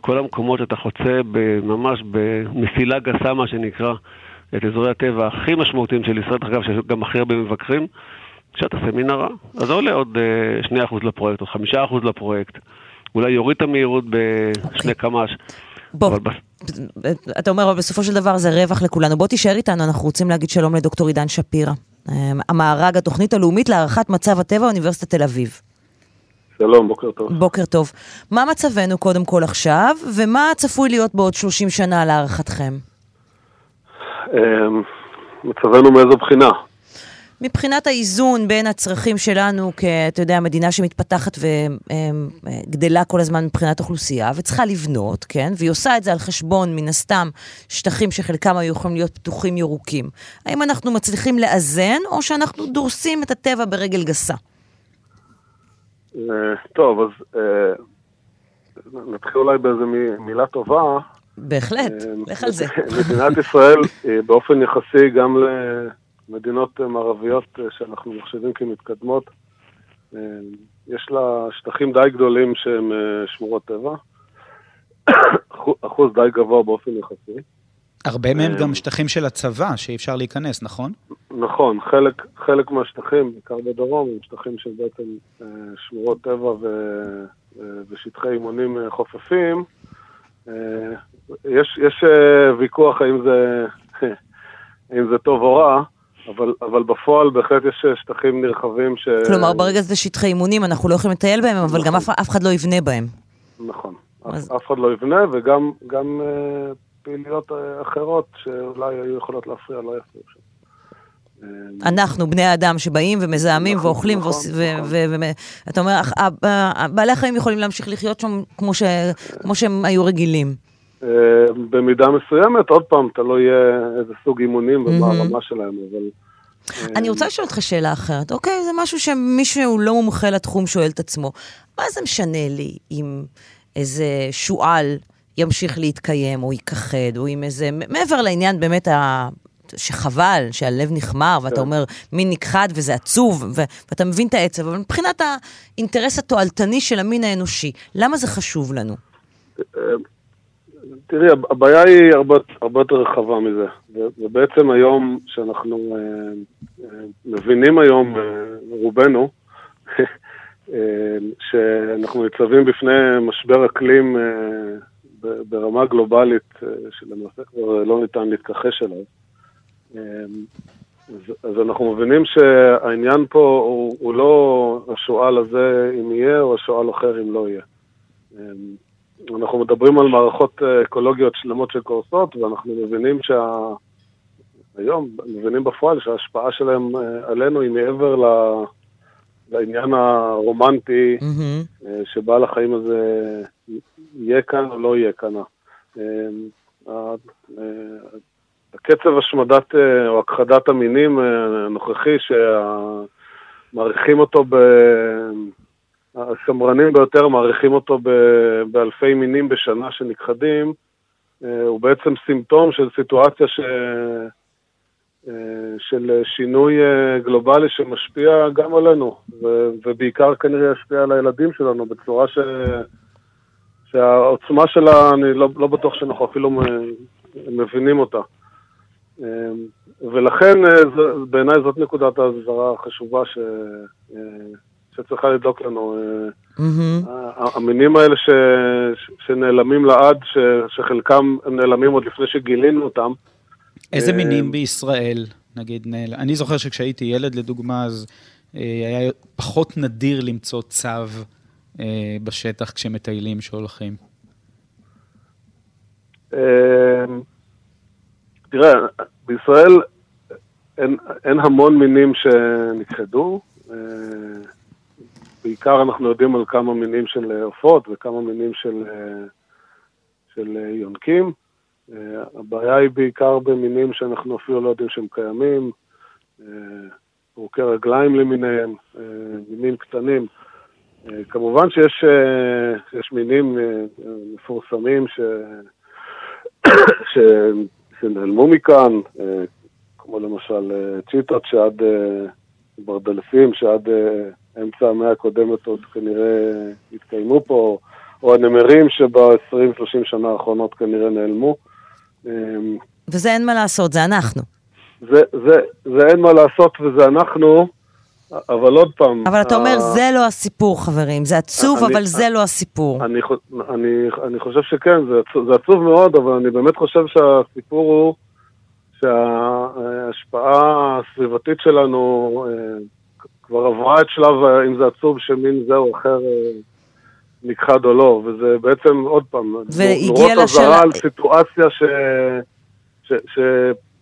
כל 0.00 0.18
המקומות 0.18 0.58
שאתה 0.58 0.76
חוצה 0.76 1.20
ממש 1.62 2.02
במסילה 2.10 2.98
גסה, 2.98 3.34
מה 3.34 3.48
שנקרא, 3.48 3.94
את 4.56 4.64
אזורי 4.64 4.90
הטבע 4.90 5.26
הכי 5.26 5.54
משמעותיים 5.54 6.04
של 6.04 6.18
ישראל, 6.18 6.38
אגב, 6.42 6.62
שיש 6.62 6.76
גם 6.86 7.02
הכי 7.02 7.18
הרבה 7.18 7.34
מבקרים, 7.34 7.86
כשאתה 8.54 8.76
עושה 8.76 8.96
מנהרה. 8.96 9.28
אז 9.56 9.66
זה 9.66 9.72
עולה 9.72 9.92
עוד 9.92 10.16
2% 10.64 10.72
אה, 10.72 10.84
לפרויקט, 11.02 11.40
או 11.40 11.46
5% 11.46 12.06
לפרויקט. 12.06 12.58
אולי 13.14 13.30
יוריד 13.30 13.56
את 13.56 13.62
המהירות 13.62 14.04
בשני 14.10 14.62
אוקיי. 14.64 14.94
קמ"ש. 14.94 15.36
בוא, 15.94 16.18
אתה 17.38 17.50
אומר, 17.50 17.64
אבל 17.64 17.78
בסופו 17.78 18.04
של 18.04 18.14
דבר 18.14 18.36
זה 18.36 18.50
רווח 18.50 18.82
לכולנו. 18.82 19.16
בוא 19.16 19.26
תישאר 19.26 19.56
איתנו, 19.56 19.84
אנחנו 19.84 20.04
רוצים 20.04 20.28
להגיד 20.28 20.50
שלום 20.50 20.74
לדוקטור 20.74 21.06
עידן 21.06 21.28
שפירא. 21.28 21.72
אמ, 22.12 22.40
המארג, 22.48 22.96
התוכנית 22.96 23.34
הלאומית 23.34 23.68
להערכת 23.68 24.10
מצב 24.10 24.40
הטבע, 24.40 24.66
אוניברסיטת 24.66 25.10
תל 25.14 25.22
אביב. 25.22 25.60
שלום, 26.58 26.88
בוקר 26.88 27.10
טוב. 27.10 27.32
בוקר 27.32 27.64
טוב. 27.64 27.92
מה 28.30 28.44
מצבנו 28.50 28.98
קודם 28.98 29.24
כל 29.24 29.44
עכשיו, 29.44 29.96
ומה 30.16 30.42
צפוי 30.56 30.88
להיות 30.88 31.14
בעוד 31.14 31.34
30 31.34 31.70
שנה 31.70 32.04
להערכתכם? 32.04 32.74
אמ, 34.32 34.82
מצבנו 35.44 35.90
מאיזו 35.92 36.16
בחינה? 36.20 36.50
מבחינת 37.40 37.86
האיזון 37.86 38.48
בין 38.48 38.66
הצרכים 38.66 39.18
שלנו, 39.18 39.72
כאתה 39.76 40.22
יודע, 40.22 40.40
מדינה 40.40 40.72
שמתפתחת 40.72 41.38
וגדלה 41.38 43.04
כל 43.04 43.20
הזמן 43.20 43.44
מבחינת 43.44 43.80
אוכלוסייה, 43.80 44.30
וצריכה 44.36 44.64
לבנות, 44.64 45.24
כן? 45.24 45.52
והיא 45.56 45.70
עושה 45.70 45.96
את 45.96 46.04
זה 46.04 46.12
על 46.12 46.18
חשבון, 46.18 46.76
מן 46.76 46.88
הסתם, 46.88 47.28
שטחים 47.68 48.10
שחלקם 48.10 48.56
היו 48.56 48.72
יכולים 48.72 48.96
להיות 48.96 49.18
פתוחים 49.18 49.56
ירוקים. 49.56 50.04
האם 50.46 50.62
אנחנו 50.62 50.90
מצליחים 50.90 51.38
לאזן, 51.38 51.98
או 52.10 52.22
שאנחנו 52.22 52.66
דורסים 52.66 53.22
את 53.22 53.30
הטבע 53.30 53.64
ברגל 53.64 54.04
גסה? 54.04 54.34
אה, 56.16 56.54
טוב, 56.74 57.00
אז 57.00 57.10
אה, 57.36 57.72
נתחיל 59.14 59.36
אולי 59.36 59.58
באיזה 59.58 59.84
מילה 60.18 60.46
טובה. 60.46 60.98
בהחלט, 61.36 61.92
אה, 61.92 62.12
לך 62.26 62.44
על 62.44 62.50
זה. 62.50 62.66
מדינת 62.98 63.38
ישראל, 63.38 63.78
באופן 64.26 64.62
יחסי 64.62 65.10
גם 65.10 65.36
ל... 65.36 65.46
מדינות 66.28 66.80
מערביות 66.80 67.44
אה, 67.58 67.64
שאנחנו 67.70 68.12
מחשבים 68.12 68.52
כמתקדמות, 68.52 69.24
אה, 70.14 70.20
יש 70.86 71.06
לה 71.10 71.48
שטחים 71.58 71.92
די 71.92 72.10
גדולים 72.12 72.52
שהם 72.54 72.92
אה, 72.92 73.26
שמורות 73.26 73.64
טבע, 73.64 73.94
אחוז 75.86 76.12
די 76.14 76.30
גבוה 76.32 76.62
באופן 76.62 76.90
יחסי. 76.90 77.40
הרבה 78.04 78.34
מהם 78.34 78.52
גם 78.60 78.74
שטחים 78.74 79.08
של 79.08 79.24
הצבא, 79.24 79.76
שאי 79.76 79.96
אפשר 79.96 80.16
להיכנס, 80.16 80.62
נכון? 80.62 80.92
נכון, 81.30 81.80
חלק, 81.80 82.22
חלק 82.36 82.70
מהשטחים, 82.70 83.32
בעיקר 83.32 83.56
בדרום, 83.66 84.08
הם 84.08 84.18
שטחים 84.22 84.58
של 84.58 84.70
בעצם 84.78 85.02
שמורות 85.76 86.20
טבע 86.20 86.50
ו, 86.50 86.66
ושטחי 87.88 88.28
אימונים 88.28 88.78
חופפים. 88.88 89.64
יש, 91.44 91.78
יש 91.86 92.04
ויכוח 92.58 93.02
האם 93.02 93.22
זה, 93.24 93.66
האם 94.90 95.08
זה 95.10 95.18
טוב 95.18 95.42
או 95.42 95.56
רע. 95.56 95.82
אבל, 96.28 96.52
אבל 96.62 96.82
בפועל 96.82 97.30
בהחלט 97.30 97.62
יש 97.64 97.84
שטחים 98.02 98.44
נרחבים 98.44 98.96
ש... 98.96 99.08
כלומר, 99.26 99.52
ברגע 99.52 99.80
זה 99.80 99.96
שטחי 99.96 100.26
אימונים, 100.26 100.64
אנחנו 100.64 100.88
לא 100.88 100.94
יכולים 100.94 101.12
לטייל 101.12 101.40
בהם, 101.40 101.56
אבל 101.56 101.66
נכון. 101.66 101.80
גם 101.84 101.96
אף, 101.96 102.08
אף 102.08 102.28
אחד 102.28 102.42
לא 102.42 102.48
יבנה 102.48 102.80
בהם. 102.80 103.06
נכון, 103.66 103.94
אז... 104.24 104.52
אף, 104.56 104.66
אחד 104.66 104.78
לא 104.78 104.92
יבנה, 104.92 105.24
וגם 105.32 105.70
גם, 105.86 106.20
uh, 106.20 106.74
פעילויות 107.02 107.50
uh, 107.50 107.54
אחרות 107.82 108.26
שאולי 108.44 108.94
היו 108.94 109.16
יכולות 109.16 109.46
להפריע, 109.46 109.80
לא 109.80 109.92
יפריעו 109.98 110.26
שם. 110.32 110.40
אה, 111.42 111.88
אנחנו, 111.88 112.30
בני 112.30 112.42
האדם 112.42 112.78
שבאים 112.78 113.18
ומזהמים 113.22 113.76
נכון, 113.76 113.86
ואוכלים, 113.86 114.18
נכון, 114.18 114.32
ואתה 114.84 115.80
נכון. 115.80 115.86
אומר, 115.86 116.00
בעלי 116.94 117.12
החיים 117.12 117.36
יכולים 117.36 117.58
להמשיך 117.58 117.88
לחיות 117.88 118.20
שם 118.20 118.42
כמו, 118.58 118.74
ש, 118.74 118.82
כמו 119.42 119.54
שהם 119.54 119.84
היו 119.84 120.04
רגילים. 120.04 120.67
אה, 121.02 121.08
במידה 121.70 122.06
מסוימת, 122.08 122.70
עוד 122.70 122.82
פעם, 122.82 123.08
תלוי 123.14 123.42
איזה 124.00 124.12
סוג 124.24 124.40
אימונים 124.40 124.86
ומה 124.86 125.06
הרמה 125.06 125.38
שלהם, 125.42 125.74
אבל... 125.90 126.02
אני 126.96 127.08
רוצה 127.08 127.26
לשאול 127.26 127.44
אותך 127.44 127.62
שאלה 127.62 127.92
אחרת, 127.92 128.32
אוקיי? 128.32 128.64
זה 128.64 128.70
משהו 128.76 129.00
שמישהו 129.00 129.78
לא 129.78 129.94
מומחה 129.94 130.30
לתחום 130.30 130.66
שואל 130.66 130.90
את 130.90 131.00
עצמו. 131.00 131.32
מה 131.78 131.84
זה 131.92 132.00
משנה 132.02 132.48
לי 132.48 132.76
אם 132.90 133.22
איזה 133.76 134.04
שועל 134.30 134.96
ימשיך 135.38 135.78
להתקיים, 135.78 136.42
או 136.42 136.52
ייכחד, 136.52 137.16
או 137.16 137.28
אם 137.28 137.44
איזה... 137.44 137.70
מעבר 137.72 138.22
לעניין 138.22 138.60
באמת 138.60 138.88
ה... 138.88 139.28
שחבל, 139.76 140.48
שהלב 140.50 140.88
נחמר, 140.92 141.38
ואתה 141.42 141.54
כן. 141.54 141.60
אומר, 141.60 141.84
מין 142.12 142.30
נכחד 142.30 142.68
וזה 142.74 142.94
עצוב, 142.94 143.44
ו- 143.56 143.62
ואתה 143.88 144.04
מבין 144.04 144.28
את 144.28 144.34
העצב, 144.34 144.66
אבל 144.66 144.78
מבחינת 144.78 145.22
האינטרס 145.76 146.18
התועלתני 146.18 146.80
של 146.80 146.98
המין 146.98 147.24
האנושי, 147.24 147.72
למה 147.94 148.16
זה 148.16 148.26
חשוב 148.26 148.72
לנו? 148.72 148.96
אה, 151.12 151.18
תראי, 151.18 151.28
הבעיה 151.50 151.82
היא 151.82 152.14
הרבה, 152.14 152.36
הרבה 152.62 152.80
יותר 152.80 152.94
רחבה 152.94 153.40
מזה. 153.40 153.66
ובעצם 154.18 154.70
היום, 154.70 155.18
שאנחנו 155.26 155.96
אה, 155.96 156.32
אה, 156.84 157.04
מבינים 157.26 157.78
היום, 157.78 158.16
אה, 158.16 158.22
רובנו, 158.70 159.30
אה, 160.72 161.18
שאנחנו 161.50 162.24
ניצבים 162.24 162.64
בפני 162.64 163.18
משבר 163.20 163.66
אקלים 163.66 164.16
אה, 164.16 165.32
ברמה 165.48 165.86
גלובלית, 165.86 166.52
אה, 166.62 166.68
שלמעשה 166.90 167.44
כבר 167.44 167.84
לא 167.84 168.00
ניתן 168.00 168.28
להתכחש 168.28 168.82
אליו. 168.82 169.04
אה, 169.96 170.02
אז, 171.08 171.34
אז 171.42 171.60
אנחנו 171.68 171.94
מבינים 171.94 172.22
שהעניין 172.24 173.26
פה 173.30 173.62
הוא, 173.68 173.96
הוא 174.00 174.14
לא 174.14 174.84
השועל 174.92 175.38
הזה 175.38 175.92
אם 176.00 176.12
יהיה, 176.12 176.40
או 176.40 176.54
השועל 176.54 176.90
אחר 176.90 177.22
אם 177.22 177.32
לא 177.34 177.48
יהיה. 177.48 177.62
אה, 179.30 179.36
אנחנו 179.36 179.58
מדברים 179.58 179.98
על 179.98 180.08
מערכות 180.08 180.62
אה, 180.62 180.82
אקולוגיות 180.82 181.32
שלמות 181.36 181.70
שקורסות, 181.70 182.36
ואנחנו 182.36 182.74
מבינים 182.74 183.18
שה... 183.22 183.58
היום, 184.78 185.08
מבינים 185.26 185.64
בפועל 185.64 186.00
שההשפעה 186.00 186.52
שלהם 186.52 186.96
אה, 186.96 187.30
עלינו 187.30 187.60
היא 187.60 187.70
מעבר 187.70 188.16
ל... 188.16 188.24
לעניין 189.52 189.94
הרומנטי, 189.94 191.16
mm-hmm. 191.20 191.86
שבעל 192.04 192.44
החיים 192.44 192.74
הזה 192.74 193.42
יהיה 194.14 194.42
כאן 194.42 194.70
או 194.70 194.78
לא 194.78 194.96
יהיה 194.96 195.12
כאן. 195.12 195.32
הקצב 198.74 199.18
השמדת 199.18 199.74
או 200.08 200.18
הכחדת 200.18 200.68
המינים 200.68 201.18
הנוכחי, 201.18 202.16
שמעריכים 203.72 204.18
אותו 204.18 204.44
ב... 204.48 204.56
השמרנים 206.18 206.92
ביותר 206.92 207.28
מעריכים 207.28 207.72
אותו 207.72 207.98
באלפי 208.70 209.14
מינים 209.14 209.48
בשנה 209.48 209.92
שנכחדים, 209.92 210.72
אה, 211.44 211.62
הוא 211.62 211.80
בעצם 211.80 212.14
סימפטום 212.26 212.72
של 212.72 212.88
סיטואציה 212.96 213.48
ש... 213.48 213.60
של 215.78 216.22
שינוי 216.24 216.74
גלובלי 217.24 217.68
שמשפיע 217.68 218.48
גם 218.52 218.74
עלינו, 218.74 219.16
ובעיקר 219.86 220.34
כנראה 220.34 220.72
ישפיע 220.72 221.02
על 221.02 221.12
הילדים 221.12 221.52
שלנו 221.52 221.86
בצורה 221.86 222.28
ש... 222.28 222.38
שהעוצמה 223.90 224.66
שלה, 224.66 225.10
אני 225.14 225.34
לא, 225.34 225.48
לא 225.56 225.66
בטוח 225.66 225.94
שאנחנו 225.94 226.24
אפילו 226.24 226.60
מבינים 227.48 227.98
אותה. 227.98 228.18
ולכן 230.02 230.54
בעיניי 231.30 231.56
זאת 231.62 231.78
נקודת 231.78 232.18
ההסברה 232.18 232.72
החשובה 232.72 233.24
ש... 233.24 233.38
שצריכה 234.98 235.28
לדאוג 235.28 235.56
לנו. 235.64 235.96
Mm-hmm. 236.56 237.10
המינים 237.56 237.96
האלה 237.96 238.16
ש, 238.16 238.30
שנעלמים 239.26 239.84
לעד, 239.84 240.18
ש, 240.24 240.38
שחלקם 240.76 241.36
הם 241.44 241.56
נעלמים 241.56 241.92
עוד 241.92 242.04
לפני 242.04 242.26
שגילינו 242.26 242.82
אותם. 242.82 243.12
איזה 243.92 244.10
אה, 244.12 244.16
מינים 244.16 244.50
בישראל, 244.50 245.26
נגיד, 245.56 245.86
נעל... 245.86 246.14
אני 246.14 246.34
זוכר 246.34 246.56
שכשהייתי 246.56 247.04
ילד, 247.04 247.34
לדוגמה, 247.34 247.84
אז 247.84 248.06
אה, 248.56 248.60
היה 248.60 249.10
פחות 249.36 249.76
נדיר 249.76 250.20
למצוא 250.20 250.62
צו 250.62 250.88
בשטח 252.24 252.70
כשמטיילים 252.70 253.40
שהולכים. 253.40 253.96
תראה, 258.50 258.72
בישראל 259.26 259.80
אין, 260.78 260.96
אין 261.24 261.40
המון 261.40 261.78
מינים 261.78 262.12
שנכחדו. 262.14 263.40
בעיקר 265.48 265.82
אנחנו 265.82 266.08
יודעים 266.08 266.36
על 266.36 266.44
כמה 266.46 266.74
מינים 266.74 267.06
של 267.06 267.42
עופות 267.42 267.88
וכמה 267.88 268.20
מינים 268.20 268.54
של, 268.54 268.84
של 270.34 270.56
יונקים. 270.70 271.32
הבעיה 272.34 272.76
היא 272.76 272.90
בעיקר 272.90 273.38
במינים 273.38 273.92
שאנחנו 273.92 274.36
אפילו 274.36 274.60
לא 274.60 274.68
יודעים 274.68 274.88
שהם 274.88 275.06
קיימים, 275.12 275.70
פורקי 277.34 277.62
רגליים 277.62 278.14
למיניהם, 278.14 278.74
מינים 279.50 279.76
קטנים. 279.76 280.26
כמובן 281.28 281.70
שיש 281.70 282.04
יש 282.92 283.12
מינים 283.12 283.58
מפורסמים 284.34 285.08
ש, 285.08 285.20
ש, 287.12 287.18
שנעלמו 288.00 288.48
מכאן, 288.48 288.92
כמו 289.98 290.20
למשל 290.20 290.72
צ'יטות 291.10 291.42
שעד 291.46 291.82
ברדלפים 292.78 293.54
שעד 293.54 293.88
אמצע 294.62 294.88
המאה 294.88 295.10
הקודמת 295.10 295.66
עוד 295.66 295.80
כנראה 295.94 296.50
התקיימו 296.92 297.44
פה, 297.46 297.78
או 298.22 298.34
הנמרים 298.34 298.88
שב-20-30 298.88 299.56
שנה 300.04 300.28
האחרונות 300.28 300.74
כנראה 300.74 301.10
נעלמו. 301.10 301.56
אמ, 302.26 302.76
וזה 303.08 303.32
אין 303.32 303.46
מה 303.46 303.54
לעשות, 303.54 303.92
זה 303.92 304.04
אנחנו. 304.04 304.42
זה, 305.00 305.22
זה, 305.32 305.60
זה 305.84 306.06
אין 306.06 306.20
מה 306.20 306.32
לעשות 306.32 306.72
וזה 306.80 307.04
אנחנו, 307.04 307.68
אבל 308.32 308.76
עוד 308.76 308.92
פעם... 308.96 309.24
אבל 309.26 309.42
אתה 309.42 309.56
אומר, 309.56 309.78
זה 309.78 310.10
לא 310.14 310.26
הסיפור, 310.26 310.84
חברים. 310.84 311.24
זה 311.24 311.38
עצוב, 311.38 311.84
אני, 311.84 311.94
אבל 311.94 312.04
זה 312.04 312.28
לא 312.30 312.42
הסיפור. 312.42 313.04
אני, 313.04 313.20
אני, 313.68 314.08
אני 314.26 314.40
חושב 314.40 314.60
שכן, 314.62 315.06
זה 315.06 315.14
עצוב, 315.28 315.48
זה 315.48 315.54
עצוב 315.54 315.82
מאוד, 315.82 316.16
אבל 316.16 316.32
אני 316.32 316.50
באמת 316.50 316.76
חושב 316.76 317.04
שהסיפור 317.06 317.92
הוא 317.92 318.14
שההשפעה 319.00 321.00
הסביבתית 321.00 321.58
שלנו 321.60 322.46
אה, 322.48 322.52
כבר 323.48 323.66
עברה 323.66 324.00
את 324.00 324.06
שלב, 324.08 324.44
אה, 324.44 324.66
אם 324.66 324.76
זה 324.76 324.86
עצוב, 324.86 325.16
שמין 325.18 325.64
זה 325.66 325.74
או 325.74 325.96
אחר 325.96 326.18
אה, 326.24 326.50
נכחד 327.44 327.84
או 327.84 327.94
לא, 327.94 328.22
וזה 328.24 328.58
בעצם, 328.60 328.96
עוד 329.04 329.24
פעם, 329.30 329.56
נורות 330.06 330.30
אזהרה 330.42 330.80
על 330.80 330.92
סיטואציה 330.92 331.64
ש... 331.70 331.82
ש... 333.02 333.12
ש... 333.34 333.38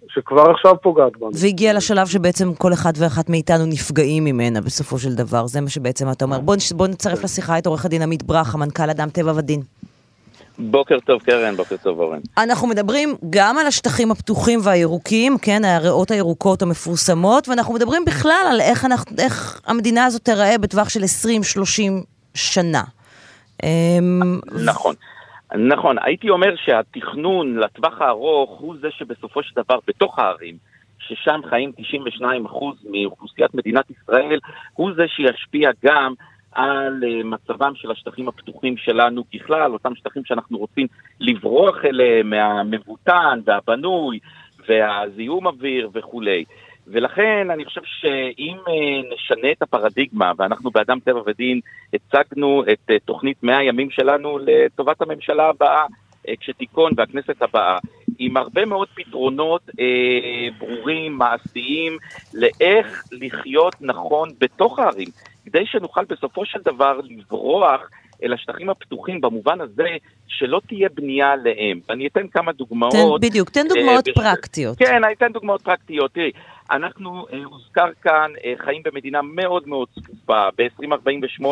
שכבר 0.09 0.51
עכשיו 0.51 0.75
פוגעת 0.83 1.17
בנו. 1.17 1.31
והגיע 1.41 1.75
לשלב 1.75 2.07
שבעצם 2.07 2.55
כל 2.55 2.73
אחד 2.73 2.93
ואחת 2.99 3.29
מאיתנו 3.31 3.67
נפגעים 3.67 4.25
ממנה 4.25 4.61
בסופו 4.61 4.99
של 4.99 5.15
דבר, 5.15 5.47
זה 5.47 5.61
מה 5.61 5.69
שבעצם 5.69 6.11
אתה 6.11 6.25
אומר. 6.25 6.41
בוא, 6.41 6.57
בוא 6.75 6.87
נצרף 6.87 7.25
לשיחה 7.25 7.59
את 7.59 7.67
עורך 7.67 7.85
הדין 7.85 8.03
עמית 8.03 8.23
ברכה, 8.23 8.59
מנכ"ל 8.59 8.91
אדם 8.91 9.09
טבע 9.09 9.33
ודין. 9.37 9.61
בוקר 10.59 11.01
טוב 11.01 11.23
קרן, 11.23 11.57
בוקר 11.57 11.77
טוב 11.77 12.01
אורן. 12.01 12.19
אנחנו 12.39 12.69
מדברים 12.69 13.09
גם 13.31 13.59
על 13.59 13.67
השטחים 13.67 14.11
הפתוחים 14.11 14.61
והירוקים, 14.63 15.37
כן, 15.43 15.65
הריאות 15.65 16.11
הירוקות 16.11 16.63
המפורסמות, 16.63 17.49
ואנחנו 17.49 17.75
מדברים 17.75 18.05
בכלל 18.05 18.47
על 18.51 18.61
איך, 18.61 18.85
אנחנו, 18.85 19.17
איך 19.19 19.61
המדינה 19.67 20.05
הזאת 20.05 20.23
תיראה 20.23 20.59
בטווח 20.59 20.89
של 20.89 21.01
20-30 21.01 21.03
שנה. 22.35 22.83
אמ, 23.63 24.41
נכון. 24.65 24.95
נכון, 25.55 25.97
הייתי 26.03 26.31
אומר 26.31 26.55
שהתכנון 26.65 27.59
לטווח 27.59 28.01
הארוך 28.01 28.61
הוא 28.61 28.75
זה 28.81 28.89
שבסופו 28.91 29.43
של 29.43 29.63
דבר 29.63 29.79
בתוך 29.89 30.19
הערים, 30.19 30.57
ששם 30.99 31.41
חיים 31.49 31.73
92% 32.21 32.23
מאוכלוסיית 32.91 33.55
מדינת 33.55 33.85
ישראל, 33.91 34.39
הוא 34.75 34.91
זה 34.97 35.05
שישפיע 35.09 35.71
גם 35.85 36.15
על 36.57 37.05
אה, 37.05 37.25
מצבם 37.25 37.73
של 37.75 37.91
השטחים 37.91 38.29
הפתוחים 38.29 38.77
שלנו 38.77 39.25
ככלל, 39.35 39.73
אותם 39.73 39.95
שטחים 39.95 40.25
שאנחנו 40.25 40.59
רוצים 40.59 40.87
לברוח 41.21 41.85
אליהם 41.85 42.31
מהמבוטן 42.31 43.41
והבנוי 43.45 44.19
והזיהום 44.69 45.47
אוויר 45.47 45.91
וכולי. 45.95 46.45
ולכן 46.87 47.51
אני 47.51 47.65
חושב 47.65 47.81
שאם 47.85 48.57
אה, 48.69 49.15
נשנה 49.15 49.53
את 49.53 49.63
הפרדיגמה, 49.63 50.33
ואנחנו 50.39 50.71
באדם 50.71 50.99
טבע 51.05 51.21
ודין 51.27 51.61
הצגנו 51.95 52.63
את 52.73 52.91
אה, 52.91 52.99
תוכנית 52.99 53.43
100 53.43 53.59
הימים 53.59 53.91
שלנו 53.91 54.39
לטובת 54.39 55.03
הממשלה 55.03 55.49
הבאה, 55.49 55.85
כשתיכון 56.41 56.93
והכנסת 56.97 57.43
הבאה, 57.43 57.79
עם 58.19 58.37
הרבה 58.37 58.65
מאוד 58.65 58.89
פתרונות 58.95 59.63
אה, 59.81 60.49
ברורים, 60.59 61.13
מעשיים, 61.13 61.99
לאיך 62.35 63.05
לחיות 63.13 63.75
נכון 63.81 64.29
בתוך 64.41 64.79
הערים. 64.79 65.09
כדי 65.47 65.67
שנוכל 65.67 66.05
בסופו 66.05 66.47
של 66.47 66.59
דבר 66.65 67.01
לברוח 67.05 67.81
אל 68.23 68.33
השטחים 68.33 68.71
הפתוחים 68.71 69.21
במובן 69.21 69.61
הזה 69.61 69.89
שלא 70.29 70.61
תהיה 70.69 70.89
בנייה 70.95 71.33
עליהם. 71.33 71.81
ואני 71.89 72.07
אתן 72.07 72.29
כמה 72.29 72.53
דוגמאות. 72.53 73.21
תן, 73.21 73.29
בדיוק, 73.29 73.51
תן 73.51 73.69
דוגמאות 73.69 74.09
uh, 74.09 74.13
פרקטיות. 74.15 74.79
כן, 74.79 75.05
אני 75.05 75.13
אתן 75.13 75.33
דוגמאות 75.33 75.63
פרקטיות. 75.63 76.13
תראי, 76.13 76.31
אנחנו, 76.71 77.27
uh, 77.31 77.35
הוזכר 77.45 77.91
כאן, 78.03 78.31
uh, 78.37 78.65
חיים 78.65 78.83
במדינה 78.85 79.23
מאוד 79.23 79.69
מאוד 79.69 79.89
צפופה. 79.95 80.49
ב-2048 80.59 81.45
uh, 81.45 81.47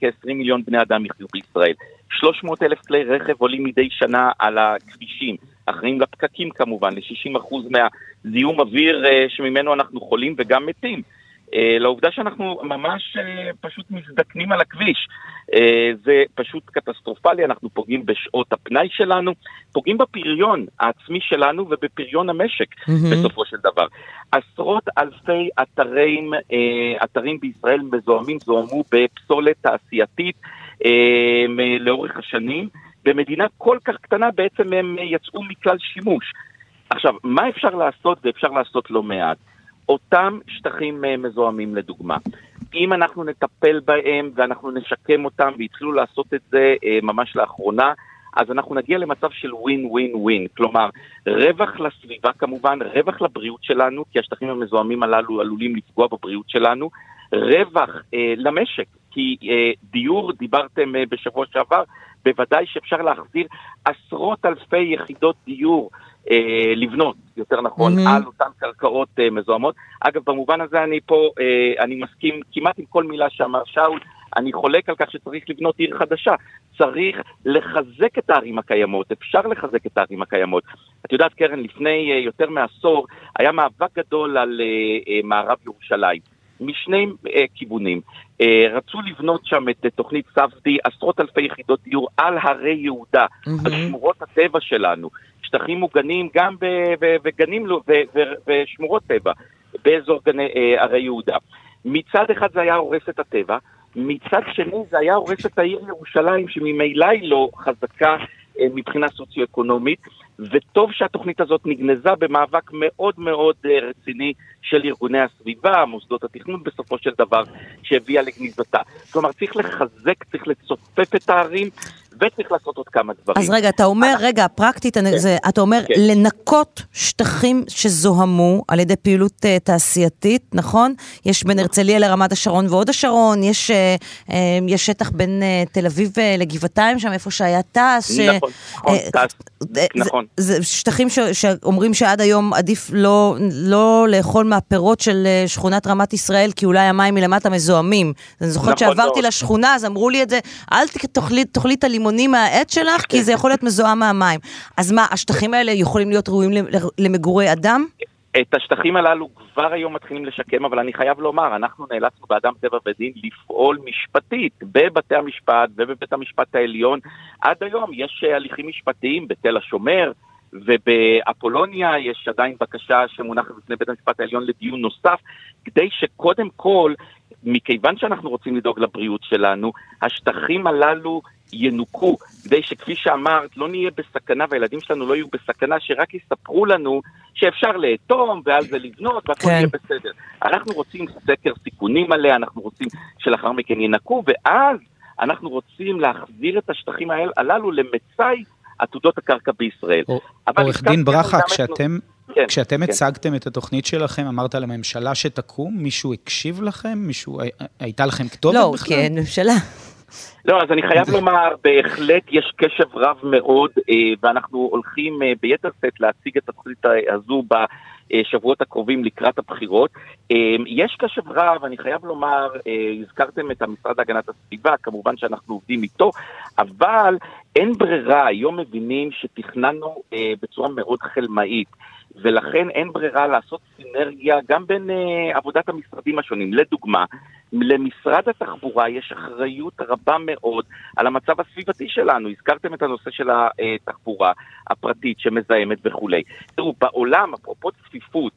כ-20 0.00 0.26
מיליון 0.34 0.62
בני 0.66 0.82
אדם 0.82 1.06
יחיו 1.06 1.26
בישראל. 1.32 1.74
300 2.10 2.62
אלף 2.62 2.78
כלי 2.86 3.04
רכב 3.04 3.34
עולים 3.38 3.64
מדי 3.64 3.88
שנה 3.90 4.30
על 4.38 4.58
הכבישים. 4.58 5.36
אחראים 5.66 6.00
לפקקים 6.00 6.50
כמובן, 6.50 6.94
ל-60% 6.94 7.54
מהזיהום 7.70 8.60
אוויר 8.60 9.04
uh, 9.04 9.08
שממנו 9.28 9.74
אנחנו 9.74 10.00
חולים 10.00 10.34
וגם 10.38 10.66
מתים. 10.66 11.02
אה, 11.54 11.78
לעובדה 11.78 12.08
שאנחנו 12.12 12.60
ממש 12.62 13.16
אה, 13.16 13.50
פשוט 13.60 13.90
מזדקנים 13.90 14.52
על 14.52 14.60
הכביש. 14.60 15.08
אה, 15.54 15.90
זה 16.04 16.22
פשוט 16.34 16.62
קטסטרופלי, 16.66 17.44
אנחנו 17.44 17.70
פוגעים 17.70 18.06
בשעות 18.06 18.52
הפנאי 18.52 18.88
שלנו, 18.90 19.32
פוגעים 19.72 19.98
בפריון 19.98 20.66
העצמי 20.80 21.18
שלנו 21.22 21.66
ובפריון 21.70 22.30
המשק 22.30 22.74
mm-hmm. 22.74 23.12
בסופו 23.12 23.44
של 23.44 23.56
דבר. 23.56 23.86
עשרות 24.32 24.84
אלפי 24.98 25.48
אתרים, 25.62 26.30
אתרים 27.04 27.40
בישראל 27.40 27.80
מזוהמים, 27.92 28.38
זוהמו 28.44 28.84
בפסולת 28.92 29.56
תעשייתית 29.60 30.36
לאורך 31.80 32.16
השנים. 32.16 32.68
במדינה 33.04 33.46
כל 33.58 33.78
כך 33.84 33.94
קטנה 34.00 34.30
בעצם 34.30 34.72
הם 34.72 34.96
יצאו 35.00 35.42
מכלל 35.42 35.76
שימוש. 35.78 36.32
עכשיו, 36.90 37.14
מה 37.24 37.48
אפשר 37.48 37.70
לעשות 37.70 38.18
ואפשר 38.24 38.48
לעשות 38.48 38.90
לא 38.90 39.02
מעט? 39.02 39.38
אותם 39.88 40.38
שטחים 40.48 41.04
אה, 41.04 41.16
מזוהמים 41.16 41.74
לדוגמה. 41.74 42.16
אם 42.74 42.92
אנחנו 42.92 43.24
נטפל 43.24 43.80
בהם 43.84 44.30
ואנחנו 44.34 44.70
נשקם 44.70 45.24
אותם, 45.24 45.52
והתחילו 45.58 45.92
לעשות 45.92 46.34
את 46.34 46.40
זה 46.50 46.74
אה, 46.84 46.98
ממש 47.02 47.36
לאחרונה, 47.36 47.92
אז 48.36 48.50
אנחנו 48.50 48.74
נגיע 48.74 48.98
למצב 48.98 49.30
של 49.30 49.54
ווין 49.54 49.86
ווין 49.86 50.10
ווין, 50.14 50.46
כלומר 50.56 50.88
רווח 51.28 51.80
לסביבה 51.80 52.32
כמובן, 52.32 52.78
רווח 52.94 53.22
לבריאות 53.22 53.64
שלנו, 53.64 54.04
כי 54.12 54.18
השטחים 54.18 54.48
המזוהמים 54.48 55.02
הללו 55.02 55.40
עלולים 55.40 55.76
לפגוע 55.76 56.06
בבריאות 56.06 56.50
שלנו, 56.50 56.90
רווח 57.32 57.90
אה, 58.14 58.34
למשק, 58.36 58.86
כי 59.10 59.36
אה, 59.42 59.70
דיור, 59.90 60.32
דיברתם 60.32 60.96
אה, 60.96 61.02
בשבוע 61.10 61.46
שעבר, 61.52 61.82
בוודאי 62.24 62.66
שאפשר 62.66 62.96
להחזיר 62.96 63.46
עשרות 63.84 64.46
אלפי 64.46 64.94
יחידות 64.94 65.36
דיור 65.46 65.90
אה, 66.30 66.72
לבנות, 66.76 67.16
יותר 67.36 67.60
נכון, 67.60 67.98
mm-hmm. 67.98 68.10
על 68.10 68.22
אותן 68.26 68.50
קרקעות 68.58 69.08
אה, 69.18 69.30
מזוהמות. 69.30 69.74
אגב, 70.00 70.22
במובן 70.26 70.60
הזה 70.60 70.84
אני 70.84 71.00
פה, 71.06 71.30
אה, 71.40 71.84
אני 71.84 71.94
מסכים 71.94 72.40
כמעט 72.52 72.78
עם 72.78 72.84
כל 72.84 73.04
מילה 73.04 73.30
שאמר 73.30 73.62
שאול, 73.64 74.00
אני 74.36 74.52
חולק 74.52 74.88
על 74.88 74.94
כך 74.98 75.10
שצריך 75.10 75.44
לבנות 75.48 75.78
עיר 75.78 75.98
חדשה. 75.98 76.34
צריך 76.78 77.16
לחזק 77.44 78.18
את 78.18 78.30
הערים 78.30 78.58
הקיימות, 78.58 79.12
אפשר 79.12 79.40
לחזק 79.40 79.86
את 79.86 79.98
הערים 79.98 80.22
הקיימות. 80.22 80.64
את 81.06 81.12
יודעת, 81.12 81.34
קרן, 81.34 81.60
לפני 81.60 82.12
אה, 82.12 82.18
יותר 82.18 82.50
מעשור 82.50 83.06
היה 83.38 83.52
מאבק 83.52 83.98
גדול 83.98 84.38
על 84.38 84.60
אה, 84.60 85.12
אה, 85.14 85.20
מערב 85.24 85.56
ירושלים. 85.64 86.20
משני 86.60 87.06
uh, 87.26 87.30
כיוונים. 87.54 88.00
Uh, 88.42 88.44
רצו 88.72 88.98
לבנות 89.00 89.40
שם 89.44 89.68
את 89.68 89.84
uh, 89.86 89.90
תוכנית 89.90 90.26
סבדי, 90.34 90.78
עשרות 90.84 91.20
אלפי 91.20 91.42
יחידות 91.42 91.80
דיור 91.84 92.08
על 92.16 92.38
הרי 92.42 92.74
יהודה, 92.74 93.26
mm-hmm. 93.26 93.50
על 93.64 93.72
שמורות 93.72 94.22
הטבע 94.22 94.60
שלנו, 94.60 95.10
שטחים 95.46 95.78
מוגנים 95.78 96.28
גם 96.34 96.56
בגנים 97.00 97.66
ושמורות 98.46 99.02
טבע 99.06 99.32
באזור 99.84 100.20
גני 100.24 100.76
ערי 100.78 101.00
יהודה. 101.00 101.36
מצד 101.84 102.30
אחד 102.32 102.48
זה 102.52 102.60
היה 102.60 102.74
הורס 102.74 103.08
את 103.08 103.18
הטבע, 103.18 103.58
מצד 103.96 104.40
שני 104.52 104.76
זה 104.90 104.98
היה 104.98 105.14
הורס 105.14 105.46
את 105.46 105.58
העיר 105.58 105.80
ירושלים 105.88 106.48
שממילא 106.48 107.06
היא 107.06 107.30
לא 107.30 107.48
חזקה 107.56 108.16
מבחינה 108.74 109.08
סוציו-אקונומית, 109.08 110.00
וטוב 110.38 110.92
שהתוכנית 110.92 111.40
הזאת 111.40 111.60
נגנזה 111.64 112.14
במאבק 112.18 112.70
מאוד 112.72 113.14
מאוד 113.18 113.56
רציני 113.82 114.32
של 114.62 114.80
ארגוני 114.84 115.20
הסביבה, 115.20 115.84
מוסדות 115.84 116.24
התכנון 116.24 116.62
בסופו 116.62 116.98
של 116.98 117.10
דבר, 117.18 117.42
שהביאה 117.82 118.22
לגניזתה. 118.22 118.78
כלומר, 119.12 119.32
צריך 119.32 119.56
לחזק, 119.56 120.24
צריך 120.24 120.48
לצופף 120.48 121.14
את 121.14 121.30
הערים, 121.30 121.68
וצריך 122.16 122.52
לעשות 122.52 122.76
עוד 122.76 122.86
כמה 122.92 123.12
דברים. 123.22 123.42
אז 123.42 123.50
רגע, 123.50 123.68
אתה 123.68 123.84
אומר, 123.84 124.14
רגע, 124.20 124.46
פרקטית, 124.48 124.98
כן, 124.98 125.18
זה, 125.18 125.36
אתה 125.48 125.60
אומר 125.60 125.80
כן. 125.88 125.94
לנקות 125.98 126.82
שטחים 126.92 127.64
שזוהמו 127.68 128.62
על 128.68 128.80
ידי 128.80 128.96
פעילות 128.96 129.32
uh, 129.32 129.64
תעשייתית, 129.64 130.42
נכון? 130.52 130.94
יש 131.26 131.44
בין 131.44 131.58
הרצליה 131.58 131.98
לרמת 131.98 132.32
השרון 132.32 132.66
והוד 132.66 132.88
השרון, 132.88 133.42
יש, 133.42 133.70
uh, 133.70 134.30
uh, 134.30 134.32
יש 134.68 134.86
שטח 134.86 135.10
בין 135.10 135.42
uh, 135.42 135.72
תל 135.72 135.86
אביב 135.86 136.12
uh, 136.14 136.38
לגבעתיים, 136.38 136.98
שם 136.98 137.12
איפה 137.12 137.30
שהיה 137.30 137.62
תעש. 137.62 138.10
נכון, 138.10 138.50
נכון, 138.76 138.98
תעש, 139.12 139.30
נכון. 139.94 140.24
זה, 140.36 140.54
זה 140.56 140.64
שטחים 140.64 141.08
ש, 141.08 141.18
שאומרים 141.18 141.94
שעד 141.94 142.20
היום 142.20 142.54
עדיף 142.54 142.90
לא, 142.92 143.36
לא 143.52 144.06
לאכול 144.08 144.44
מהפירות 144.44 145.00
של 145.00 145.26
uh, 145.44 145.48
שכונת 145.48 145.86
רמת 145.86 146.12
ישראל, 146.12 146.50
כי 146.56 146.66
אולי 146.66 146.80
המים 146.80 147.14
מלמטה 147.14 147.50
מזוהמים. 147.50 148.12
אני 148.40 148.50
זוכרת 148.50 148.66
נכון 148.66 148.76
שעברתי 148.76 149.22
לא. 149.22 149.28
לשכונה, 149.28 149.74
אז 149.74 149.84
אמרו 149.84 150.10
לי 150.10 150.22
את 150.22 150.30
זה, 150.30 150.38
אל 150.72 150.86
תאכלי 151.52 151.74
את 151.74 151.84
הלימון. 151.84 152.05
לימונים 152.06 152.30
מהעץ 152.30 152.74
שלך, 152.74 153.06
כי 153.08 153.22
זה 153.22 153.32
יכול 153.32 153.50
להיות 153.50 153.62
מזוהם 153.62 153.98
מהמים. 153.98 154.40
אז 154.76 154.92
מה, 154.92 155.06
השטחים 155.10 155.54
האלה 155.54 155.72
יכולים 155.72 156.08
להיות 156.08 156.28
ראויים 156.28 156.50
למגורי 156.98 157.52
אדם? 157.52 157.86
את 158.40 158.54
השטחים 158.54 158.96
הללו 158.96 159.28
כבר 159.54 159.72
היום 159.72 159.94
מתחילים 159.94 160.24
לשקם, 160.24 160.64
אבל 160.64 160.78
אני 160.78 160.92
חייב 160.92 161.20
לומר, 161.20 161.56
אנחנו 161.56 161.86
נאלצנו 161.90 162.26
באדם 162.28 162.52
טבע 162.60 162.78
ודין 162.86 163.12
לפעול 163.24 163.78
משפטית 163.84 164.52
בבתי 164.62 165.14
המשפט 165.14 165.68
ובבית 165.76 166.12
המשפט 166.12 166.54
העליון. 166.54 166.98
עד 167.40 167.56
היום 167.60 167.90
יש 167.94 168.24
הליכים 168.36 168.68
משפטיים 168.68 169.28
בתל 169.28 169.56
השומר, 169.56 170.12
ובאפולוניה 170.52 171.98
יש 171.98 172.28
עדיין 172.28 172.54
בקשה 172.60 173.04
שמונחת 173.08 173.50
בפני 173.58 173.76
בית 173.76 173.88
המשפט 173.88 174.20
העליון 174.20 174.44
לדיון 174.46 174.80
נוסף, 174.80 175.20
כדי 175.64 175.88
שקודם 175.90 176.48
כל, 176.56 176.94
מכיוון 177.44 177.98
שאנחנו 177.98 178.30
רוצים 178.30 178.56
לדאוג 178.56 178.80
לבריאות 178.80 179.20
שלנו, 179.22 179.72
השטחים 180.02 180.66
הללו 180.66 181.22
ינוקו, 181.52 182.16
כדי 182.44 182.62
שכפי 182.62 182.94
שאמרת, 182.96 183.56
לא 183.56 183.68
נהיה 183.68 183.90
בסכנה 183.96 184.44
והילדים 184.50 184.80
שלנו 184.80 185.06
לא 185.06 185.14
יהיו 185.14 185.26
בסכנה, 185.32 185.76
שרק 185.80 186.14
יספרו 186.14 186.66
לנו 186.66 187.02
שאפשר 187.34 187.72
לאטום 187.72 188.42
ועל 188.44 188.64
זה 188.64 188.78
לבנות 188.78 189.28
והכל 189.28 189.42
כן. 189.42 189.48
יהיה 189.48 189.66
בסדר. 189.66 190.10
אנחנו 190.42 190.72
רוצים 190.72 191.06
סקר 191.26 191.52
סיכונים 191.64 192.12
עליה, 192.12 192.36
אנחנו 192.36 192.62
רוצים 192.62 192.88
שלאחר 193.18 193.52
מכן 193.52 193.80
ינקו, 193.80 194.22
ואז 194.26 194.78
אנחנו 195.20 195.48
רוצים 195.48 196.00
להחזיר 196.00 196.58
את 196.58 196.70
השטחים 196.70 197.08
הללו 197.36 197.70
למצאי 197.70 198.44
עתודות 198.78 199.18
הקרקע 199.18 199.52
בישראל. 199.58 200.04
עורך 200.56 200.82
דין 200.82 201.04
ברכה, 201.04 201.38
כשאתם... 201.46 201.98
כן, 202.34 202.46
כשאתם 202.48 202.76
כן. 202.76 202.82
הצגתם 202.82 203.34
את 203.34 203.46
התוכנית 203.46 203.86
שלכם, 203.86 204.26
אמרת 204.26 204.54
לממשלה 204.54 205.14
שתקום, 205.14 205.76
מישהו 205.76 206.12
הקשיב 206.12 206.62
לכם? 206.62 206.98
מישהו, 206.98 207.40
הייתה 207.80 208.06
לכם 208.06 208.28
כתובת 208.28 208.54
לא, 208.54 208.72
בכלל? 208.74 208.96
לא, 208.96 209.02
כן, 209.02 209.12
ממשלה. 209.18 209.54
לא, 210.44 210.62
אז 210.62 210.70
אני 210.70 210.82
חייב 210.82 211.10
לומר, 211.10 211.48
בהחלט 211.64 212.22
יש 212.30 212.52
קשב 212.56 212.96
רב 212.96 213.16
מאוד, 213.22 213.70
אה, 213.90 213.94
ואנחנו 214.22 214.68
הולכים 214.72 215.22
אה, 215.22 215.32
ביתר 215.42 215.68
שאת 215.82 216.00
להציג 216.00 216.36
את 216.36 216.48
התוכנית 216.48 216.84
הזו 217.12 217.42
בשבועות 217.50 218.60
הקרובים 218.60 219.04
לקראת 219.04 219.38
הבחירות. 219.38 219.90
אה, 220.32 220.36
יש 220.66 220.96
קשב 220.98 221.28
רב, 221.28 221.64
אני 221.64 221.78
חייב 221.78 222.04
לומר, 222.04 222.48
הזכרתם 223.02 223.50
את 223.50 223.62
המשרד 223.62 223.98
להגנת 223.98 224.28
הסביבה, 224.28 224.74
כמובן 224.82 225.16
שאנחנו 225.16 225.54
עובדים 225.54 225.82
איתו, 225.82 226.10
אבל 226.58 227.16
אין 227.56 227.72
ברירה, 227.72 228.26
היום 228.26 228.56
מבינים 228.60 229.10
שתכננו 229.12 230.02
בצורה 230.42 230.68
מאוד 230.68 230.98
חלמאית. 231.02 231.68
ולכן 232.22 232.70
אין 232.70 232.92
ברירה 232.92 233.26
לעשות 233.26 233.60
סינרגיה 233.76 234.38
גם 234.48 234.66
בין 234.66 234.90
uh, 234.90 235.36
עבודת 235.36 235.68
המשרדים 235.68 236.18
השונים. 236.18 236.54
לדוגמה, 236.54 237.04
למשרד 237.52 238.28
התחבורה 238.28 238.88
יש 238.88 239.12
אחריות 239.12 239.80
רבה 239.80 240.16
מאוד 240.18 240.64
על 240.96 241.06
המצב 241.06 241.40
הסביבתי 241.40 241.88
שלנו. 241.88 242.28
הזכרתם 242.28 242.74
את 242.74 242.82
הנושא 242.82 243.10
של 243.10 243.28
התחבורה 243.30 244.32
הפרטית 244.70 245.18
שמזהמת 245.20 245.78
וכולי. 245.84 246.22
תראו, 246.54 246.74
בעולם, 246.80 247.34
אפרופו 247.34 247.70
צפיפות, 247.72 248.32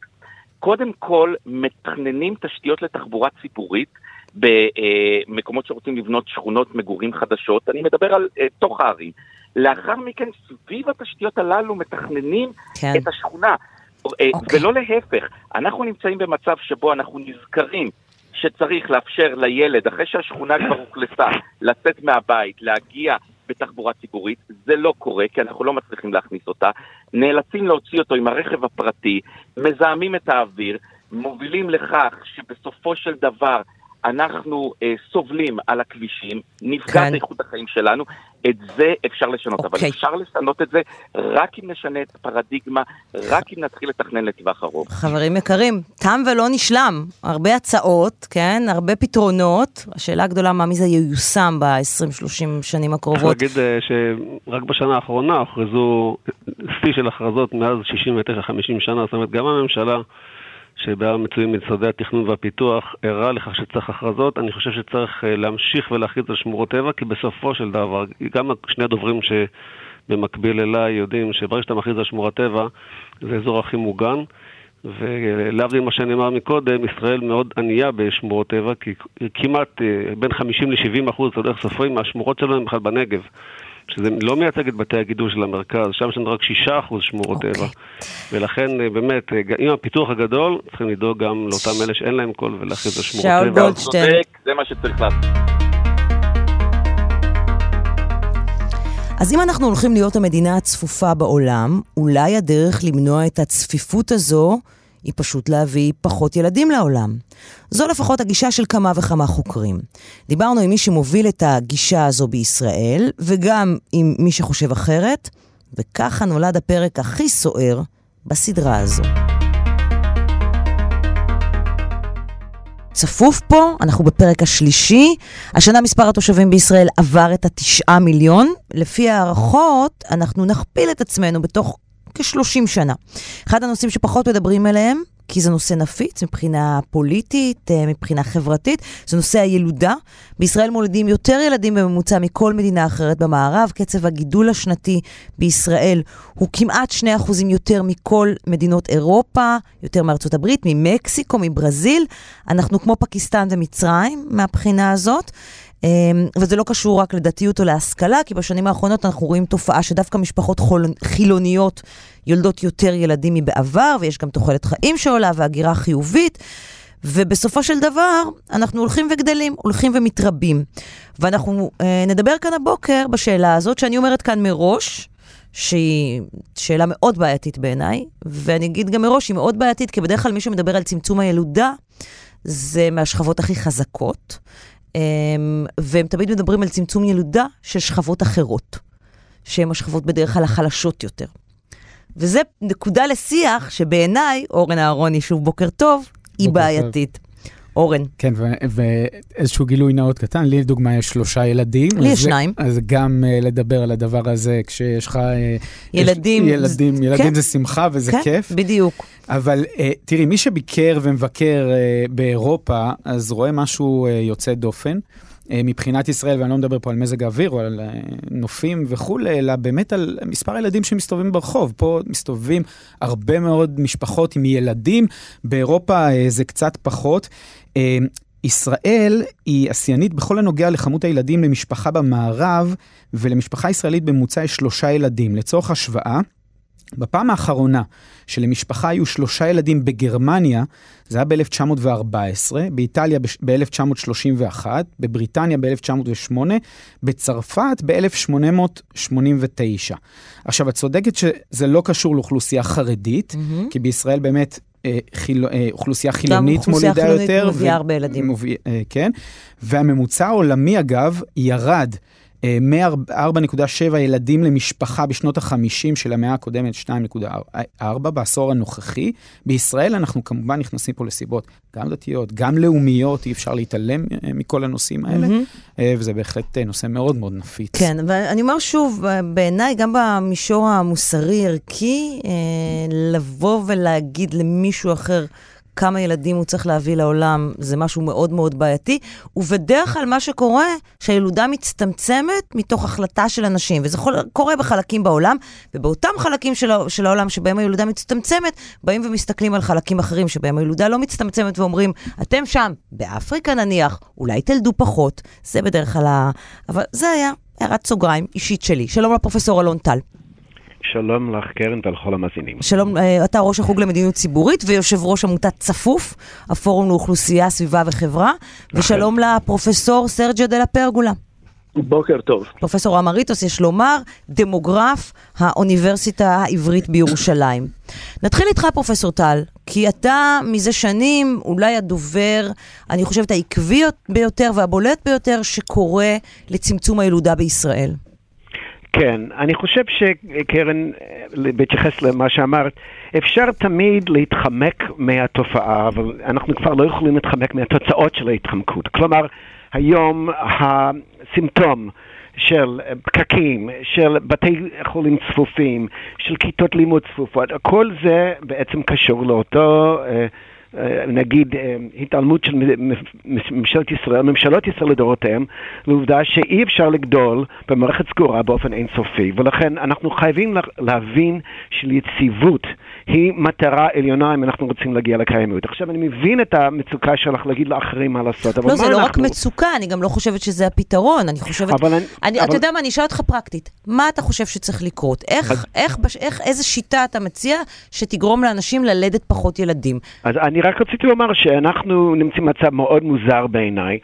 קודם 0.59 0.91
כל 0.99 1.33
מתכננים 1.45 2.33
תשתיות 2.41 2.81
לתחבורה 2.81 3.29
ציבורית 3.41 3.89
במקומות 4.35 5.65
שרוצים 5.65 5.97
לבנות 5.97 6.27
שכונות 6.27 6.75
מגורים 6.75 7.13
חדשות. 7.13 7.69
אני 7.69 7.81
מדבר 7.81 8.13
על 8.15 8.27
uh, 8.37 8.41
תוך 8.59 8.81
הערים. 8.81 9.11
לאחר 9.55 9.95
מכן, 9.95 10.29
סביב 10.47 10.89
התשתיות 10.89 11.37
הללו 11.37 11.75
מתכננים 11.75 12.51
כן. 12.81 12.93
את 12.97 13.07
השכונה. 13.07 13.55
Okay. 14.07 14.11
אה, 14.21 14.29
אוקיי. 14.33 14.59
ולא 14.59 14.73
להפך, 14.73 15.27
אנחנו 15.55 15.83
נמצאים 15.83 16.17
במצב 16.17 16.55
שבו 16.61 16.93
אנחנו 16.93 17.19
נזכרים 17.19 17.89
שצריך 18.33 18.91
לאפשר 18.91 19.35
לילד, 19.35 19.87
אחרי 19.87 20.05
שהשכונה 20.05 20.55
כבר 20.57 20.79
אוכלסה, 20.79 21.27
לצאת 21.61 22.03
מהבית, 22.03 22.61
להגיע 22.61 23.17
בתחבורה 23.47 23.93
ציבורית, 23.93 24.39
זה 24.65 24.75
לא 24.75 24.93
קורה, 24.97 25.25
כי 25.33 25.41
אנחנו 25.41 25.63
לא 25.65 25.73
מצליחים 25.73 26.13
להכניס 26.13 26.47
אותה. 26.47 26.69
נאלצים 27.13 27.67
להוציא 27.67 27.99
אותו 27.99 28.15
עם 28.15 28.27
הרכב 28.27 28.65
הפרטי, 28.65 29.19
מזהמים 29.57 30.15
את 30.15 30.29
האוויר, 30.29 30.77
מובילים 31.11 31.69
לכך 31.69 32.13
שבסופו 32.23 32.95
של 32.95 33.13
דבר 33.21 33.61
אנחנו 34.05 34.73
אה, 34.83 34.93
סובלים 35.11 35.57
על 35.67 35.79
הכבישים, 35.79 36.41
נפגעת 36.61 37.09
כן. 37.09 37.15
איכות 37.15 37.39
החיים 37.39 37.65
שלנו, 37.67 38.03
את 38.49 38.55
זה 38.77 38.93
אפשר 39.05 39.25
לשנות, 39.25 39.59
okay. 39.59 39.65
אבל 39.67 39.73
אוקיי. 39.73 39.89
אפשר 39.89 40.15
לשנות 40.15 40.61
את 40.61 40.69
זה 40.71 40.81
רק 41.15 41.49
אם 41.63 41.71
נשנה 41.71 42.01
את 42.01 42.15
הפרדיגמה, 42.15 42.83
רק 43.15 43.43
אם 43.57 43.63
נתחיל 43.63 43.89
לתכנן 43.89 44.25
לטווח 44.25 44.63
ארוך. 44.63 44.91
חברים 44.91 45.37
יקרים, 45.37 45.81
תם 45.99 46.21
ולא 46.31 46.43
נשלם. 46.51 47.05
הרבה 47.23 47.55
הצעות, 47.55 48.27
כן? 48.29 48.61
הרבה 48.69 48.95
פתרונות. 48.95 49.85
השאלה 49.95 50.23
הגדולה, 50.23 50.53
מה 50.53 50.65
מזה 50.65 50.85
ייושם 50.85 51.57
ב-20-30 51.59 52.61
שנים 52.61 52.93
הקרובות? 52.93 53.37
צריך 53.37 53.57
להגיד 53.57 53.59
אה, 53.59 53.77
שרק 54.47 54.63
בשנה 54.63 54.95
האחרונה 54.95 55.37
הוכרזו 55.37 56.17
שיא 56.81 56.93
של 56.93 57.07
הכרזות 57.07 57.53
מאז 57.53 57.77
69-50 57.77 58.79
שנה, 58.79 59.01
זאת 59.05 59.13
אומרת, 59.13 59.29
גם 59.29 59.45
הממשלה... 59.45 59.97
שבה 60.79 61.17
מצויים 61.17 61.53
משרדי 61.53 61.87
התכנון 61.87 62.29
והפיתוח, 62.29 62.95
ערה 63.01 63.31
לכך 63.31 63.55
שצריך 63.55 63.89
הכרזות. 63.89 64.37
אני 64.37 64.51
חושב 64.51 64.71
שצריך 64.71 65.23
אה, 65.23 65.35
להמשיך 65.35 65.91
ולהכריז 65.91 66.25
על 66.29 66.35
שמורות 66.35 66.69
טבע, 66.69 66.91
כי 66.93 67.05
בסופו 67.05 67.55
של 67.55 67.71
דבר, 67.71 68.05
גם 68.35 68.51
שני 68.67 68.83
הדוברים 68.83 69.19
שבמקביל 69.21 70.59
אליי 70.59 70.93
יודעים 70.93 71.33
שברגע 71.33 71.63
שאתה 71.63 71.73
מכריז 71.73 71.97
על 71.97 72.03
שמורת 72.03 72.33
טבע, 72.33 72.67
זה 73.21 73.35
אזור 73.35 73.59
הכי 73.59 73.77
מוגן. 73.77 74.23
ולהבדיל 74.83 75.81
ממה 75.81 75.91
שנאמר 75.91 76.29
מקודם, 76.29 76.85
ישראל 76.85 77.19
מאוד 77.19 77.53
ענייה 77.57 77.91
בשמורות 77.91 78.47
טבע, 78.47 78.73
כי 78.75 78.93
כמעט 79.33 79.81
אה, 79.81 80.15
בין 80.15 80.33
50 80.33 80.71
ל-70 80.71 81.09
אחוז, 81.09 81.31
אתה 81.31 81.39
יודע 81.39 81.49
איך 81.49 81.61
סופרים, 81.61 81.95
מהשמורות 81.95 82.39
שלנו 82.39 82.55
הם 82.55 82.65
בכלל 82.65 82.79
בנגב. 82.79 83.21
שזה 83.89 84.09
לא 84.21 84.35
מייצג 84.35 84.67
את 84.67 84.75
בתי 84.75 84.97
הגידול 84.97 85.31
של 85.31 85.43
המרכז, 85.43 85.87
שם 85.91 86.09
יש 86.09 86.17
לנו 86.17 86.31
רק 86.31 86.39
6% 86.41 86.45
שמורות 87.01 87.37
okay. 87.37 87.41
טבע. 87.53 87.65
אוקיי. 87.65 88.39
ולכן 88.39 88.81
אה, 88.81 88.89
באמת, 88.89 89.23
אה, 89.33 89.41
עם 89.59 89.69
הפיתוח 89.73 90.09
הגדול, 90.09 90.59
צריכים 90.69 90.89
לדאוג 90.89 91.23
גם 91.23 91.47
לאותם 91.47 91.83
אלה 91.83 91.93
שאין 91.93 92.13
להם 92.13 92.33
קול 92.33 92.57
ולהכריז 92.59 92.97
על 92.97 93.03
שמורות 93.03 93.31
טבע. 93.31 93.39
שאול 93.39 93.49
גולדשטיין. 93.49 94.21
זה 94.45 94.53
מה 94.53 94.65
שצריך 94.65 95.01
לעשות. 95.01 95.25
אז 99.19 99.33
אם 99.33 99.41
אנחנו 99.41 99.67
הולכים 99.67 99.93
להיות 99.93 100.15
המדינה 100.15 100.57
הצפופה 100.57 101.13
בעולם, 101.13 101.81
אולי 101.97 102.35
הדרך 102.35 102.81
למנוע 102.83 103.25
את 103.27 103.39
הצפיפות 103.39 104.11
הזו 104.11 104.59
היא 105.03 105.13
פשוט 105.15 105.49
להביא 105.49 105.93
פחות 106.01 106.35
ילדים 106.35 106.71
לעולם. 106.71 107.17
זו 107.71 107.87
לפחות 107.87 108.21
הגישה 108.21 108.51
של 108.51 108.63
כמה 108.69 108.91
וכמה 108.95 109.27
חוקרים. 109.27 109.79
דיברנו 110.29 110.61
עם 110.61 110.69
מי 110.69 110.77
שמוביל 110.77 111.27
את 111.27 111.43
הגישה 111.45 112.05
הזו 112.05 112.27
בישראל, 112.27 113.11
וגם 113.19 113.77
עם 113.91 114.15
מי 114.19 114.31
שחושב 114.31 114.71
אחרת, 114.71 115.29
וככה 115.77 116.25
נולד 116.25 116.57
הפרק 116.57 116.99
הכי 116.99 117.29
סוער 117.29 117.81
בסדרה 118.25 118.79
הזו. 118.79 119.03
צפוף 122.93 123.39
פה, 123.47 123.75
אנחנו 123.81 124.03
בפרק 124.03 124.43
השלישי. 124.43 125.15
השנה 125.53 125.81
מספר 125.81 126.09
התושבים 126.09 126.49
בישראל 126.49 126.87
עבר 126.97 127.33
את 127.33 127.45
התשעה 127.45 127.99
מיליון. 127.99 128.53
לפי 128.73 129.09
הערכות, 129.09 130.03
אנחנו 130.11 130.45
נכפיל 130.45 130.91
את 130.91 131.01
עצמנו 131.01 131.41
בתוך 131.41 131.77
כ-30 132.13 132.67
שנה. 132.67 132.93
אחד 133.47 133.63
הנושאים 133.63 133.89
שפחות 133.89 134.27
מדברים 134.27 134.65
עליהם 134.65 135.03
כי 135.29 135.41
זה 135.41 135.49
נושא 135.49 135.73
נפיץ 135.73 136.23
מבחינה 136.23 136.79
פוליטית, 136.89 137.71
אה, 137.71 137.85
מבחינה 137.85 138.23
חברתית, 138.23 138.81
זה 139.07 139.17
נושא 139.17 139.39
הילודה. 139.39 139.93
בישראל 140.39 140.69
מולדים 140.69 141.07
יותר 141.07 141.39
ילדים 141.47 141.75
בממוצע 141.75 142.19
מכל 142.19 142.53
מדינה 142.53 142.85
אחרת 142.85 143.17
במערב, 143.17 143.71
קצב 143.75 144.05
הגידול 144.05 144.49
השנתי 144.49 145.01
בישראל 145.37 146.01
הוא 146.33 146.47
כמעט 146.53 146.91
2% 146.91 147.03
יותר 147.49 147.83
מכל 147.83 148.33
מדינות 148.47 148.89
אירופה, 148.89 149.57
יותר 149.83 150.03
מארצות 150.03 150.33
הברית, 150.33 150.61
ממקסיקו, 150.65 151.37
מברזיל. 151.41 152.05
אנחנו 152.49 152.79
כמו 152.79 152.95
פקיסטן 152.99 153.47
ומצרים 153.51 154.27
מהבחינה 154.29 154.91
הזאת. 154.91 155.31
אמ, 155.83 156.27
וזה 156.37 156.55
לא 156.55 156.63
קשור 156.63 156.99
רק 157.01 157.13
לדתיות 157.13 157.59
או 157.59 157.65
להשכלה, 157.65 158.19
כי 158.25 158.33
בשנים 158.33 158.67
האחרונות 158.67 159.05
אנחנו 159.05 159.27
רואים 159.27 159.45
תופעה 159.45 159.83
שדווקא 159.83 160.17
משפחות 160.17 160.61
חילוניות 161.03 161.81
יולדות 162.27 162.63
יותר 162.63 162.93
ילדים 162.93 163.33
מבעבר, 163.33 163.95
ויש 163.99 164.17
גם 164.17 164.29
תוחלת 164.29 164.65
חיים 164.65 164.97
שעולה 164.97 165.31
והגירה 165.35 165.75
חיובית. 165.75 166.37
ובסופו 167.03 167.63
של 167.63 167.79
דבר, 167.79 168.23
אנחנו 168.51 168.79
הולכים 168.79 169.07
וגדלים, 169.11 169.55
הולכים 169.57 169.91
ומתרבים. 169.95 170.63
ואנחנו 171.19 171.71
אה, 171.81 172.05
נדבר 172.07 172.35
כאן 172.41 172.53
הבוקר 172.53 173.05
בשאלה 173.11 173.55
הזאת, 173.55 173.79
שאני 173.79 173.97
אומרת 173.97 174.21
כאן 174.21 174.43
מראש, 174.43 175.09
שהיא 175.53 176.21
שאלה 176.55 176.85
מאוד 176.87 177.17
בעייתית 177.17 177.57
בעיניי, 177.57 178.05
ואני 178.25 178.65
אגיד 178.65 178.89
גם 178.89 179.01
מראש, 179.01 179.27
היא 179.27 179.35
מאוד 179.35 179.59
בעייתית, 179.59 179.91
כי 179.91 180.01
בדרך 180.01 180.23
כלל 180.23 180.31
מי 180.31 180.41
שמדבר 180.41 180.75
על 180.75 180.83
צמצום 180.83 181.19
הילודה, 181.19 181.73
זה 182.43 182.89
מהשכבות 182.91 183.39
הכי 183.39 183.55
חזקות. 183.55 184.39
אמ, 184.95 185.65
והם 185.79 186.07
תמיד 186.07 186.31
מדברים 186.31 186.61
על 186.61 186.69
צמצום 186.69 187.03
ילודה 187.03 187.45
של 187.61 187.79
שכבות 187.79 188.21
אחרות, 188.21 188.79
שהן 189.43 189.71
השכבות 189.71 190.05
בדרך 190.05 190.33
כלל 190.33 190.43
החלשות 190.43 191.03
יותר. 191.03 191.25
וזה 192.17 192.41
נקודה 192.61 193.05
לשיח 193.05 193.69
שבעיניי, 193.69 194.45
אורן 194.49 194.77
אהרוני, 194.77 195.21
שוב 195.21 195.43
בוקר 195.43 195.69
טוב, 195.69 196.09
היא 196.37 196.49
בעייתית. 196.49 197.19
אורן. 197.79 198.03
כן, 198.17 198.33
ואיזשהו 198.69 199.65
גילוי 199.65 199.93
נאות 199.93 200.19
קטן, 200.19 200.45
לי 200.45 200.59
לדוגמה 200.59 200.95
יש 200.95 201.09
שלושה 201.09 201.45
ילדים. 201.45 201.89
לי 201.97 202.09
יש 202.09 202.23
שניים. 202.23 202.53
אז 202.57 202.79
גם 202.85 203.23
uh, 203.23 203.45
לדבר 203.45 203.83
על 203.83 203.91
הדבר 203.91 204.29
הזה 204.29 204.61
כשיש 204.67 205.07
לך... 205.07 205.15
Uh, 205.15 205.63
ילדים. 205.93 206.47
יש, 206.47 206.53
ילדים, 206.53 206.95
זה, 206.95 207.05
ילדים 207.05 207.25
כן. 207.25 207.33
זה 207.33 207.41
שמחה 207.41 207.87
וזה 207.91 208.11
כן, 208.11 208.21
כיף. 208.23 208.51
בדיוק. 208.51 209.05
אבל 209.29 209.65
uh, 209.73 209.79
תראי, 210.05 210.25
מי 210.25 210.37
שביקר 210.37 210.99
ומבקר 211.01 211.69
uh, 211.69 212.11
באירופה, 212.11 212.89
אז 213.05 213.31
רואה 213.31 213.51
משהו 213.51 214.07
uh, 214.07 214.09
יוצא 214.09 214.53
דופן. 214.53 214.99
מבחינת 215.63 216.09
ישראל, 216.09 216.39
ואני 216.39 216.49
לא 216.49 216.57
מדבר 216.57 216.79
פה 216.79 216.89
על 216.89 216.95
מזג 216.95 217.23
האוויר 217.23 217.49
או 217.49 217.59
על 217.59 217.79
נופים 218.31 218.85
וכולי, 218.87 219.39
אלא 219.39 219.55
באמת 219.55 219.93
על 219.93 220.19
מספר 220.25 220.55
הילדים 220.55 220.83
שמסתובבים 220.83 221.31
ברחוב. 221.31 221.73
פה 221.77 221.99
מסתובבים 222.05 222.63
הרבה 223.01 223.39
מאוד 223.39 223.79
משפחות 223.79 224.35
עם 224.35 224.45
ילדים, 224.45 225.07
באירופה 225.43 226.07
זה 226.27 226.43
קצת 226.43 226.77
פחות. 226.81 227.29
אמ, 227.75 228.07
ישראל 228.43 229.23
היא 229.45 229.71
אסיינית 229.71 230.13
בכל 230.13 230.39
הנוגע 230.39 230.69
לכמות 230.69 231.03
הילדים 231.03 231.43
למשפחה 231.43 231.91
במערב, 231.91 232.75
ולמשפחה 233.13 233.69
ישראלית 233.69 234.03
בממוצע 234.03 234.43
יש 234.43 234.55
שלושה 234.55 234.91
ילדים. 234.91 235.35
לצורך 235.35 235.71
השוואה, 235.71 236.19
בפעם 236.97 237.29
האחרונה 237.29 237.81
שלמשפחה 238.27 238.89
היו 238.89 239.05
שלושה 239.05 239.47
ילדים 239.47 239.85
בגרמניה, 239.85 240.63
זה 241.07 241.17
היה 241.17 241.25
ב-1914, 241.25 242.55
באיטליה 242.71 243.19
ב-1931, 243.19 244.65
בבריטניה 244.99 245.57
ב-1908, 245.57 246.37
בצרפת 247.03 247.81
ב-1889. 247.85 249.95
עכשיו, 250.45 250.69
את 250.69 250.75
צודקת 250.75 251.15
שזה 251.15 251.67
לא 251.67 251.81
קשור 251.85 252.15
לאוכלוסייה 252.15 252.63
חרדית, 252.63 253.35
mm-hmm. 253.35 253.69
כי 253.69 253.79
בישראל 253.79 254.19
באמת 254.19 254.59
חיל, 255.15 255.45
אה, 255.45 255.67
אוכלוסייה 255.71 256.13
חילונית 256.13 256.67
מולידה 256.67 256.87
יותר. 256.87 257.01
גם 257.01 257.07
אוכלוסייה 257.07 257.37
חילונית 257.39 257.55
מביאה 257.55 257.75
הרבה 257.75 257.93
ילדים. 257.93 258.27
מוביל, 258.27 258.55
אה, 258.67 258.81
כן, 258.89 259.11
והממוצע 259.61 260.27
העולמי 260.27 260.79
אגב 260.79 261.21
ירד 261.37 261.95
מ-4.7 262.43 263.97
ילדים 263.97 264.43
למשפחה 264.43 265.05
בשנות 265.05 265.37
ה-50 265.37 265.95
של 265.95 266.13
המאה 266.13 266.33
הקודמת, 266.33 266.73
2.4 267.81 267.97
בעשור 267.99 268.51
הנוכחי. 268.51 269.11
בישראל 269.45 269.95
אנחנו 269.95 270.23
כמובן 270.23 270.59
נכנסים 270.59 270.95
פה 270.95 271.05
לסיבות 271.05 271.47
גם 271.75 271.89
דתיות, 271.89 272.33
גם 272.33 272.57
לאומיות, 272.57 273.25
אי 273.25 273.31
אפשר 273.31 273.53
להתעלם 273.53 274.05
אה, 274.11 274.33
מכל 274.33 274.63
הנושאים 274.63 275.05
האלה, 275.05 275.27
mm-hmm. 275.27 275.81
וזה 275.97 276.13
בהחלט 276.13 276.57
אה, 276.57 276.63
נושא 276.63 276.87
מאוד 276.87 277.15
מאוד 277.15 277.33
נפיץ. 277.33 277.71
כן, 277.73 277.97
ואני 278.07 278.41
אומר 278.41 278.59
שוב, 278.59 279.05
בעיניי, 279.33 279.75
גם 279.75 279.93
במישור 279.93 280.67
המוסרי-ערכי, 280.67 282.21
לבוא 283.11 283.63
ולהגיד 283.67 284.33
למישהו 284.33 284.93
אחר, 284.93 285.25
כמה 285.79 286.01
ילדים 286.01 286.35
הוא 286.35 286.45
צריך 286.45 286.67
להביא 286.67 286.95
לעולם, 286.95 287.53
זה 287.57 287.77
משהו 287.77 288.01
מאוד 288.01 288.33
מאוד 288.33 288.59
בעייתי. 288.59 288.99
ובדרך 289.35 289.93
כלל 289.93 290.05
מה 290.05 290.19
שקורה, 290.19 290.65
שהילודה 290.99 291.47
מצטמצמת 291.47 292.55
מתוך 292.55 292.85
החלטה 292.85 293.29
של 293.29 293.45
אנשים, 293.45 293.81
וזה 293.85 293.97
קורה 294.33 294.55
בחלקים 294.55 295.03
בעולם, 295.03 295.37
ובאותם 295.73 296.09
חלקים 296.17 296.55
של, 296.55 296.71
של 296.87 297.05
העולם 297.05 297.29
שבהם 297.29 297.57
הילודה 297.57 297.85
מצטמצמת, 297.85 298.53
באים 298.83 299.05
ומסתכלים 299.05 299.53
על 299.53 299.61
חלקים 299.61 299.99
אחרים 299.99 300.27
שבהם 300.27 300.57
הילודה 300.57 300.87
לא 300.87 300.99
מצטמצמת 300.99 301.59
ואומרים, 301.59 301.93
אתם 302.21 302.45
שם, 302.45 302.73
באפריקה 302.91 303.53
נניח, 303.53 303.99
אולי 304.17 304.41
תלדו 304.41 304.73
פחות, 304.77 305.21
זה 305.43 305.61
בדרך 305.61 305.93
כלל 305.93 306.07
ה... 306.07 306.31
אבל 306.69 306.83
זה 306.91 307.09
היה 307.09 307.31
הערת 307.61 307.87
סוגריים 307.87 308.27
אישית 308.35 308.61
שלי. 308.61 308.87
שלום 308.87 309.13
לפרופסור 309.13 309.61
אלון 309.61 309.77
טל. 309.77 309.99
שלום 310.83 311.35
לך, 311.35 311.45
קרן, 311.55 311.79
ולכל 311.85 312.13
המאזינים. 312.13 312.57
שלום, 312.61 312.97
אה, 312.97 313.25
אתה 313.25 313.39
ראש 313.39 313.59
החוג 313.59 313.79
למדיניות 313.81 314.13
ציבורית 314.15 314.63
ויושב 314.67 315.05
ראש 315.05 315.25
עמותת 315.25 315.53
צפוף, 315.59 316.15
הפורום 316.49 316.89
לאוכלוסייה, 316.89 317.49
סביבה 317.49 317.83
וחברה, 317.85 318.31
ושלום 318.73 319.17
לפרופסור 319.19 320.07
סרג'ה 320.07 320.47
דה 320.47 320.57
לה 320.57 320.65
פרגולה. 320.65 321.11
בוקר 321.75 322.21
טוב. 322.21 322.45
פרופסור 322.59 322.99
אמריטוס, 322.99 323.43
יש 323.43 323.61
לומר, 323.61 323.97
דמוגרף 324.29 325.13
האוניברסיטה 325.37 326.29
העברית 326.29 326.89
בירושלים. 326.89 327.67
נתחיל 328.23 328.47
איתך, 328.47 328.65
פרופסור 328.73 329.11
טל, 329.11 329.43
כי 329.65 329.89
אתה 329.89 330.39
מזה 330.45 330.71
שנים 330.71 331.41
אולי 331.45 331.75
הדובר, 331.75 332.47
אני 332.89 333.05
חושבת, 333.05 333.31
העקבי 333.31 333.81
ביותר 334.09 334.51
והבולט 334.55 334.99
ביותר 335.05 335.41
שקורא 335.41 336.05
לצמצום 336.49 336.99
הילודה 336.99 337.35
בישראל. 337.35 337.93
כן, 338.93 339.21
אני 339.37 339.53
חושב 339.53 339.81
שקרן, 339.87 340.89
בהתייחס 341.55 342.01
למה 342.01 342.29
שאמרת, 342.29 342.79
אפשר 343.17 343.51
תמיד 343.51 344.09
להתחמק 344.09 344.83
מהתופעה, 344.97 345.87
אבל 345.87 346.13
אנחנו 346.25 346.55
כבר 346.55 346.73
לא 346.73 346.83
יכולים 346.85 347.15
להתחמק 347.15 347.55
מהתוצאות 347.55 348.15
של 348.15 348.29
ההתחמקות. 348.29 348.87
כלומר, 348.87 349.25
היום 349.73 350.29
הסימפטום 350.39 351.89
של 352.37 352.79
פקקים, 353.03 353.69
של 353.83 354.17
בתי 354.27 354.55
חולים 354.87 355.17
צפופים, 355.31 355.87
של 356.17 356.35
כיתות 356.35 356.75
לימוד 356.75 357.03
צפופות, 357.13 357.49
כל 357.61 357.89
זה 358.03 358.33
בעצם 358.41 358.83
קשור 358.83 359.25
לאותו... 359.25 359.99
אה, 360.07 360.27
נגיד 361.07 361.55
אה, 361.55 361.75
התעלמות 361.99 362.43
של 362.43 362.55
ממשלת 363.51 363.91
ישראל, 363.91 364.21
ממשלות 364.21 364.67
ישראל 364.67 364.91
לדורותיהם, 364.91 365.45
לעובדה 365.87 366.23
שאי 366.23 366.63
אפשר 366.63 366.89
לגדול 366.89 367.45
במערכת 367.67 368.09
סגורה 368.09 368.43
באופן 368.43 368.73
אינסופי, 368.73 369.31
ולכן 369.35 369.77
אנחנו 369.77 370.09
חייבים 370.09 370.57
להבין 370.79 371.39
של 371.69 371.91
יציבות 371.91 372.67
היא 373.09 373.33
מטרה 373.35 373.87
עליונה 373.93 374.33
אם 374.33 374.43
אנחנו 374.43 374.67
רוצים 374.67 374.93
להגיע 374.93 375.17
לקיימות. 375.17 375.65
עכשיו, 375.65 375.89
אני 375.89 375.97
מבין 376.07 376.41
את 376.41 376.53
המצוקה 376.53 377.11
שלך 377.15 377.45
להגיד 377.45 377.67
לאחרים 377.67 378.13
מה 378.13 378.23
לעשות, 378.23 378.57
אבל 378.57 378.69
לא, 378.69 378.75
מה 378.77 378.83
אנחנו... 378.83 378.91
לא, 378.91 378.97
זה 378.97 379.01
לא 379.01 379.05
רק 379.05 379.17
מצוקה, 379.17 379.67
אני 379.77 379.87
גם 379.87 380.03
לא 380.03 380.07
חושבת 380.07 380.41
שזה 380.41 380.67
הפתרון, 380.67 381.29
אני 381.29 381.39
חושבת... 381.39 381.69
אבל 381.81 381.93
אני... 381.93 382.05
אני, 382.23 382.39
אבל... 382.39 382.47
אתה 382.47 382.55
יודע 382.55 382.71
מה, 382.71 382.79
אני 382.79 382.89
אשאל 382.89 383.03
אותך 383.03 383.21
פרקטית, 383.21 383.69
מה 383.87 384.09
אתה 384.09 384.21
חושב 384.21 384.45
שצריך 384.45 384.83
לקרות? 384.83 385.23
איך, 385.31 385.51
אז... 385.51 385.65
איך, 385.75 385.97
איך, 386.05 386.15
איך, 386.21 386.41
איזה 386.45 386.63
שיטה 386.63 387.03
אתה 387.03 387.19
מציע 387.19 387.57
שתגרום 387.91 388.43
לאנשים 388.43 388.83
ללדת 388.83 389.23
פחות 389.23 389.59
ילדים? 389.59 389.99
אז 390.23 390.35
אני 390.37 390.61
רק 390.61 390.81
רציתי 390.81 391.07
לומר 391.07 391.33
שאנחנו 391.33 392.15
נמצאים 392.15 392.45
במצב 392.45 392.73
מאוד 392.73 393.03
מוזר 393.03 393.47
בעיניי. 393.47 393.99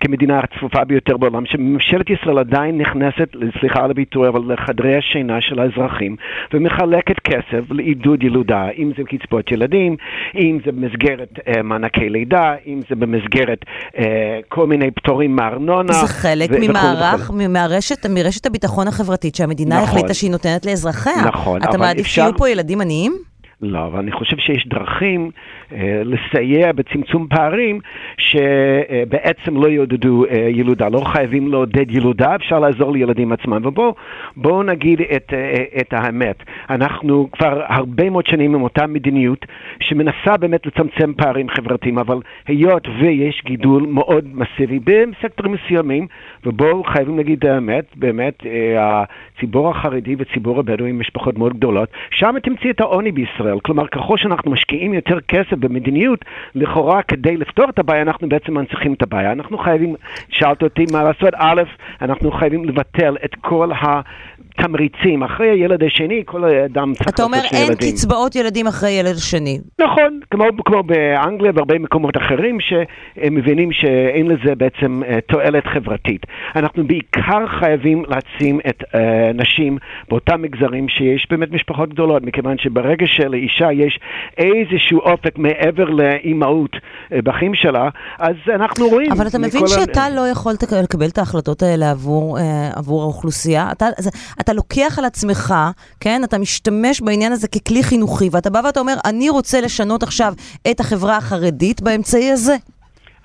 כמדינה 0.00 0.38
הצפופה 0.38 0.84
ביותר 0.84 1.16
בעולם, 1.16 1.46
שממשלת 1.46 2.10
ישראל 2.10 2.38
עדיין 2.38 2.78
נכנסת, 2.78 3.28
סליחה 3.60 3.84
על 3.84 3.90
הביטוי, 3.90 4.28
אבל 4.28 4.52
לחדרי 4.52 4.96
השינה 4.96 5.40
של 5.40 5.60
האזרחים, 5.60 6.16
ומחלקת 6.54 7.18
כסף 7.18 7.70
לעידוד 7.70 8.22
ילודה, 8.22 8.68
אם 8.78 8.92
זה 8.96 9.02
קצבאות 9.04 9.52
ילדים, 9.52 9.96
אם 10.34 10.58
זה 10.64 10.72
במסגרת 10.72 11.38
אה, 11.48 11.62
מענקי 11.62 12.08
לידה, 12.08 12.54
אם 12.66 12.80
זה 12.88 12.96
במסגרת 12.96 13.64
אה, 13.98 14.40
כל 14.48 14.66
מיני 14.66 14.90
פטורים 14.90 15.36
מארנונה. 15.36 15.92
זה 15.92 16.06
חלק 16.06 16.50
ממערך, 16.60 17.30
מהרשת, 17.48 18.06
מרשת 18.06 18.46
הביטחון 18.46 18.88
החברתית 18.88 19.34
שהמדינה 19.34 19.76
נכון, 19.82 19.88
החליטה 19.88 20.14
שהיא 20.14 20.30
נותנת 20.30 20.66
לאזרחיה. 20.66 21.24
נכון, 21.26 21.62
אתה 21.62 21.78
מעדיף 21.78 22.06
אפשר... 22.06 22.22
שיהיו 22.22 22.36
פה 22.38 22.50
ילדים 22.50 22.80
עניים? 22.80 23.29
לא, 23.62 23.86
אבל 23.86 23.98
אני 23.98 24.12
חושב 24.12 24.36
שיש 24.36 24.66
דרכים 24.66 25.30
אה, 25.72 26.02
לסייע 26.04 26.72
בצמצום 26.72 27.26
פערים 27.30 27.80
שבעצם 28.18 29.56
לא 29.56 29.68
יעודדו 29.68 30.24
אה, 30.24 30.36
ילודה. 30.36 30.88
לא 30.88 31.00
חייבים 31.00 31.48
לעודד 31.48 31.90
ילודה, 31.90 32.34
אפשר 32.34 32.58
לעזור 32.58 32.92
לילדים 32.92 33.32
עצמם. 33.32 33.62
ובואו 33.66 34.62
נגיד 34.62 35.00
את, 35.16 35.32
אה, 35.32 35.64
את 35.80 35.92
האמת, 35.92 36.36
אנחנו 36.70 37.28
כבר 37.32 37.62
הרבה 37.66 38.10
מאוד 38.10 38.26
שנים 38.26 38.54
עם 38.54 38.62
אותה 38.62 38.86
מדיניות 38.86 39.46
שמנסה 39.80 40.36
באמת 40.40 40.66
לצמצם 40.66 41.12
פערים 41.14 41.48
חברתיים, 41.48 41.98
אבל 41.98 42.20
היות 42.46 42.88
ויש 43.00 43.42
גידול 43.44 43.86
מאוד 43.88 44.24
מסיבי 44.34 44.78
בסקטורים 44.78 45.52
מסוימים, 45.52 46.06
ובואו 46.46 46.84
חייבים 46.84 47.16
להגיד 47.16 47.38
את 47.38 47.44
האמת, 47.44 47.84
באמת 47.96 48.46
אה, 48.46 49.04
הציבור 49.36 49.70
החרדי 49.70 50.16
וציבור 50.18 50.58
הבדואי 50.58 50.90
עם 50.90 51.00
משפחות 51.00 51.38
מאוד 51.38 51.52
גדולות, 51.52 51.88
שם 52.10 52.34
תמצאי 52.42 52.70
את 52.70 52.80
העוני 52.80 53.12
בישראל. 53.12 53.49
כלומר, 53.62 53.86
ככל 53.86 54.16
שאנחנו 54.18 54.50
משקיעים 54.50 54.94
יותר 54.94 55.20
כסף 55.28 55.52
במדיניות, 55.58 56.24
לכאורה 56.54 57.02
כדי 57.02 57.36
לפתור 57.36 57.68
את 57.68 57.78
הבעיה, 57.78 58.02
אנחנו 58.02 58.28
בעצם 58.28 58.54
מנציחים 58.54 58.92
את 58.92 59.02
הבעיה. 59.02 59.32
אנחנו 59.32 59.58
חייבים, 59.58 59.94
שאלת 60.28 60.62
אותי 60.62 60.84
מה 60.92 61.02
לעשות, 61.02 61.34
א', 61.34 61.62
אנחנו 62.02 62.30
חייבים 62.30 62.64
לבטל 62.64 63.16
את 63.24 63.34
כל 63.40 63.72
ה... 63.72 64.00
תמריצים. 64.62 65.22
אחרי 65.22 65.50
הילד 65.50 65.82
השני, 65.82 66.22
כל 66.26 66.44
אדם 66.44 66.92
צריך 66.94 67.08
אתה 67.08 67.22
אומר 67.22 67.38
אין 67.52 67.74
קצבאות 67.74 68.36
ילדים 68.36 68.66
אחרי 68.66 68.90
ילד 68.90 69.14
השני. 69.14 69.58
נכון, 69.80 70.20
כמו, 70.30 70.44
כמו 70.64 70.82
באנגליה 70.82 71.52
והרבה 71.54 71.78
מקומות 71.78 72.16
אחרים 72.16 72.58
שהם 72.60 73.34
מבינים 73.34 73.72
שאין 73.72 74.26
לזה 74.26 74.54
בעצם 74.54 75.02
uh, 75.02 75.20
תועלת 75.20 75.66
חברתית. 75.66 76.26
אנחנו 76.56 76.84
בעיקר 76.86 77.46
חייבים 77.46 78.04
להעצים 78.08 78.60
את 78.68 78.82
uh, 78.82 78.96
נשים 79.34 79.78
באותם 80.08 80.42
מגזרים 80.42 80.88
שיש 80.88 81.26
באמת 81.30 81.52
משפחות 81.52 81.88
גדולות, 81.88 82.22
מכיוון 82.22 82.58
שברגע 82.58 83.06
שלאישה 83.48 83.72
יש 83.72 84.00
איזשהו 84.38 85.00
אופק 85.00 85.38
מעבר 85.38 85.84
לאימהות 85.84 86.70
uh, 86.74 87.22
בחיים 87.24 87.54
שלה, 87.54 87.88
אז 88.18 88.34
אנחנו 88.54 88.88
רואים... 88.88 89.12
אבל 89.12 89.26
אתה 89.26 89.38
מבין 89.38 89.66
שאתה 89.66 90.02
ה... 90.02 90.10
לא 90.10 90.28
יכול 90.28 90.52
לקבל 90.82 91.08
את 91.08 91.18
ההחלטות 91.18 91.62
האלה 91.62 91.90
עבור, 91.90 92.38
uh, 92.38 92.40
עבור 92.74 93.02
האוכלוסייה? 93.02 93.68
אתה, 93.72 93.86
אתה 94.40 94.52
לוקח 94.52 94.98
על 94.98 95.04
עצמך, 95.04 95.54
כן? 96.00 96.24
אתה 96.24 96.38
משתמש 96.38 97.00
בעניין 97.00 97.32
הזה 97.32 97.48
ככלי 97.48 97.82
חינוכי, 97.82 98.28
ואתה 98.32 98.50
בא 98.50 98.60
ואתה 98.64 98.80
אומר, 98.80 98.94
אני 99.04 99.30
רוצה 99.30 99.60
לשנות 99.60 100.02
עכשיו 100.02 100.32
את 100.70 100.80
החברה 100.80 101.16
החרדית 101.16 101.82
באמצעי 101.82 102.30
הזה. 102.30 102.56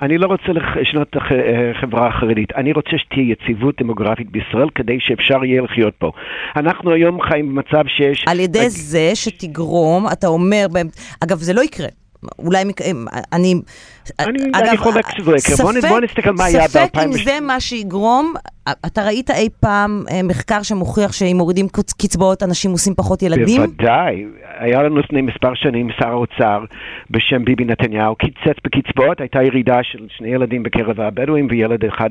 אני 0.01 0.17
לא 0.17 0.27
רוצה 0.27 0.51
לשנות 0.81 1.07
את 1.09 1.15
החברה 1.15 2.07
החרדית, 2.07 2.51
אני 2.55 2.73
רוצה 2.73 2.91
שתהיה 2.97 3.31
יציבות 3.31 3.81
דמוגרפית 3.81 4.31
בישראל 4.31 4.69
כדי 4.75 4.97
שאפשר 4.99 5.45
יהיה 5.45 5.61
לחיות 5.61 5.93
פה. 5.97 6.11
אנחנו 6.55 6.91
היום 6.91 7.21
חיים 7.21 7.49
במצב 7.49 7.87
שיש... 7.87 8.25
על 8.27 8.39
ידי 8.39 8.69
זה 8.69 9.11
שתגרום, 9.13 10.07
אתה 10.11 10.27
אומר, 10.27 10.65
אגב, 11.23 11.37
זה 11.37 11.53
לא 11.53 11.61
יקרה. 11.61 11.87
אולי, 12.39 12.63
אני... 13.33 13.55
אני, 14.19 14.39
אגב, 14.53 14.67
אני 14.67 14.77
חולק 14.77 15.05
שזה 15.17 15.31
לא 15.31 15.37
יקרה. 15.37 15.55
בוא, 15.55 15.89
בוא 15.89 15.99
נסתכל 15.99 16.31
מה 16.31 16.45
היה 16.45 16.59
ב-2000. 16.59 16.67
ספק 16.67 16.97
אם 17.05 17.11
זה 17.11 17.39
מה 17.41 17.59
שיגרום, 17.59 18.33
אתה 18.85 19.03
ראית 19.05 19.31
אי 19.31 19.49
פעם 19.59 20.03
אה, 20.11 20.23
מחקר 20.23 20.63
שמוכיח 20.63 21.11
שאם 21.13 21.37
מורידים 21.37 21.67
קצבאות 21.97 22.43
אנשים 22.43 22.71
עושים 22.71 22.93
פחות 22.95 23.23
ילדים? 23.23 23.61
בוודאי. 23.61 24.25
היה 24.57 24.83
לנו 24.83 24.97
לפני 24.97 25.21
מספר 25.21 25.53
שנים 25.53 25.89
שר 25.99 26.07
האוצר 26.07 26.63
בשם 27.09 27.45
ביבי 27.45 27.65
נתניהו, 27.65 28.15
קיצץ 28.15 28.57
בקצבאות, 28.63 29.21
הייתה 29.21 29.43
ירידה 29.43 29.83
של 29.83 29.99
שני 30.17 30.27
ילדים 30.27 30.63
בקרב 30.63 31.01
הבדואים 31.01 31.47
וילד 31.49 31.85
אחד 31.85 32.09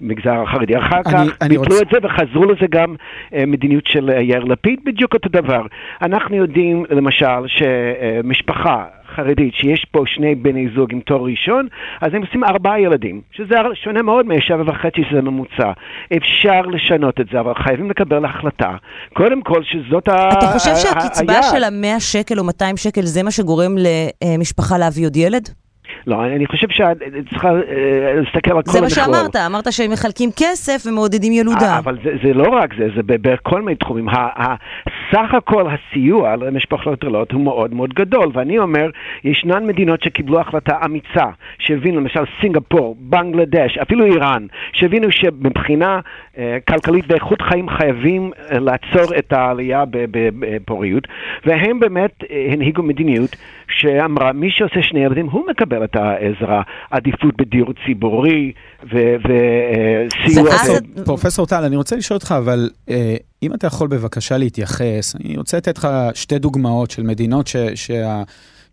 במגזר 0.00 0.42
החרדי. 0.42 0.78
אחר 0.78 1.02
כך 1.02 1.48
ביטלו 1.48 1.76
רוצ... 1.76 1.82
את 1.82 1.88
זה 1.92 1.98
וחזרו 2.02 2.44
לזה 2.44 2.66
גם 2.70 2.94
אה, 3.34 3.46
מדיניות 3.46 3.86
של 3.86 4.10
אה, 4.10 4.20
יאיר 4.20 4.44
לפיד, 4.44 4.80
בדיוק 4.84 5.14
אותו 5.14 5.28
דבר. 5.28 5.66
אנחנו 6.02 6.36
יודעים 6.36 6.84
למשל 6.90 7.46
שמשפחה 7.46 8.84
חרדית 9.16 9.54
שיש 9.54 9.86
פה 9.90 10.02
שני 10.06 10.34
בני 10.34 10.68
זוג 10.76 10.92
עם 10.92 11.00
תואר 11.00 11.22
ראשון, 11.22 11.68
אז 12.00 12.14
הם 12.14 12.22
עושים 12.22 12.44
ארבעה 12.44 12.80
ילדים, 12.80 13.20
שזה 13.32 13.54
שונה 13.84 14.02
מאוד 14.02 14.26
משבע 14.26 14.62
וחצי 14.66 15.00
שזה 15.10 15.22
ממוצע. 15.22 15.72
אפשר 16.16 16.60
לשנות 16.60 17.20
את 17.20 17.26
זה, 17.32 17.40
אבל 17.40 17.54
חייבים 17.54 17.90
לקבל 17.90 18.24
החלטה. 18.24 18.76
קודם 19.12 19.42
כל 19.42 19.62
שזאת 19.62 20.08
ה... 20.08 20.28
אתה 20.28 20.46
חושב 20.46 20.74
שהקצבה 20.76 21.42
של 21.42 21.64
המאה 21.64 22.00
שקל 22.00 22.38
או 22.38 22.44
200 22.44 22.76
שקל 22.76 23.02
זה 23.02 23.22
מה 23.22 23.30
שגורם 23.30 23.74
למשפחה 24.24 24.78
להביא 24.78 25.06
עוד 25.06 25.16
ילד? 25.16 25.65
לא, 26.06 26.24
אני 26.24 26.46
חושב 26.46 26.66
שאת 26.70 26.96
צריכה 27.30 27.48
אה, 27.48 28.12
להסתכל 28.16 28.50
על 28.50 28.62
כל 28.62 28.70
המכלול. 28.70 28.72
זה 28.72 28.80
מה 28.80 28.90
שאמרת, 28.90 29.36
אמרת 29.36 29.72
שהם 29.72 29.90
מחלקים 29.90 30.30
כסף 30.36 30.86
ומעודדים 30.86 31.32
ילודה. 31.32 31.72
אה, 31.72 31.78
אבל 31.78 31.98
זה, 32.04 32.10
זה 32.24 32.34
לא 32.34 32.48
רק 32.48 32.74
זה, 32.78 32.88
זה 32.96 33.02
בכל 33.06 33.62
מיני 33.62 33.76
תחומים. 33.76 34.08
סך 35.12 35.34
הכל 35.34 35.66
הסיוע 35.70 36.36
למשפחות 36.36 36.98
גדולות 36.98 37.32
הוא 37.32 37.40
מאוד 37.44 37.74
מאוד 37.74 37.94
גדול, 37.94 38.30
ואני 38.34 38.58
אומר, 38.58 38.90
ישנן 39.24 39.66
מדינות 39.66 40.02
שקיבלו 40.02 40.40
החלטה 40.40 40.78
אמיצה, 40.84 41.24
שהבינו, 41.58 42.00
למשל 42.00 42.24
סינגפור, 42.40 42.96
בנגלדש, 43.00 43.78
אפילו 43.78 44.04
איראן, 44.04 44.46
שהבינו 44.72 45.12
שמבחינה 45.12 46.00
אה, 46.38 46.58
כלכלית 46.68 47.04
ואיכות 47.08 47.42
חיים 47.42 47.68
חייבים 47.68 48.30
לעצור 48.50 49.14
את 49.18 49.32
העלייה 49.32 49.84
בפוריות, 50.38 51.08
והם 51.44 51.80
באמת 51.80 52.24
הנהיגו 52.52 52.82
מדיניות 52.82 53.36
שאמרה, 53.68 54.32
מי 54.32 54.50
שעושה 54.50 54.82
שני 54.82 55.00
ילדים, 55.00 55.26
הוא 55.30 55.42
מקבל 55.50 55.84
את 55.84 55.96
העזרה, 55.96 56.62
עדיפות 56.90 57.36
בדיור 57.36 57.72
ציבורי 57.86 58.52
וסיוע. 58.84 60.50
פרופסור 61.04 61.46
טל, 61.46 61.64
אני 61.64 61.76
רוצה 61.76 61.96
לשאול 61.96 62.16
אותך, 62.16 62.34
אבל 62.38 62.70
אה, 62.90 63.16
אם 63.42 63.54
אתה 63.54 63.66
יכול 63.66 63.88
בבקשה 63.88 64.38
להתייחס, 64.38 65.16
אני 65.16 65.36
רוצה 65.36 65.56
לתת 65.56 65.78
לך 65.78 65.88
שתי 66.14 66.38
דוגמאות 66.38 66.90
של 66.90 67.02
מדינות 67.02 67.46
ש... 67.46 67.56
שה... 67.74 68.22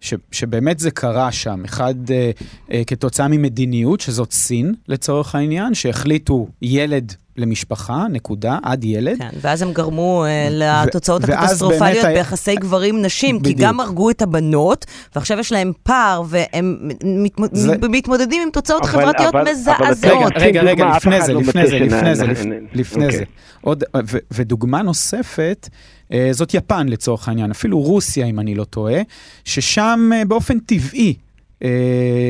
ש, 0.04 0.14
שבאמת 0.32 0.80
זה 0.80 0.92
קרה 0.92 1.32
שם. 1.32 1.66
אחד, 1.66 1.96
אה, 2.12 2.32
אה, 2.72 2.82
כתוצאה 2.88 3.28
ממדיניות, 3.28 4.00
שזאת 4.00 4.32
סין, 4.32 4.74
לצורך 4.88 5.36
העניין, 5.36 5.74
שהחליטו 5.74 6.48
ילד 6.62 7.14
למשפחה, 7.38 8.06
נקודה, 8.10 8.58
עד 8.64 8.84
ילד. 8.84 9.18
כן, 9.18 9.30
ואז 9.42 9.62
הם 9.62 9.74
גרמו 9.74 10.26
uh, 10.26 10.54
לתוצאות 10.54 11.24
הקטסטרופליות 11.24 12.06
ביחסי 12.06 12.56
גברים-נשים, 12.56 13.40
כי 13.40 13.54
גם 13.54 13.80
הרגו 13.80 14.10
את 14.10 14.22
הבנות, 14.22 14.86
ועכשיו 15.16 15.40
יש 15.40 15.52
להם 15.52 15.72
פער, 15.84 16.24
והם 16.28 16.90
מת, 17.04 17.32
זה... 17.52 17.76
מתמודדים 17.90 18.42
עם 18.42 18.50
תוצאות 18.50 18.82
אבל, 18.82 18.92
חברתיות 18.92 19.36
אבל, 19.36 19.52
מזעזעות. 19.52 20.34
רגע, 20.36 20.62
רגע, 20.62 20.62
רגע, 20.62 20.96
לפני 20.96 21.22
זה, 21.22 21.34
לפני 21.34 21.68
זה, 21.68 21.80
לפני 21.80 22.16
זה, 22.16 22.26
לפני 22.74 23.12
זה. 23.12 23.24
עוד, 23.62 23.84
ו, 24.08 24.18
ודוגמה 24.32 24.82
נוספת, 24.82 25.70
uh, 26.10 26.14
זאת 26.32 26.54
יפן 26.54 26.88
לצורך 26.88 27.28
העניין, 27.28 27.52
אפילו 27.52 27.80
רוסיה, 27.80 28.26
אם 28.26 28.40
אני 28.40 28.56
לא 28.56 28.64
טועה, 28.64 29.02
ששם 29.46 30.10
באופן 30.28 30.60
טבעי, 30.60 31.14
אה, 31.18 31.23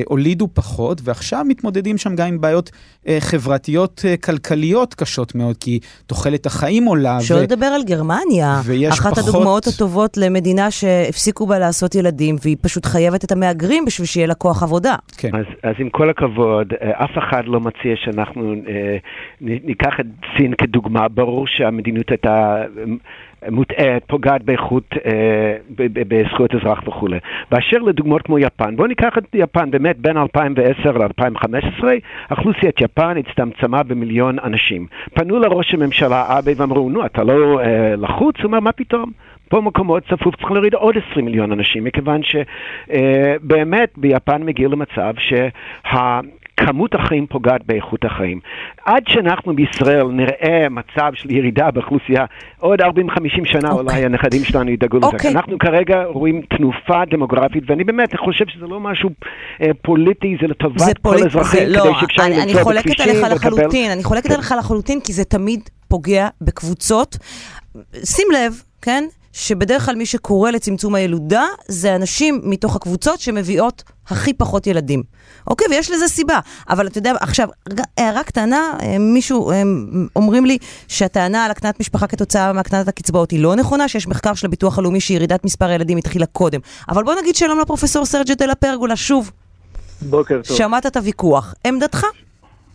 הולידו 0.06 0.48
פחות, 0.54 1.02
ועכשיו 1.04 1.46
מתמודדים 1.48 1.98
שם 1.98 2.16
גם 2.16 2.28
עם 2.28 2.42
בעיות 2.42 2.72
אה, 3.08 3.18
חברתיות 3.20 4.02
אה, 4.06 4.18
כלכליות 4.18 4.94
קשות 4.94 5.36
מאוד, 5.36 5.58
כי 5.58 5.80
תוחלת 6.06 6.46
החיים 6.46 6.86
עולה. 6.86 7.22
שלא 7.22 7.42
לדבר 7.42 7.70
ו... 7.72 7.76
על 7.76 7.84
גרמניה. 7.84 8.62
ויש 8.66 9.00
אחת 9.00 9.14
פחות... 9.14 9.28
הדוגמאות 9.30 9.68
הטובות 9.68 10.18
למדינה 10.18 10.72
שהפסיקו 10.72 11.48
בה 11.48 11.60
לעשות 11.60 11.96
ילדים, 11.96 12.36
והיא 12.44 12.58
פשוט 12.62 12.86
חייבת 12.86 13.24
את 13.24 13.32
המהגרים 13.32 13.86
בשביל 13.86 14.08
שיהיה 14.08 14.28
לה 14.28 14.34
כוח 14.34 14.64
עבודה. 14.64 14.96
כן. 15.18 15.30
אז, 15.34 15.46
אז 15.64 15.76
עם 15.80 15.90
כל 15.90 16.10
הכבוד, 16.10 16.74
אה, 16.82 17.06
אף 17.06 17.18
אחד 17.18 17.42
לא 17.46 17.60
מציע 17.60 17.96
שאנחנו 17.96 18.54
אה, 18.54 18.98
ניקח 19.42 19.94
את 20.00 20.06
סין 20.38 20.54
כדוגמה. 20.58 21.08
ברור 21.08 21.48
שהמדיניות 21.48 22.10
הייתה... 22.10 22.64
מוטעית, 23.52 24.04
פוגעת 24.08 24.44
באיכות, 24.44 24.84
אה, 25.06 25.58
בזכויות 25.78 26.56
אזרח 26.56 26.88
וכולי. 26.88 27.18
באשר 27.52 27.78
לדוגמאות 27.78 28.22
כמו 28.22 28.40
יפן, 28.40 28.76
בואו 28.76 28.88
ניקח 28.88 29.18
את 29.18 29.24
יפן, 29.34 29.72
באמת 29.72 29.98
בין 29.98 30.18
2010 30.18 30.92
ל-2015, 30.92 31.84
אוכלוסיית 32.32 32.82
יפן 32.82 33.18
הצטמצמה 33.18 33.84
במיליון 33.84 34.40
אנשים. 34.40 34.88
פנו 35.14 35.40
לראש 35.40 35.74
הממשלה 35.74 36.38
אבי 36.40 36.54
ואמרו, 36.58 36.90
נו, 36.90 37.06
אתה 37.06 37.24
לא 37.24 37.60
אה, 37.60 37.96
לחוץ? 37.96 38.36
הוא 38.38 38.46
אומר, 38.46 38.60
מה 38.60 38.72
פתאום? 38.72 39.12
פה 39.50 39.62
מקומות 39.62 40.04
צפוף 40.04 40.36
צריך 40.36 40.52
להוריד 40.52 40.74
עוד 40.74 40.96
20 41.12 41.26
מיליון 41.26 41.52
אנשים, 41.52 41.84
מכיוון 41.84 42.22
שבאמת 42.24 43.90
אה, 43.90 44.02
ביפן 44.02 44.44
מגיע 44.44 44.68
למצב 44.68 45.14
שה... 45.18 46.20
כמות 46.66 46.96
החיים 46.96 47.28
פוגעת 47.28 47.62
באיכות 47.66 48.06
החיים. 48.06 48.40
עד 48.86 49.04
שאנחנו 49.08 49.56
בישראל 49.56 50.08
נראה 50.08 50.70
מצב 50.70 51.12
של 51.14 51.32
ירידה 51.32 51.72
באוכלוסייה, 51.72 52.26
עוד 52.60 52.82
40-50 52.82 52.86
שנה 53.46 53.70
okay. 53.70 53.72
אולי 53.72 53.86
אוקיי. 53.86 54.06
הנכדים 54.06 54.44
שלנו 54.44 54.72
ידאגו 54.72 54.98
okay. 54.98 55.00
לזה. 55.00 55.08
אוקיי. 55.08 55.32
אנחנו 55.32 55.60
כרגע 55.60 56.04
רואים 56.04 56.42
תנופה 56.42 57.06
דמוגרפית, 57.10 57.64
ואני 57.68 57.84
באמת 57.84 58.16
חושב 58.16 58.46
שזה 58.48 58.66
לא 58.66 58.80
משהו 58.80 59.10
אה, 59.62 59.72
פוליטי, 59.82 60.38
זה 60.42 60.48
לטובת 60.48 60.80
זה 60.80 60.92
כל 61.02 61.16
האזרחים, 61.24 61.60
כדי 61.60 61.72
לא, 61.72 62.00
שאפשר 62.00 62.24
למצוא 62.24 62.74
בכבישים 62.74 63.16
ולקבל... 63.16 63.26
אני 63.26 63.36
לחלוטין, 63.36 63.92
אני 63.92 64.04
חולקת 64.04 64.32
עליך 64.32 64.54
לחלוטין, 64.60 65.00
כי 65.00 65.14
זה 65.14 65.24
תמיד 65.24 65.70
פוגע 65.88 66.28
בקבוצות. 66.42 67.18
שים 68.06 68.28
לב, 68.34 68.62
כן? 68.82 69.04
שבדרך 69.34 69.86
כלל 69.86 69.96
מי 69.96 70.06
שקורא 70.06 70.52
לצמצום 70.52 70.96
הילודה 70.96 71.46
זה 71.68 71.96
אנשים 71.96 72.42
מתוך 72.44 72.76
הקבוצות 72.76 73.20
שמביאות 73.20 73.84
הכי 74.08 74.34
פחות 74.34 74.68
ילדים. 74.68 75.04
אוקיי, 75.48 75.68
ויש 75.70 75.92
לזה 75.92 76.08
סיבה. 76.08 76.40
אבל 76.70 76.88
אתה 76.88 76.98
יודע, 76.98 77.14
עכשיו, 77.20 77.50
הערה 77.98 78.24
קטנה, 78.24 78.74
אה, 78.82 78.98
מישהו, 79.00 79.52
הם 79.52 80.08
אומרים 80.16 80.46
לי 80.46 80.58
שהטענה 80.88 81.46
על 81.46 81.52
הקטנת 81.52 81.80
משפחה 81.80 82.08
כתוצאה 82.08 82.54
מהקטנת 82.54 82.88
הקצבאות 82.88 83.32
היא 83.32 83.44
לא 83.44 83.56
נכונה, 83.56 83.88
שיש 83.88 84.08
מחקר 84.08 84.34
של 84.34 84.48
הביטוח 84.48 84.80
הלאומי 84.80 85.00
שירידת 85.00 85.46
מספר 85.46 85.66
הילדים 85.66 85.98
התחילה 85.98 86.26
קודם. 86.26 86.60
אבל 86.90 87.04
בוא 87.04 87.16
נגיד 87.22 87.36
שלום 87.36 87.60
לפרופסור 87.60 88.06
סרג'ה 88.06 88.36
דה 88.36 88.56
פרגולה, 88.56 88.96
שוב. 88.96 89.32
בוקר 90.02 90.42
טוב. 90.48 90.58
שמעת 90.58 90.86
את 90.86 90.98
הוויכוח. 90.98 91.54
עמדתך? 91.68 92.06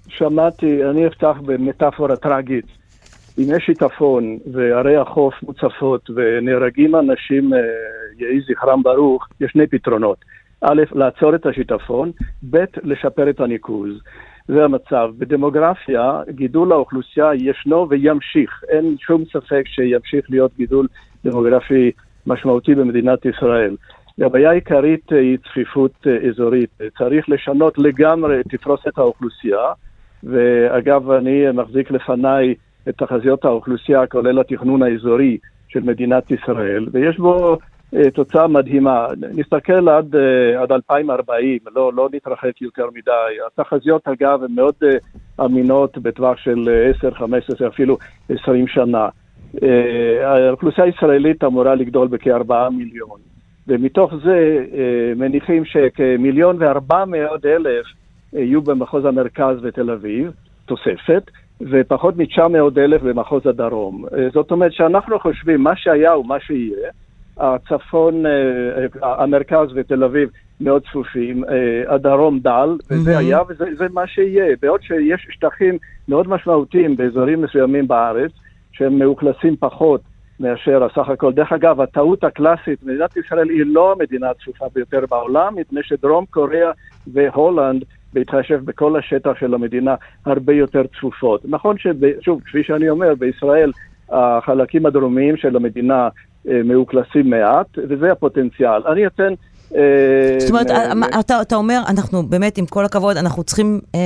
שמעתי, 0.08 0.84
אני 0.90 1.06
אפתח 1.06 1.36
במטאפורה 1.46 2.16
טרגית. 2.16 2.77
אם 3.38 3.44
יש 3.56 3.64
שיטפון 3.66 4.38
וערי 4.52 4.96
החוף 4.96 5.34
מוצפות 5.42 6.10
ונהרגים 6.14 6.96
אנשים, 6.96 7.54
אה, 7.54 7.58
יהי 8.18 8.40
זכרם 8.40 8.82
ברוך, 8.82 9.28
יש 9.40 9.52
שני 9.52 9.66
פתרונות. 9.66 10.18
א', 10.60 10.82
לעצור 10.92 11.34
את 11.34 11.46
השיטפון, 11.46 12.10
ב', 12.50 12.64
לשפר 12.82 13.30
את 13.30 13.40
הניקוז. 13.40 13.90
זה 14.48 14.64
המצב. 14.64 15.10
בדמוגרפיה, 15.18 16.20
גידול 16.30 16.72
האוכלוסייה 16.72 17.34
ישנו 17.34 17.88
וימשיך. 17.88 18.64
אין 18.68 18.96
שום 19.00 19.24
ספק 19.32 19.62
שימשיך 19.66 20.26
להיות 20.30 20.50
גידול 20.56 20.86
דמוגרפי 21.24 21.90
משמעותי 22.26 22.74
במדינת 22.74 23.26
ישראל. 23.26 23.76
הבעיה 24.20 24.50
העיקרית 24.50 25.12
היא 25.12 25.38
צפיפות 25.38 25.92
אה, 26.06 26.28
אזורית. 26.28 26.70
צריך 26.98 27.28
לשנות 27.28 27.78
לגמרי 27.78 28.40
את 28.40 28.46
תפרוסת 28.48 28.98
האוכלוסייה, 28.98 29.72
ואגב, 30.24 31.10
אני 31.10 31.44
מחזיק 31.54 31.90
לפניי 31.90 32.54
את 32.88 32.94
תחזיות 32.96 33.44
האוכלוסייה, 33.44 34.06
כולל 34.06 34.40
התכנון 34.40 34.82
האזורי 34.82 35.38
של 35.68 35.80
מדינת 35.80 36.30
ישראל, 36.30 36.86
ויש 36.92 37.18
בו 37.18 37.58
אה, 37.94 38.10
תוצאה 38.10 38.48
מדהימה. 38.48 39.06
נסתכל 39.34 39.88
עד, 39.88 40.16
אה, 40.16 40.62
עד 40.62 40.72
2040, 40.72 41.58
לא, 41.74 41.92
לא 41.94 42.08
נתרחק 42.12 42.62
יותר 42.62 42.86
מדי. 42.94 43.36
התחזיות, 43.46 44.08
אגב, 44.08 44.42
הן 44.44 44.52
מאוד 44.54 44.74
אה, 44.82 45.44
אמינות 45.44 45.98
בטווח 45.98 46.38
של 46.38 46.68
10, 46.98 47.14
15, 47.14 47.68
אפילו 47.68 47.98
20 48.28 48.68
שנה. 48.68 49.08
האוכלוסייה 50.24 50.86
הישראלית 50.86 51.44
אמורה 51.44 51.74
לגדול 51.74 52.08
בכ-4 52.08 52.52
מיליון, 52.70 53.20
ומתוך 53.68 54.12
זה 54.24 54.64
מניחים 55.16 55.64
שכמיליון 55.64 56.56
וארבע 56.58 57.04
מאות 57.04 57.46
אלף 57.46 57.86
יהיו 58.32 58.62
במחוז 58.62 59.04
המרכז 59.04 59.56
ותל 59.62 59.90
אביב, 59.90 60.32
תוספת, 60.66 61.30
ופחות 61.60 62.16
מ-900 62.16 62.78
אלף 62.78 63.02
במחוז 63.02 63.46
הדרום. 63.46 64.04
זאת 64.32 64.50
אומרת 64.50 64.72
שאנחנו 64.72 65.18
חושבים, 65.18 65.62
מה 65.62 65.76
שהיה 65.76 66.18
ומה 66.18 66.40
שיהיה, 66.40 66.90
הצפון, 67.40 68.26
אה, 68.26 68.32
אה, 69.02 69.22
המרכז 69.22 69.68
ותל 69.74 70.04
אביב 70.04 70.28
מאוד 70.60 70.82
צפופים, 70.82 71.44
אה, 71.44 71.94
הדרום 71.94 72.38
דל, 72.38 72.76
וזה. 72.90 73.18
היה 73.18 73.40
וזה 73.48 73.86
מה 73.92 74.06
שיהיה. 74.06 74.56
בעוד 74.62 74.82
שיש 74.82 75.26
שטחים 75.30 75.78
מאוד 76.08 76.28
משמעותיים 76.28 76.96
באזורים 76.96 77.42
מסוימים 77.42 77.88
בארץ, 77.88 78.30
שהם 78.72 78.98
מאוכלסים 78.98 79.56
פחות 79.56 80.00
מאשר 80.40 80.84
הסך 80.84 81.08
הכל. 81.08 81.32
דרך 81.32 81.52
אגב, 81.52 81.80
הטעות 81.80 82.24
הקלאסית, 82.24 82.82
מדינת 82.82 83.16
ישראל 83.16 83.48
היא 83.48 83.62
לא 83.66 83.92
המדינה 83.92 84.30
הצפופה 84.30 84.66
ביותר 84.74 85.00
בעולם, 85.10 85.54
מפני 85.56 85.80
שדרום 85.82 86.24
קוריאה 86.30 86.70
והולנד, 87.12 87.84
בהתחשב 88.12 88.60
בכל 88.64 88.98
השטח 88.98 89.32
של 89.40 89.54
המדינה, 89.54 89.94
הרבה 90.26 90.52
יותר 90.52 90.82
צפופות. 90.98 91.40
נכון 91.44 91.76
ששוב, 91.78 92.40
כפי 92.44 92.62
שאני 92.62 92.90
אומר, 92.90 93.14
בישראל 93.14 93.72
החלקים 94.10 94.86
הדרומיים 94.86 95.36
של 95.36 95.56
המדינה 95.56 96.08
אה, 96.48 96.60
מאוכלסים 96.64 97.30
מעט, 97.30 97.66
וזה 97.88 98.12
הפוטנציאל. 98.12 98.82
אני 98.86 99.06
אתן... 99.06 99.34
אה, 99.76 100.36
זאת 100.38 100.50
אומרת, 100.50 100.66
אתה, 101.20 101.42
אתה 101.42 101.56
אומר, 101.56 101.80
אנחנו 101.88 102.22
באמת, 102.22 102.58
עם 102.58 102.66
כל 102.66 102.84
הכבוד, 102.84 103.16
אנחנו 103.16 103.44
צריכים 103.44 103.80
אה, 103.94 104.00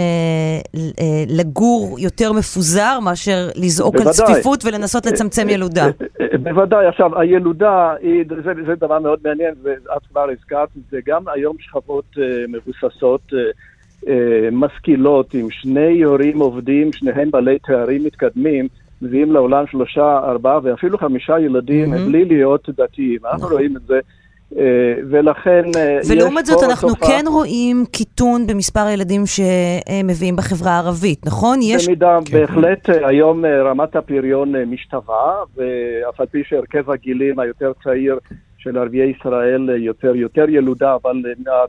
אה, 0.77 1.25
לגור 1.29 1.97
יותר 2.01 2.33
מפוזר 2.33 3.01
מאשר 3.01 3.49
לזעוק 3.57 3.97
על 3.97 4.13
צפיפות 4.13 4.65
ולנסות 4.65 5.07
לצמצם 5.07 5.49
ילודה. 5.49 5.87
בוודאי. 6.43 6.87
עכשיו, 6.87 7.21
הילודה, 7.21 7.95
היא, 8.01 8.25
זה, 8.45 8.53
זה 8.67 8.75
דבר 8.75 8.99
מאוד 8.99 9.19
מעניין, 9.25 9.55
ואת 9.63 10.07
כבר 10.11 10.27
הזכרת 10.31 10.69
את 10.77 10.83
זה, 10.91 10.99
גם 11.07 11.23
היום 11.35 11.57
שכבות 11.61 12.05
אה, 12.19 12.25
מבוססות, 12.49 13.21
אה, 13.33 13.39
אה, 13.39 13.51
משכילות, 14.53 15.35
עם 15.35 15.51
שני 15.51 16.03
הורים 16.03 16.39
עובדים, 16.39 16.93
שניהם 16.93 17.31
בעלי 17.31 17.59
תארים 17.59 18.05
מתקדמים, 18.05 18.69
מביאים 19.03 19.33
לעולם 19.33 19.67
שלושה, 19.67 20.19
ארבעה 20.19 20.59
ואפילו 20.63 20.99
חמישה 20.99 21.39
ילדים 21.39 21.95
mm-hmm. 21.95 21.99
בלי 21.99 22.25
להיות 22.25 22.69
דתיים. 22.69 23.19
אנחנו 23.25 23.39
נכון. 23.39 23.53
רואים 23.53 23.77
את 23.77 23.83
זה. 23.87 24.01
אה, 24.59 24.95
ולכן 25.11 25.63
אה, 25.77 25.99
ולעומת 26.09 26.47
זאת 26.47 26.63
אנחנו 26.63 26.89
תופעה... 26.89 27.09
כן 27.09 27.25
רואים 27.29 27.85
קיטון 27.93 28.47
במספר 28.47 28.81
הילדים 28.81 29.23
שמביאים 29.27 30.37
בחברה 30.37 30.71
הערבית, 30.71 31.27
נכון? 31.27 31.59
יש... 31.63 31.87
במידה, 31.87 32.19
כן. 32.25 32.41
בהחלט 32.41 32.91
אה, 32.91 33.09
היום 33.09 33.45
רמת 33.47 33.97
הפריון 33.97 34.57
משתווה, 34.57 35.35
ואף 35.57 36.21
על 36.21 36.27
פי 36.27 36.43
שהרכב 36.49 36.91
הגילים 36.91 37.39
היותר 37.39 37.73
צעיר 37.85 38.19
של 38.59 38.79
ערביי 38.79 39.13
ישראל 39.21 39.71
יותר 39.77 40.17
יותר 40.17 40.49
ילודה, 40.49 40.97
אבל 41.03 41.23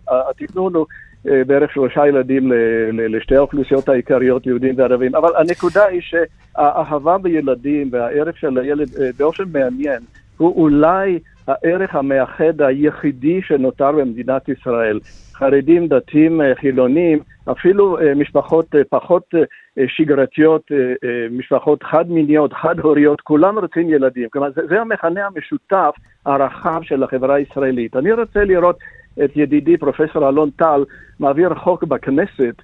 התכנון 0.08 0.76
הוא 0.76 0.86
אה, 0.92 1.12
בערך 1.26 1.71
שלושה 1.71 2.07
ילדים 2.07 2.51
לשתי 2.91 3.36
האוכלוסיות 3.36 3.89
העיקריות, 3.89 4.45
יהודים 4.45 4.76
וערבים. 4.78 5.15
אבל 5.15 5.30
הנקודה 5.38 5.86
היא 5.86 6.01
שהאהבה 6.01 7.17
בילדים 7.17 7.89
והערך 7.91 8.38
של 8.38 8.57
הילד 8.57 8.88
אה, 9.01 9.09
באופן 9.17 9.43
מעניין 9.53 9.99
הוא 10.38 10.55
אולי 10.55 11.19
הערך 11.47 11.95
המאחד 11.95 12.61
היחידי 12.61 13.41
שנותר 13.41 13.91
במדינת 13.91 14.49
ישראל. 14.49 14.99
חרדים, 15.34 15.88
דתיים, 15.88 16.41
אה, 16.41 16.55
חילונים, 16.55 17.19
אפילו 17.51 17.97
משפחות 18.15 18.76
פחות 18.89 19.34
שגרתיות, 19.88 20.61
משפחות 21.32 21.84
חד-מיניות, 21.84 22.53
חד-הוריות, 22.53 23.21
כולם 23.21 23.59
רוצים 23.59 23.89
ילדים. 23.89 24.30
כלומר, 24.30 24.49
זה 24.69 24.82
המכנה 24.82 25.26
המשותף 25.26 25.95
הרחב 26.26 26.80
של 26.84 27.03
החברה 27.03 27.36
הישראלית. 27.36 27.95
אני 27.95 28.11
רוצה 28.11 28.43
לראות 28.43 28.78
את 29.24 29.38
ידידי 29.38 29.78
פרופסור 29.78 30.30
אלון 30.30 30.49
טל 30.49 30.84
מעביר 31.20 31.55
חוק 31.55 31.84
בכנסת 31.84 32.61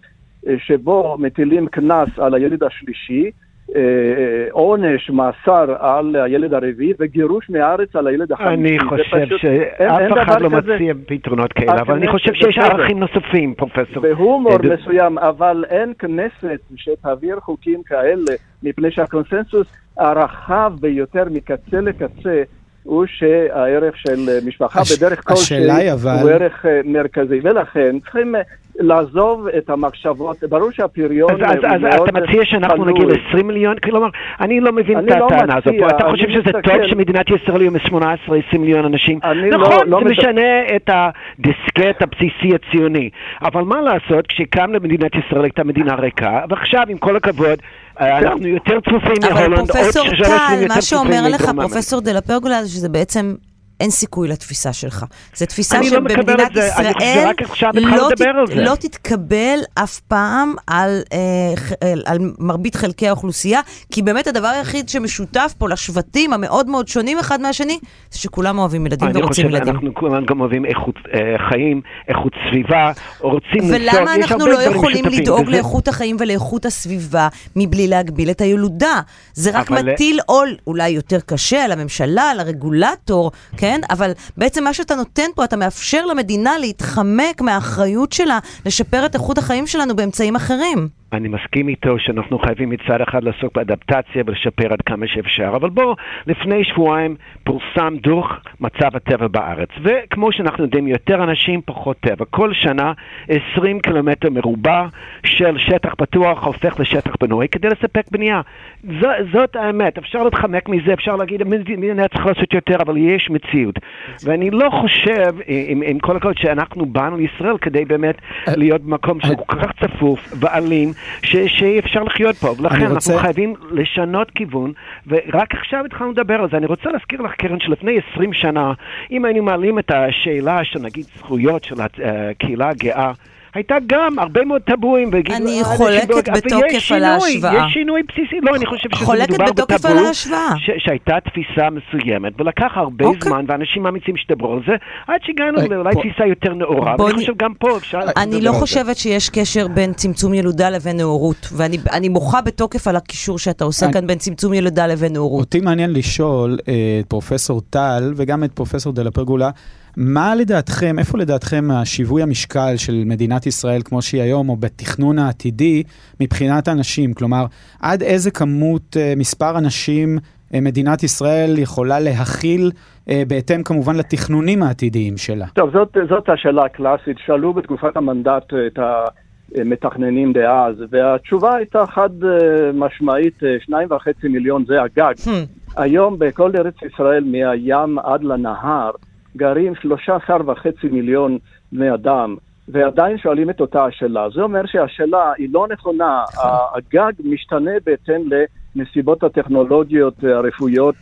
אה, 0.47 0.55
שבו 0.57 1.17
מטילים 1.19 1.67
קנס 1.67 2.09
על 2.17 2.33
הילד 2.33 2.63
השלישי, 2.63 3.31
אה, 3.75 3.81
אה, 3.81 4.47
עונש, 4.51 5.09
מאסר 5.09 5.75
על 5.79 6.15
הילד 6.15 6.53
הרביעי 6.53 6.93
וגירוש 6.99 7.49
מהארץ 7.49 7.95
על 7.95 8.07
הילד 8.07 8.31
החמישי. 8.31 8.77
אני 8.77 8.89
חושב 8.89 9.37
שאף 9.37 10.11
אחד 10.23 10.41
לא 10.41 10.49
מציע 10.49 10.93
פתרונות 11.05 11.53
כאלה, 11.53 11.81
אבל 11.81 11.95
אני 11.95 12.07
חושב 12.07 12.33
שיש 12.33 12.57
ערכים 12.57 12.99
נוספים, 12.99 13.53
פרופסור. 13.53 14.03
בהומור 14.03 14.57
מסוים, 14.73 15.17
אבל 15.17 15.65
אין 15.69 15.93
כנסת 15.99 16.59
שתעביר 16.75 17.39
חוקים 17.39 17.83
כאלה, 17.83 18.31
מפני 18.63 18.91
שהקונסנזוס 18.91 19.67
הרחב 19.97 20.73
ביותר 20.81 21.23
מקצה 21.31 21.81
לקצה 21.81 22.43
הוא 22.83 23.05
שהערך 23.07 23.97
של 23.97 24.29
אה, 24.29 24.39
משפחה. 24.45 24.81
בדרך 24.97 25.27
כלשהי. 25.27 25.57
הוא 26.21 26.29
ערך 26.29 26.65
אה, 26.65 26.79
מרכזי, 26.85 27.39
ולכן 27.43 27.99
צריכים 27.99 28.35
אה, 28.35 28.41
לעזוב 28.79 29.47
את 29.47 29.69
המחשבות, 29.69 30.37
ברור 30.49 30.71
שהפריון 30.71 31.31
אז, 31.31 31.55
אז, 31.63 31.83
אז 31.85 32.01
אתה 32.03 32.19
מציע 32.19 32.45
שאנחנו 32.45 32.85
נגיע 32.85 33.05
ל-20 33.05 33.43
מיליון? 33.43 33.79
כלומר, 33.79 34.07
אני 34.41 34.59
לא 34.59 34.71
מבין 34.71 34.99
את 34.99 35.03
לא 35.09 35.25
הטענה 35.25 35.57
הזאת. 35.57 35.75
אתה 35.95 36.09
חושב 36.11 36.29
שזה 36.29 36.39
מסתכל... 36.39 36.61
טוב 36.61 36.87
שמדינת 36.87 37.25
ישראל 37.29 37.61
יהיו 37.61 37.71
מ-18-20 37.71 38.57
מיליון 38.57 38.85
אנשים? 38.85 39.19
נכון, 39.51 39.87
לא, 39.87 39.99
לא 39.99 39.99
זה 40.03 40.09
משנה 40.11 40.75
את 40.75 40.89
הדיסקט 40.93 42.01
הבסיסי 42.01 42.55
הציוני. 42.55 43.09
אבל 43.41 43.61
מה 43.61 43.81
לעשות, 43.81 44.27
כשקם 44.27 44.73
למדינת 44.73 45.11
ישראל 45.15 45.43
הייתה 45.43 45.63
מדינה 45.63 45.95
ריקה, 45.95 46.41
ועכשיו, 46.49 46.83
עם 46.89 46.97
כל 46.97 47.15
הכבוד, 47.15 47.59
אנחנו 47.99 48.47
יותר 48.47 48.79
צפופים 48.79 49.17
מהולנד, 49.33 49.59
עוד 49.59 49.91
שלושה 49.91 50.03
שנים 50.03 50.11
יותר 50.11 50.19
צפופים 50.19 50.33
אבל 50.33 50.65
פרופסור 50.65 50.67
טל, 50.67 50.75
מה 50.75 50.81
שאומר 50.81 51.29
לך 51.29 51.51
פרופסור 51.55 52.01
דה 52.01 52.11
לפרגולה, 52.13 52.65
שזה 52.65 52.89
בעצם 52.89 53.33
אין 53.79 53.89
סיכוי 53.89 54.27
לתפיסה 54.27 54.73
שלך. 54.73 55.05
זו 55.35 55.45
תפיסה 55.45 55.77
לא 55.77 55.83
שבמדינת 55.83 56.55
לא 56.55 56.61
ישראל 56.61 56.93
לא, 57.75 58.09
ת, 58.15 58.55
לא 58.55 58.75
תתקבל 58.75 59.59
אף 59.75 59.99
פעם 59.99 60.53
על, 60.67 61.01
אה, 61.13 61.93
על 62.05 62.17
מרבית 62.39 62.75
חלקי 62.75 63.07
האוכלוסייה, 63.07 63.59
כי 63.91 64.01
באמת 64.01 64.27
הדבר 64.27 64.47
היחיד 64.47 64.89
שמשותף 64.89 65.53
פה 65.57 65.69
לשבטים 65.69 66.33
המאוד 66.33 66.69
מאוד 66.69 66.87
שונים 66.87 67.19
אחד 67.19 67.41
מהשני, 67.41 67.79
זה 68.11 68.19
שכולם 68.19 68.59
אוהבים 68.59 68.85
ילדים 68.85 69.09
ורוצים 69.13 69.45
ילדים. 69.45 69.55
אני 69.55 69.61
חושב 69.61 69.71
שאנחנו 69.71 69.93
כולם 69.93 70.25
גם 70.25 70.41
אוהבים 70.41 70.65
איכות 70.65 70.95
אה, 71.13 71.35
חיים, 71.49 71.81
איכות 72.07 72.33
סביבה, 72.49 72.91
רוצים 73.19 73.71
לנסוע, 73.71 73.99
ולמה 73.99 74.15
אנחנו 74.15 74.47
לא 74.47 74.61
יכולים 74.61 75.05
לדאוג 75.05 75.41
וזה... 75.41 75.51
לאיכות 75.51 75.87
החיים 75.87 76.15
ולאיכות 76.19 76.65
הסביבה 76.65 77.27
מבלי 77.55 77.87
להגביל 77.87 78.29
את 78.31 78.41
הילודה? 78.41 79.01
זה 79.33 79.51
רק 79.53 79.71
אבל... 79.71 79.91
מטיל 79.93 80.19
עול 80.25 80.55
אולי 80.67 80.89
יותר 80.89 81.19
קשה 81.25 81.65
על 81.65 81.71
הממשלה, 81.71 82.23
על 82.31 82.39
הרגולטור, 82.39 83.31
כן? 83.57 83.68
כן? 83.69 83.81
אבל 83.89 84.11
בעצם 84.37 84.63
מה 84.63 84.73
שאתה 84.73 84.95
נותן 84.95 85.29
פה, 85.35 85.43
אתה 85.43 85.55
מאפשר 85.55 86.05
למדינה 86.05 86.57
להתחמק 86.57 87.41
מהאחריות 87.41 88.11
שלה 88.11 88.39
לשפר 88.65 89.05
את 89.05 89.15
איכות 89.15 89.37
החיים 89.37 89.67
שלנו 89.67 89.95
באמצעים 89.95 90.35
אחרים. 90.35 90.98
אני 91.13 91.27
מסכים 91.27 91.67
איתו 91.67 91.99
שאנחנו 91.99 92.39
חייבים 92.39 92.69
מצד 92.69 93.01
אחד 93.01 93.23
לעסוק 93.23 93.55
באדפטציה 93.55 94.23
ולשפר 94.25 94.73
עד 94.73 94.81
כמה 94.81 95.07
שאפשר, 95.07 95.51
אבל 95.55 95.69
בואו, 95.69 95.95
לפני 96.27 96.63
שבועיים 96.63 97.15
פורסם 97.43 97.95
דוח 98.01 98.39
מצב 98.59 98.95
הטבע 98.95 99.27
בארץ, 99.27 99.69
וכמו 99.83 100.31
שאנחנו 100.31 100.63
יודעים, 100.63 100.87
יותר 100.87 101.23
אנשים, 101.23 101.61
פחות 101.65 101.97
טבע. 101.99 102.25
כל 102.29 102.53
שנה 102.53 102.93
20 103.27 103.79
קילומטר 103.79 104.29
מרובע 104.29 104.85
של 105.23 105.57
שטח 105.57 105.93
פתוח 105.97 106.43
הופך 106.43 106.79
לשטח 106.79 107.11
בנוי 107.21 107.47
כדי 107.47 107.67
לספק 107.67 108.03
בנייה. 108.11 108.41
ז, 108.83 109.05
זאת 109.33 109.55
האמת, 109.55 109.97
אפשר 109.97 110.23
להתחמק 110.23 110.69
מזה, 110.69 110.93
אפשר 110.93 111.15
להגיד, 111.15 111.41
המדינה 111.41 112.07
צריכה 112.07 112.29
לעשות 112.29 112.53
יותר, 112.53 112.75
אבל 112.85 112.97
יש 112.97 113.29
מציאות. 113.29 113.75
ואני 114.23 114.49
לא 114.49 114.69
חושב, 114.81 115.35
עם, 115.47 115.81
עם 115.85 115.99
כל 115.99 116.17
הכבוד, 116.17 116.37
שאנחנו 116.37 116.85
באנו 116.85 117.17
לישראל 117.17 117.57
כדי 117.57 117.85
באמת 117.85 118.15
להיות 118.47 118.81
במקום 118.81 119.19
שהוא 119.21 119.37
כל 119.47 119.55
כך 119.55 119.71
צפוף 119.83 120.33
ואלים. 120.39 120.93
שאי 121.23 121.79
אפשר 121.79 122.03
לחיות 122.03 122.35
פה. 122.35 122.55
ולכן 122.57 122.75
אנחנו 122.75 122.95
רוצה... 122.95 123.19
חייבים 123.19 123.53
לשנות 123.71 124.31
כיוון, 124.31 124.73
ורק 125.07 125.55
עכשיו 125.55 125.85
התחלנו 125.85 126.11
לדבר 126.11 126.33
על 126.33 126.49
זה. 126.51 126.57
אני 126.57 126.65
רוצה 126.65 126.89
להזכיר 126.89 127.21
לך, 127.21 127.31
קרן, 127.31 127.59
שלפני 127.59 127.99
20 128.13 128.33
שנה, 128.33 128.73
אם 129.11 129.25
היינו 129.25 129.43
מעלים 129.43 129.79
את 129.79 129.91
השאלה 129.91 130.63
של 130.63 130.79
נגיד 130.79 131.05
זכויות 131.17 131.63
של 131.63 131.75
הקהילה 131.81 132.69
הגאה, 132.69 133.11
הייתה 133.53 133.75
גם 133.87 134.19
הרבה 134.19 134.45
מאוד 134.45 134.61
טבואים. 134.61 135.09
אני 135.35 135.59
חולקת 135.63 136.29
בתוקף 136.29 136.91
על 136.91 137.03
ההשוואה. 137.03 137.53
יש 137.53 137.73
שינוי 137.73 138.01
בסיסי, 138.03 138.35
לא, 138.41 138.55
אני 138.55 138.65
חושב 138.65 138.89
שזה 138.95 139.13
מדובר 139.23 139.45
בתוקף 139.45 139.85
על 139.85 139.97
ההשוואה. 139.97 140.53
שהייתה 140.77 141.13
תפיסה 141.25 141.67
מסוימת, 141.69 142.33
ולקח 142.39 142.71
הרבה 142.75 143.05
אוקיי. 143.05 143.29
זמן, 143.29 143.45
ואנשים 143.47 143.87
אמיצים 143.87 144.17
שדיברו 144.17 144.53
על 144.53 144.59
זה, 144.67 144.73
עד 145.07 145.19
שהגענו 145.23 145.69
לאולי 145.69 145.95
תפיסה 145.95 146.25
יותר 146.25 146.53
נאורה, 146.53 146.95
ואני 146.99 147.13
חושב 147.13 147.33
גם 147.37 147.53
פה 147.53 147.77
אפשר... 147.77 147.99
אני 148.17 148.41
לא 148.41 148.51
חושבת 148.51 148.97
שיש 148.97 149.29
קשר 149.29 149.67
בין 149.67 149.93
צמצום 149.93 150.33
ילודה 150.33 150.69
לבין 150.69 150.97
נאורות, 150.97 151.49
ואני 151.57 152.09
מוחה 152.09 152.41
בתוקף 152.41 152.87
על 152.87 152.95
הקישור 152.95 153.39
שאתה 153.39 153.63
עושה 153.63 153.91
כאן 153.93 154.07
בין 154.07 154.17
צמצום 154.17 154.53
ילודה 154.53 154.87
לבין 154.87 155.13
נאורות. 155.13 155.45
אותי 155.45 155.59
מעניין 155.59 155.93
לשאול 155.93 156.57
את 157.01 157.05
פרופסור 157.07 157.61
טל, 157.69 158.13
וגם 158.15 158.43
את 158.43 158.51
פרופסור 158.51 158.93
דלה 158.93 159.11
פרגולה, 159.11 159.49
מה 159.97 160.35
לדעתכם, 160.35 160.99
איפה 160.99 161.17
לדעתכם 161.17 161.67
השיווי 161.71 162.21
המשקל 162.21 162.73
של 162.77 163.03
מדינת 163.05 163.47
ישראל 163.47 163.81
כמו 163.85 164.01
שהיא 164.01 164.21
היום, 164.21 164.49
או 164.49 164.55
בתכנון 164.55 165.19
העתידי, 165.19 165.83
מבחינת 166.19 166.67
אנשים? 166.67 167.13
כלומר, 167.13 167.45
עד 167.81 168.01
איזה 168.01 168.31
כמות, 168.31 168.97
אה, 168.97 169.13
מספר 169.17 169.57
אנשים 169.57 170.17
אה, 170.53 170.61
מדינת 170.61 171.03
ישראל 171.03 171.55
יכולה 171.57 171.99
להכיל, 171.99 172.71
אה, 173.09 173.23
בהתאם 173.27 173.63
כמובן 173.63 173.95
לתכנונים 173.95 174.63
העתידיים 174.63 175.17
שלה? 175.17 175.45
טוב, 175.53 175.69
זאת, 175.73 175.97
זאת 176.09 176.29
השאלה 176.29 176.65
הקלאסית. 176.65 177.17
שאלו 177.25 177.53
בתקופת 177.53 177.97
המנדט 177.97 178.53
את 178.67 178.79
המתכננים 179.55 180.33
דאז, 180.33 180.75
והתשובה 180.89 181.55
הייתה 181.55 181.85
חד 181.85 182.09
משמעית, 182.73 183.39
שניים 183.65 183.87
וחצי 183.91 184.27
מיליון 184.27 184.65
זה 184.65 184.81
הגג. 184.81 185.13
Hmm. 185.25 185.29
היום 185.77 186.19
בכל 186.19 186.51
ארץ 186.55 186.75
ישראל, 186.93 187.23
מהים 187.23 187.99
עד 187.99 188.23
לנהר, 188.23 188.91
גרים 189.37 189.75
13 189.75 190.37
וחצי 190.45 190.87
מיליון 190.91 191.37
בני 191.71 191.93
אדם, 191.93 192.35
ועדיין 192.67 193.17
שואלים 193.17 193.49
את 193.49 193.61
אותה 193.61 193.85
השאלה. 193.85 194.29
זה 194.35 194.41
אומר 194.41 194.65
שהשאלה 194.65 195.33
היא 195.37 195.49
לא 195.51 195.67
נכונה, 195.71 196.23
הגג 196.75 197.11
משתנה 197.23 197.71
בהתאם 197.85 198.29
לנסיבות 198.75 199.23
הטכנולוגיות, 199.23 200.23
הרפואיות 200.23 200.95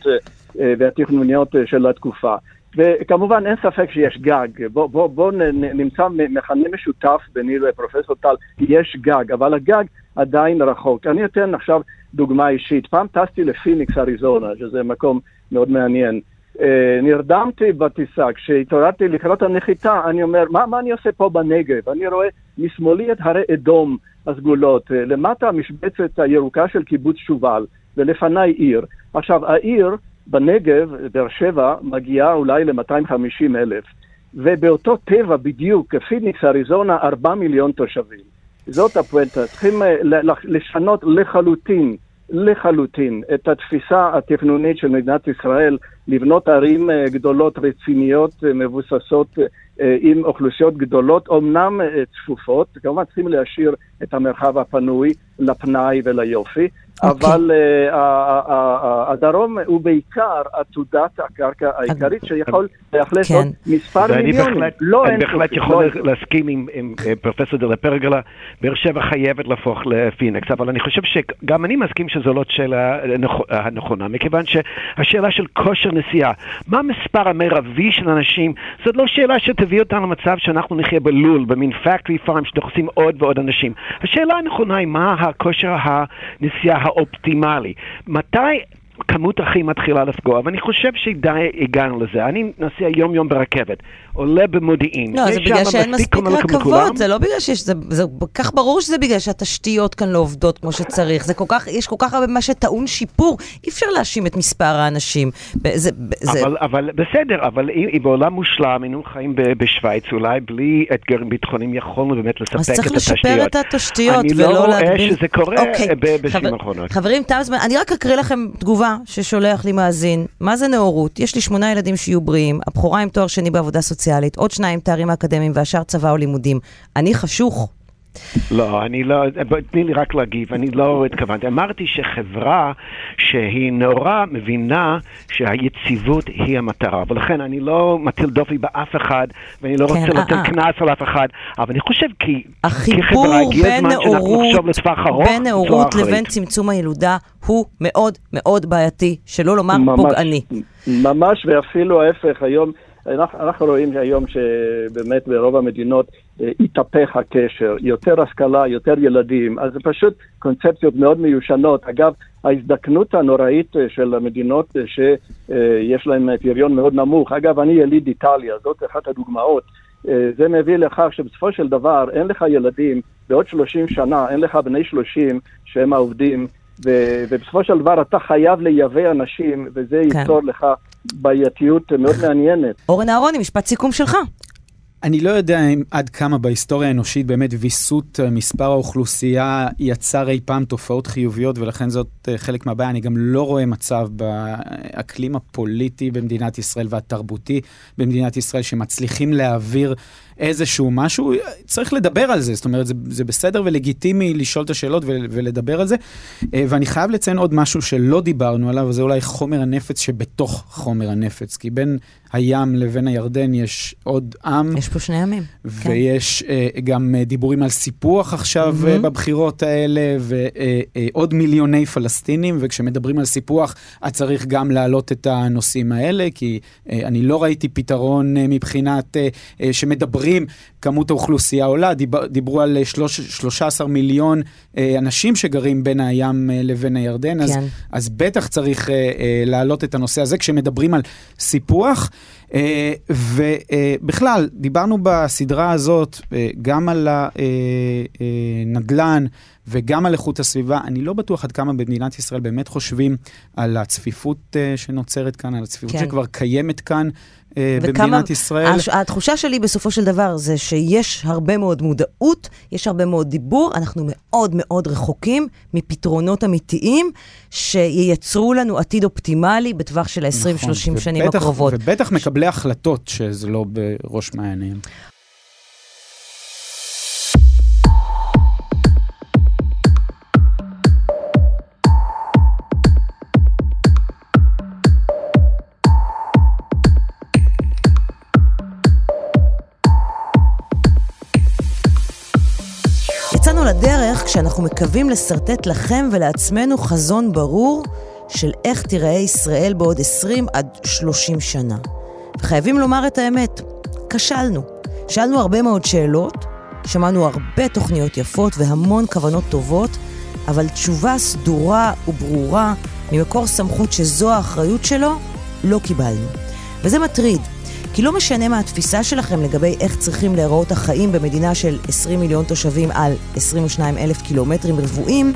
אה, 0.60 0.74
והתכנוניות 0.78 1.54
של 1.66 1.86
התקופה. 1.86 2.34
וכמובן 2.76 3.46
אין 3.46 3.56
ספק 3.62 3.90
שיש 3.90 4.18
גג, 4.20 4.48
בואו 4.72 4.88
בוא, 4.88 5.06
בוא 5.06 5.32
נמצא 5.52 6.08
מכנה 6.08 6.68
משותף 6.72 7.20
ביני 7.32 7.58
לפרופסור 7.58 8.16
טל, 8.16 8.34
יש 8.58 8.96
גג, 9.00 9.32
אבל 9.32 9.54
הגג 9.54 9.84
עדיין 10.16 10.62
רחוק. 10.62 11.06
אני 11.06 11.24
אתן 11.24 11.54
עכשיו 11.54 11.80
דוגמה 12.14 12.48
אישית. 12.48 12.86
פעם 12.86 13.06
טסתי 13.06 13.44
לפיניקס, 13.44 13.98
אריזונה, 13.98 14.46
שזה 14.58 14.82
מקום 14.82 15.20
מאוד 15.52 15.70
מעניין. 15.70 16.20
אה, 16.60 17.00
נרדמתי 17.02 17.72
בטיסה, 17.72 18.32
כשהתעוררתי 18.34 19.08
לקראת 19.08 19.42
הנחיתה, 19.42 20.00
אני 20.06 20.22
אומר, 20.22 20.44
מה, 20.50 20.66
מה 20.66 20.80
אני 20.80 20.90
עושה 20.90 21.12
פה 21.12 21.28
בנגב? 21.28 21.88
אני 21.88 22.06
רואה 22.06 22.28
משמאלי 22.58 23.12
את 23.12 23.16
הרי 23.20 23.42
אדום 23.54 23.96
הסגולות, 24.26 24.92
אה, 24.92 25.04
למטה 25.04 25.48
המשבצת 25.48 26.18
הירוקה 26.18 26.68
של 26.68 26.82
קיבוץ 26.82 27.16
שובל, 27.16 27.66
ולפניי 27.96 28.50
עיר. 28.50 28.84
עכשיו, 29.14 29.46
העיר 29.46 29.96
בנגב, 30.26 30.90
באר 31.12 31.28
שבע, 31.28 31.74
מגיעה 31.82 32.32
אולי 32.32 32.64
ל-250 32.64 33.56
אלף, 33.56 33.84
ובאותו 34.34 34.96
טבע 34.96 35.36
בדיוק, 35.36 35.94
פיניקס, 36.08 36.44
אריזונה, 36.44 36.96
4 36.96 37.34
מיליון 37.34 37.72
תושבים. 37.72 38.38
זאת 38.66 38.96
הפואנטה, 38.96 39.46
צריכים 39.46 39.82
אה, 39.82 39.96
לשנות 40.44 41.04
לחלוטין 41.04 41.96
לחלוטין 42.30 43.22
את 43.34 43.48
התפיסה 43.48 44.10
התכנונית 44.14 44.78
של 44.78 44.88
מדינת 44.88 45.28
ישראל 45.28 45.78
לבנות 46.08 46.48
ערים 46.48 46.90
אה, 46.90 47.04
גדולות, 47.08 47.58
רציניות, 47.58 48.44
אה, 48.44 48.52
מבוססות 48.52 49.38
אה, 49.80 49.96
עם 50.00 50.24
אוכלוסיות 50.24 50.76
גדולות, 50.76 51.28
אמנם 51.30 51.80
צפופות, 52.14 52.68
כמובן 52.82 53.04
צריכים 53.04 53.28
להשאיר 53.28 53.74
את 54.02 54.14
המרחב 54.14 54.58
הפנוי 54.58 55.12
לפנאי 55.38 56.00
וליופי, 56.04 56.68
Okay. 56.98 57.08
אוקיי. 57.08 57.28
אבל 57.30 57.50
uh, 57.90 57.94
הדרום 59.12 59.58
הוא 59.66 59.80
בעיקר 59.80 60.42
עתודת 60.52 61.18
הקרקע 61.18 61.70
העיקרית 61.76 62.24
שיכול 62.24 62.68
כן. 62.92 62.98
עוד 63.34 63.46
מספר 63.66 64.06
מיליונים. 64.16 64.54
בהחלט, 64.54 64.76
לא 64.80 65.06
אני 65.06 65.16
בהחלט 65.16 65.52
יכול 65.52 65.84
לא 65.84 66.10
להסכים 66.10 66.48
עם, 66.48 66.66
עם 66.72 66.94
פרופסור 67.20 67.58
דלה 67.58 67.76
פרגלה, 67.76 68.20
באר 68.60 68.74
שבע 68.74 69.00
חייבת 69.10 69.48
להפוך 69.48 69.86
לפינקס, 69.86 70.50
אבל 70.50 70.68
אני 70.68 70.80
חושב 70.80 71.02
שגם 71.04 71.64
אני 71.64 71.76
מסכים 71.76 72.08
שזו 72.08 72.32
לא 72.32 72.44
שאלה 72.48 72.98
הנכונה, 73.50 74.08
מכיוון 74.08 74.42
שהשאלה 74.46 75.30
של 75.30 75.46
כושר 75.46 75.90
נסיעה, 75.98 76.32
מה 76.68 76.78
המספר 76.78 77.28
המרבי 77.28 77.92
של 77.92 78.08
אנשים, 78.08 78.52
זאת 78.84 78.96
לא 78.96 79.06
שאלה 79.06 79.38
שתביא 79.38 79.80
אותנו 79.80 80.02
למצב 80.02 80.38
שאנחנו 80.38 80.76
נחיה 80.76 81.00
בלול, 81.00 81.44
במין 81.44 81.70
factory 81.84 82.28
farm 82.28 82.44
שדוחסים 82.44 82.88
עוד 82.94 83.22
ועוד 83.22 83.38
אנשים. 83.38 83.72
השאלה 84.02 84.34
הנכונה 84.34 84.76
היא 84.76 84.86
מה 84.86 85.12
הכושר 85.12 85.76
הנסיעה 85.82 86.78
האופטימלי. 86.82 87.72
מתי 88.06 88.38
כמות 89.08 89.40
אחים 89.40 89.66
מתחילה 89.66 90.04
לפגוע, 90.04 90.40
ואני 90.44 90.60
חושב 90.60 90.88
שדי 90.94 91.50
הגענו 91.60 92.00
לזה. 92.00 92.24
אני 92.24 92.52
נוסע 92.58 92.88
יום-יום 92.96 93.28
ברכבת, 93.28 93.78
עולה 94.12 94.46
במודיעין. 94.46 95.16
לא, 95.16 95.32
זה 95.32 95.40
בגלל 95.40 95.64
שאין 95.64 95.90
מספיק 95.90 96.16
רכבות, 96.16 96.96
זה 96.96 97.08
לא 97.08 97.18
בגלל 97.18 97.40
שיש, 97.40 97.64
זה, 97.64 97.72
זה 97.88 98.02
כך 98.34 98.54
ברור 98.54 98.80
שזה 98.80 98.98
בגלל 98.98 99.18
שהתשתיות 99.18 99.94
כאן 99.94 100.08
לא 100.08 100.18
עובדות 100.18 100.58
כמו 100.58 100.72
שצריך. 100.72 101.24
זה 101.24 101.34
כל 101.34 101.44
כך, 101.48 101.68
יש 101.68 101.86
כל 101.86 101.96
כך 101.98 102.14
הרבה 102.14 102.26
מה 102.26 102.42
שטעון 102.42 102.86
שיפור, 102.86 103.36
אי 103.64 103.70
אפשר 103.70 103.86
להאשים 103.96 104.26
את 104.26 104.36
מספר 104.36 104.64
האנשים. 104.64 105.30
זה, 105.74 105.90
זה... 106.20 106.40
אבל, 106.42 106.56
אבל 106.60 106.90
בסדר, 106.94 107.46
אבל 107.46 107.70
אם 107.70 108.02
בעולם 108.02 108.32
מושלם, 108.32 108.82
היינו 108.82 109.02
חיים 109.02 109.34
בשוויץ, 109.36 110.04
אולי 110.12 110.40
בלי 110.40 110.86
אתגרים 110.94 111.28
ביטחוניים 111.28 111.74
יכולנו 111.74 112.14
באמת 112.14 112.40
לספק 112.40 112.54
את 112.54 112.60
התשתיות. 112.60 112.96
אז 112.96 113.04
צריך 113.04 113.12
לשפר 113.14 113.46
את 113.46 113.56
התשתיות 113.56 114.24
ולא 114.36 114.68
להגביל... 114.68 114.76
אני 114.76 114.98
לא 114.98 115.04
רואה 115.04 115.16
שזה 115.16 115.28
קורה 115.28 115.56
אוקיי. 115.60 116.18
בשנים 116.22 116.54
האחרונות. 116.54 116.92
חברים, 116.92 117.22
תם 117.22 117.38
זמן, 117.42 117.58
אני 117.66 117.76
רק 117.76 117.92
אקריא 117.92 118.16
לכם 118.16 118.38
תגובה 118.58 118.87
ששולח 119.04 119.64
לי 119.64 119.72
מאזין. 119.72 120.26
מה 120.40 120.56
זה 120.56 120.68
נאורות? 120.68 121.20
יש 121.20 121.34
לי 121.34 121.40
שמונה 121.40 121.72
ילדים 121.72 121.96
שיהיו 121.96 122.20
בריאים, 122.20 122.60
הבכורה 122.66 123.00
עם 123.00 123.08
תואר 123.08 123.26
שני 123.26 123.50
בעבודה 123.50 123.80
סוציאלית, 123.80 124.36
עוד 124.36 124.50
שניים 124.50 124.80
תארים 124.80 125.10
אקדמיים 125.10 125.52
והשאר 125.54 125.82
צבא 125.82 126.10
או 126.10 126.16
לימודים. 126.16 126.60
אני 126.96 127.14
חשוך. 127.14 127.68
לא, 128.50 128.82
אני 128.82 129.04
לא, 129.04 129.22
תני 129.70 129.84
לי 129.84 129.92
רק 129.92 130.14
להגיב, 130.14 130.52
אני 130.52 130.70
לא 130.70 131.04
התכוונתי. 131.06 131.46
אמרתי 131.46 131.84
שחברה 131.86 132.72
שהיא 133.18 133.72
נאורה 133.72 134.24
מבינה 134.30 134.98
שהיציבות 135.32 136.28
היא 136.28 136.58
המטרה, 136.58 137.02
ולכן 137.08 137.40
אני 137.40 137.60
לא 137.60 137.98
מטיל 138.02 138.30
דופי 138.30 138.58
באף 138.58 138.96
אחד, 138.96 139.26
ואני 139.62 139.76
לא 139.76 139.84
רוצה 139.86 140.00
כן, 140.00 140.06
לתת 140.06 140.32
אה, 140.32 140.38
אה. 140.38 140.44
קנס 140.44 140.74
על 140.80 140.92
אף 140.92 141.02
אחד, 141.02 141.26
אבל 141.58 141.70
אני 141.70 141.80
חושב 141.80 142.06
כי 142.18 142.42
כחברה 142.62 143.40
הגיע 143.40 143.74
הזמן 143.74 143.90
שאנחנו 143.90 144.42
נחשוב 144.42 144.68
לטווח 144.68 144.98
ארוך, 145.06 145.28
בין 145.28 145.42
נאורות 145.42 145.94
לבין 145.94 146.24
צמצום 146.24 146.68
הילודה 146.68 147.16
הוא 147.46 147.66
מאוד 147.80 148.18
מאוד 148.32 148.66
בעייתי, 148.66 149.16
שלא 149.26 149.56
לומר 149.56 149.76
פוגעני. 149.96 150.40
ממש, 150.86 151.46
ואפילו 151.46 152.02
ההפך, 152.02 152.42
היום... 152.42 152.72
אנחנו, 153.06 153.38
אנחנו 153.40 153.66
רואים 153.66 153.96
היום 153.96 154.24
שבאמת 154.26 155.28
ברוב 155.28 155.56
המדינות 155.56 156.06
אה, 156.40 156.50
התהפך 156.60 157.16
הקשר, 157.16 157.76
יותר 157.80 158.22
השכלה, 158.22 158.66
יותר 158.66 158.94
ילדים, 158.98 159.58
אז 159.58 159.72
זה 159.72 159.78
פשוט 159.82 160.14
קונספציות 160.38 160.94
מאוד 160.94 161.20
מיושנות. 161.20 161.84
אגב, 161.84 162.12
ההזדקנות 162.44 163.14
הנוראית 163.14 163.76
אה, 163.76 163.88
של 163.88 164.14
המדינות 164.14 164.76
אה, 164.76 164.82
שיש 164.86 166.06
להן 166.06 166.36
פריון 166.36 166.74
מאוד 166.74 166.94
נמוך, 166.94 167.32
אגב, 167.32 167.60
אני 167.60 167.72
יליד 167.72 168.06
איטליה, 168.06 168.54
זאת 168.64 168.82
אחת 168.90 169.08
הדוגמאות. 169.08 169.62
זה 170.36 170.48
מביא 170.48 170.76
לכך 170.76 171.08
שבסופו 171.10 171.52
של 171.52 171.68
דבר 171.68 172.06
אין 172.12 172.26
לך 172.26 172.44
ילדים, 172.48 173.00
בעוד 173.28 173.48
30 173.48 173.88
שנה 173.88 174.28
אין 174.30 174.40
לך 174.40 174.54
בני 174.54 174.84
30 174.84 175.40
שהם 175.64 175.92
העובדים 175.92 176.46
ובסופו 176.84 177.64
של 177.64 177.78
דבר 177.78 178.02
אתה 178.02 178.18
חייב 178.18 178.60
לייבא 178.60 179.10
אנשים, 179.10 179.68
וזה 179.74 180.02
כן. 180.12 180.18
ייצור 180.18 180.42
לך 180.42 180.66
בעייתיות 181.12 181.92
מאוד 181.92 182.16
מעניינת. 182.22 182.74
אורן 182.88 183.08
אהרוני, 183.08 183.38
משפט 183.38 183.66
סיכום 183.66 183.92
שלך. 183.92 184.16
אני 185.02 185.20
לא 185.20 185.30
יודע 185.30 185.68
אם 185.68 185.82
עד 185.90 186.08
כמה 186.08 186.38
בהיסטוריה 186.38 186.88
האנושית 186.88 187.26
באמת 187.26 187.50
ויסות 187.58 188.20
אה, 188.20 188.30
מספר 188.30 188.64
האוכלוסייה 188.64 189.68
יצר 189.78 190.28
אי 190.28 190.40
פעם 190.44 190.64
תופעות 190.64 191.06
חיוביות, 191.06 191.58
ולכן 191.58 191.90
זאת 191.90 192.08
אה, 192.28 192.38
חלק 192.38 192.66
מהבעיה. 192.66 192.90
אני 192.90 193.00
גם 193.00 193.16
לא 193.16 193.42
רואה 193.42 193.66
מצב 193.66 194.08
באקלים 194.10 195.36
הפוליטי 195.36 196.10
במדינת 196.10 196.58
ישראל 196.58 196.86
והתרבותי 196.90 197.60
במדינת 197.98 198.36
ישראל 198.36 198.62
שמצליחים 198.62 199.32
להעביר 199.32 199.94
איזשהו 200.38 200.90
משהו, 200.90 201.32
צריך 201.66 201.92
לדבר 201.92 202.22
על 202.22 202.40
זה, 202.40 202.54
זאת 202.54 202.64
אומרת, 202.64 202.86
זה, 202.86 202.94
זה 203.08 203.24
בסדר 203.24 203.62
ולגיטימי 203.64 204.34
לשאול 204.34 204.64
את 204.64 204.70
השאלות 204.70 205.02
ולדבר 205.06 205.80
על 205.80 205.86
זה. 205.86 205.96
אה, 206.54 206.64
ואני 206.68 206.86
חייב 206.86 207.10
לציין 207.10 207.38
עוד 207.38 207.54
משהו 207.54 207.82
שלא 207.82 208.20
דיברנו 208.20 208.68
עליו, 208.68 208.86
וזה 208.88 209.02
אולי 209.02 209.20
חומר 209.20 209.60
הנפץ 209.60 210.00
שבתוך 210.00 210.64
חומר 210.68 211.10
הנפץ, 211.10 211.56
כי 211.56 211.70
בין 211.70 211.98
הים 212.32 212.76
לבין 212.76 213.08
הירדן 213.08 213.54
יש 213.54 213.94
עוד 214.04 214.34
עם. 214.44 214.76
יש 214.76 214.88
פה 214.88 214.98
שני 214.98 215.22
עמים. 215.22 215.42
כן. 215.82 215.90
ויש 215.90 216.42
כן. 216.42 216.80
גם 216.84 217.14
אה, 217.18 217.24
דיבורים 217.24 217.62
על 217.62 217.68
סיפוח 217.68 218.34
עכשיו 218.34 218.76
mm-hmm. 218.82 219.02
בבחירות 219.02 219.62
האלה, 219.62 220.16
ועוד 220.20 221.34
מיליוני 221.34 221.86
פלסטינים, 221.86 222.58
וכשמדברים 222.60 223.18
על 223.18 223.24
סיפוח, 223.24 223.74
אז 224.02 224.12
צריך 224.12 224.46
גם 224.46 224.70
להעלות 224.70 225.12
את 225.12 225.26
הנושאים 225.26 225.92
האלה, 225.92 226.28
כי 226.34 226.60
אני 226.88 227.22
לא 227.22 227.42
ראיתי 227.42 227.68
פתרון 227.68 228.34
מבחינת 228.36 229.16
שמדברים... 229.72 230.27
מדברים, 230.28 230.46
כמות 230.82 231.10
האוכלוסייה 231.10 231.64
עולה, 231.64 231.94
דיבר, 231.94 232.26
דיברו 232.26 232.60
על 232.60 232.78
13 232.84 233.86
מיליון 233.86 234.42
אה, 234.76 234.94
אנשים 234.98 235.36
שגרים 235.36 235.84
בין 235.84 236.00
הים 236.00 236.50
אה, 236.50 236.60
לבין 236.62 236.96
הירדן, 236.96 237.34
כן. 237.34 237.40
אז, 237.40 237.58
אז 237.92 238.08
בטח 238.08 238.46
צריך 238.46 238.90
אה, 238.90 238.94
אה, 238.94 239.42
להעלות 239.46 239.84
את 239.84 239.94
הנושא 239.94 240.22
הזה 240.22 240.38
כשמדברים 240.38 240.94
על 240.94 241.02
סיפוח. 241.38 242.10
אה, 242.54 242.92
ובכלל, 243.10 244.48
דיברנו 244.52 244.98
בסדרה 245.02 245.72
הזאת 245.72 246.20
אה, 246.32 246.48
גם 246.62 246.88
על 246.88 247.08
הנדל"ן. 247.08 249.26
וגם 249.70 250.06
על 250.06 250.12
איכות 250.12 250.40
הסביבה. 250.40 250.80
אני 250.84 251.00
לא 251.00 251.12
בטוח 251.12 251.44
עד 251.44 251.52
כמה 251.52 251.72
במדינת 251.72 252.18
ישראל 252.18 252.40
באמת 252.40 252.68
חושבים 252.68 253.16
על 253.56 253.76
הצפיפות 253.76 254.56
שנוצרת 254.76 255.36
כאן, 255.36 255.54
על 255.54 255.62
הצפיפות 255.62 255.96
כן. 255.96 256.04
שכבר 256.04 256.26
קיימת 256.26 256.80
כאן 256.80 257.08
אה, 257.58 257.78
במדינת 257.82 258.30
ישראל. 258.30 258.78
התחושה 258.92 259.36
שלי 259.36 259.58
בסופו 259.58 259.90
של 259.90 260.04
דבר 260.04 260.36
זה 260.36 260.58
שיש 260.58 261.22
הרבה 261.24 261.56
מאוד 261.56 261.82
מודעות, 261.82 262.48
יש 262.72 262.86
הרבה 262.86 263.04
מאוד 263.04 263.30
דיבור, 263.30 263.72
אנחנו 263.74 264.06
מאוד 264.08 264.50
מאוד 264.54 264.86
רחוקים 264.86 265.48
מפתרונות 265.74 266.44
אמיתיים 266.44 267.10
שייצרו 267.50 268.54
לנו 268.54 268.78
עתיד 268.78 269.04
אופטימלי 269.04 269.72
בטווח 269.74 270.08
של 270.08 270.24
ה-20-30 270.24 270.54
נכון, 270.54 270.98
שנים 270.98 271.28
הקרובות. 271.28 271.72
ובטח 271.76 272.12
מקבלי 272.12 272.46
החלטות 272.46 273.08
שזה 273.08 273.46
לא 273.46 273.64
בראש 273.68 274.34
מעייניהם. 274.34 274.78
לדרך 294.38 294.48
כשאנחנו 294.52 294.62
מקווים 294.62 295.10
לשרטט 295.10 295.66
לכם 295.66 296.08
ולעצמנו 296.12 296.78
חזון 296.78 297.32
ברור 297.32 297.84
של 298.28 298.52
איך 298.64 298.82
תיראה 298.82 299.18
ישראל 299.18 299.72
בעוד 299.72 300.00
20 300.00 300.46
עד 300.52 300.66
30 300.84 301.40
שנה. 301.40 301.76
וחייבים 302.38 302.78
לומר 302.78 303.06
את 303.06 303.18
האמת, 303.18 303.60
כשלנו. 304.10 304.62
שאלנו 305.08 305.40
הרבה 305.40 305.62
מאוד 305.62 305.84
שאלות, 305.84 306.44
שמענו 306.86 307.24
הרבה 307.24 307.68
תוכניות 307.68 308.16
יפות 308.16 308.52
והמון 308.58 309.04
כוונות 309.12 309.44
טובות, 309.48 309.90
אבל 310.48 310.68
תשובה 310.68 311.18
סדורה 311.18 311.92
וברורה 312.08 312.74
ממקור 313.12 313.46
סמכות 313.46 313.92
שזו 313.92 314.30
האחריות 314.30 314.84
שלו, 314.84 315.12
לא 315.64 315.80
קיבלנו. 315.82 316.26
וזה 316.84 316.98
מטריד, 316.98 317.40
כי 317.94 318.02
לא 318.02 318.16
משנה 318.16 318.48
מה 318.48 318.58
התפיסה 318.58 319.02
שלכם 319.02 319.42
לגבי 319.42 319.76
איך 319.80 319.96
צריכים 319.96 320.36
להיראות 320.36 320.72
החיים 320.72 321.12
במדינה 321.12 321.54
של 321.54 321.78
20 321.88 322.20
מיליון 322.20 322.44
תושבים 322.44 322.90
על 322.90 323.12
22 323.36 323.98
אלף 323.98 324.22
קילומטרים 324.22 324.78
רבועים, 324.78 325.32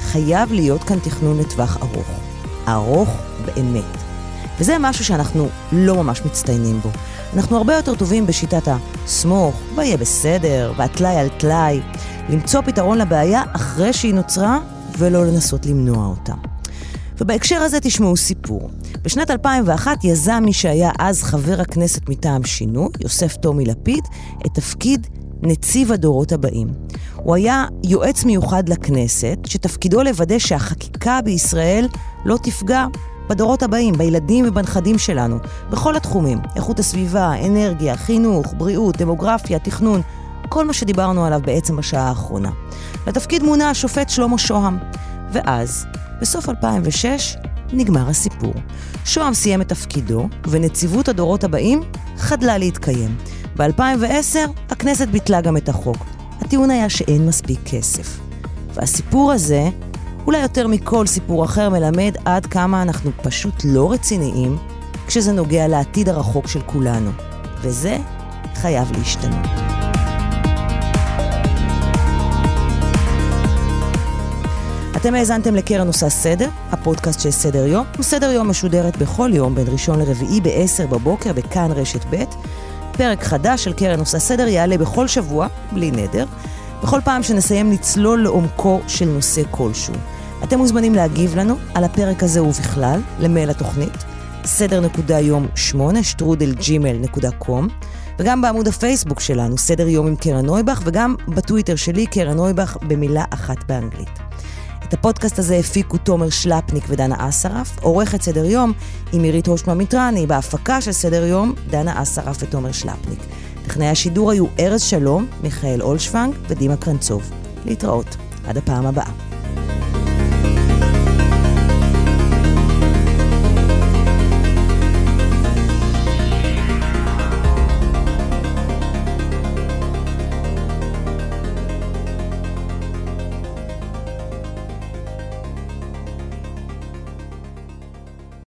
חייב 0.00 0.52
להיות 0.52 0.84
כאן 0.84 0.98
תכנון 0.98 1.38
לטווח 1.38 1.78
ארוך. 1.82 2.06
ארוך 2.68 3.08
באמת. 3.44 3.84
וזה 4.58 4.76
משהו 4.80 5.04
שאנחנו 5.04 5.48
לא 5.72 5.94
ממש 5.94 6.22
מצטיינים 6.24 6.80
בו. 6.80 6.88
אנחנו 7.36 7.56
הרבה 7.56 7.74
יותר 7.74 7.94
טובים 7.94 8.26
בשיטת 8.26 8.68
הסמוך, 8.68 9.54
ויהיה 9.74 9.96
בסדר, 9.96 10.72
והטלאי 10.76 11.16
על 11.16 11.28
טלאי, 11.28 11.80
למצוא 12.28 12.60
פתרון 12.60 12.98
לבעיה 12.98 13.42
אחרי 13.52 13.92
שהיא 13.92 14.14
נוצרה, 14.14 14.58
ולא 14.98 15.26
לנסות 15.26 15.66
למנוע 15.66 16.06
אותה. 16.06 16.32
ובהקשר 17.20 17.56
הזה 17.56 17.80
תשמעו 17.80 18.16
סיפור. 18.16 18.70
בשנת 19.02 19.30
2001 19.30 20.04
יזם 20.04 20.42
מי 20.44 20.52
שהיה 20.52 20.90
אז 20.98 21.22
חבר 21.22 21.60
הכנסת 21.60 22.08
מטעם 22.08 22.44
שינוי, 22.44 22.88
יוסף 23.00 23.36
טומי 23.36 23.64
לפיד, 23.64 24.04
את 24.46 24.54
תפקיד 24.54 25.06
נציב 25.42 25.92
הדורות 25.92 26.32
הבאים. 26.32 26.68
הוא 27.16 27.34
היה 27.34 27.64
יועץ 27.84 28.24
מיוחד 28.24 28.68
לכנסת, 28.68 29.38
שתפקידו 29.46 30.02
לוודא 30.02 30.38
שהחקיקה 30.38 31.20
בישראל 31.24 31.88
לא 32.24 32.38
תפגע 32.42 32.86
בדורות 33.28 33.62
הבאים, 33.62 33.94
בילדים 33.94 34.44
ובנכדים 34.48 34.98
שלנו, 34.98 35.38
בכל 35.70 35.96
התחומים, 35.96 36.38
איכות 36.56 36.78
הסביבה, 36.78 37.32
אנרגיה, 37.46 37.96
חינוך, 37.96 38.54
בריאות, 38.56 38.96
דמוגרפיה, 38.96 39.58
תכנון, 39.58 40.00
כל 40.48 40.64
מה 40.64 40.72
שדיברנו 40.72 41.24
עליו 41.24 41.40
בעצם 41.44 41.76
בשעה 41.76 42.08
האחרונה. 42.08 42.50
לתפקיד 43.06 43.42
מונה 43.42 43.70
השופט 43.70 44.08
שלמה 44.08 44.38
שוהם, 44.38 44.78
ואז 45.32 45.86
בסוף 46.20 46.48
2006 46.48 47.36
נגמר 47.72 48.08
הסיפור. 48.08 48.54
שוהם 49.04 49.34
סיים 49.34 49.62
את 49.62 49.68
תפקידו, 49.68 50.28
ונציבות 50.48 51.08
הדורות 51.08 51.44
הבאים 51.44 51.80
חדלה 52.16 52.58
להתקיים. 52.58 53.16
ב-2010 53.56 54.38
הכנסת 54.70 55.08
ביטלה 55.08 55.40
גם 55.40 55.56
את 55.56 55.68
החוק. 55.68 55.96
הטיעון 56.40 56.70
היה 56.70 56.88
שאין 56.88 57.26
מספיק 57.26 57.60
כסף. 57.64 58.18
והסיפור 58.74 59.32
הזה, 59.32 59.68
אולי 60.26 60.38
יותר 60.38 60.66
מכל 60.66 61.06
סיפור 61.06 61.44
אחר, 61.44 61.70
מלמד 61.70 62.16
עד 62.24 62.46
כמה 62.46 62.82
אנחנו 62.82 63.10
פשוט 63.22 63.54
לא 63.64 63.92
רציניים 63.92 64.58
כשזה 65.06 65.32
נוגע 65.32 65.68
לעתיד 65.68 66.08
הרחוק 66.08 66.46
של 66.46 66.60
כולנו. 66.66 67.10
וזה 67.62 67.96
חייב 68.54 68.92
להשתנות. 68.92 69.77
אתם 75.08 75.16
האזנתם 75.16 75.54
לקרן 75.54 75.86
עושה 75.86 76.08
סדר, 76.08 76.48
הפודקאסט 76.70 77.20
של 77.20 77.30
סדר 77.30 77.66
יום, 77.66 77.86
וסדר 77.98 78.30
יום 78.30 78.50
משודרת 78.50 78.96
בכל 78.96 79.30
יום 79.34 79.54
בין 79.54 79.66
ראשון 79.68 79.98
לרביעי 79.98 80.40
ב-10 80.40 80.86
בבוקר 80.86 81.32
בכאן 81.32 81.72
רשת 81.72 82.04
ב'. 82.10 82.24
פרק 82.92 83.24
חדש 83.24 83.64
של 83.64 83.72
קרן 83.72 84.00
עושה 84.00 84.18
סדר 84.18 84.48
יעלה 84.48 84.78
בכל 84.78 85.06
שבוע, 85.06 85.46
בלי 85.72 85.90
נדר, 85.90 86.24
בכל 86.82 87.00
פעם 87.04 87.22
שנסיים 87.22 87.72
לצלול 87.72 88.22
לעומקו 88.22 88.80
של 88.88 89.04
נושא 89.04 89.42
כלשהו. 89.50 89.94
אתם 90.44 90.58
מוזמנים 90.58 90.94
להגיב 90.94 91.36
לנו 91.36 91.56
על 91.74 91.84
הפרק 91.84 92.22
הזה 92.22 92.42
ובכלל, 92.42 93.00
למייל 93.20 93.50
התוכנית, 93.50 94.04
סדר 94.44 94.80
נקודה 94.80 95.20
יום 95.20 95.46
8, 95.54 96.02
שטרודל 96.02 96.54
ג'ימל 96.54 96.96
נקודה 97.00 97.30
קום, 97.30 97.68
וגם 98.18 98.42
בעמוד 98.42 98.68
הפייסבוק 98.68 99.20
שלנו, 99.20 99.58
סדר 99.58 99.88
יום 99.88 100.06
עם 100.06 100.16
קרן 100.16 100.46
נויבך, 100.46 100.82
וגם 100.84 101.14
בטוויטר 101.28 101.76
שלי, 101.76 102.06
קרן 102.06 102.36
נויבך, 102.36 102.76
במילה 102.82 103.24
אחת 103.30 103.64
באנגלית. 103.68 104.27
את 104.88 104.94
הפודקאסט 104.94 105.38
הזה 105.38 105.56
הפיקו 105.56 105.96
תומר 105.96 106.30
שלפניק 106.30 106.84
ודנה 106.88 107.28
אסרף, 107.28 107.78
עורכת 107.82 108.22
סדר 108.22 108.44
יום 108.44 108.72
עם 109.12 109.22
עירית 109.22 109.46
הושמה 109.46 109.74
מיטרני, 109.74 110.26
בהפקה 110.26 110.80
של 110.80 110.92
סדר 110.92 111.24
יום, 111.24 111.54
דנה 111.70 112.02
אסרף 112.02 112.36
ותומר 112.40 112.72
שלפניק. 112.72 113.18
טכנאי 113.66 113.86
השידור 113.86 114.30
היו 114.30 114.46
ארז 114.58 114.82
שלום, 114.82 115.26
מיכאל 115.42 115.82
אולשוונג 115.82 116.34
ודימה 116.48 116.76
קרנצוב. 116.76 117.30
להתראות. 117.64 118.16
עד 118.46 118.56
הפעם 118.56 118.86
הבאה. 118.86 119.27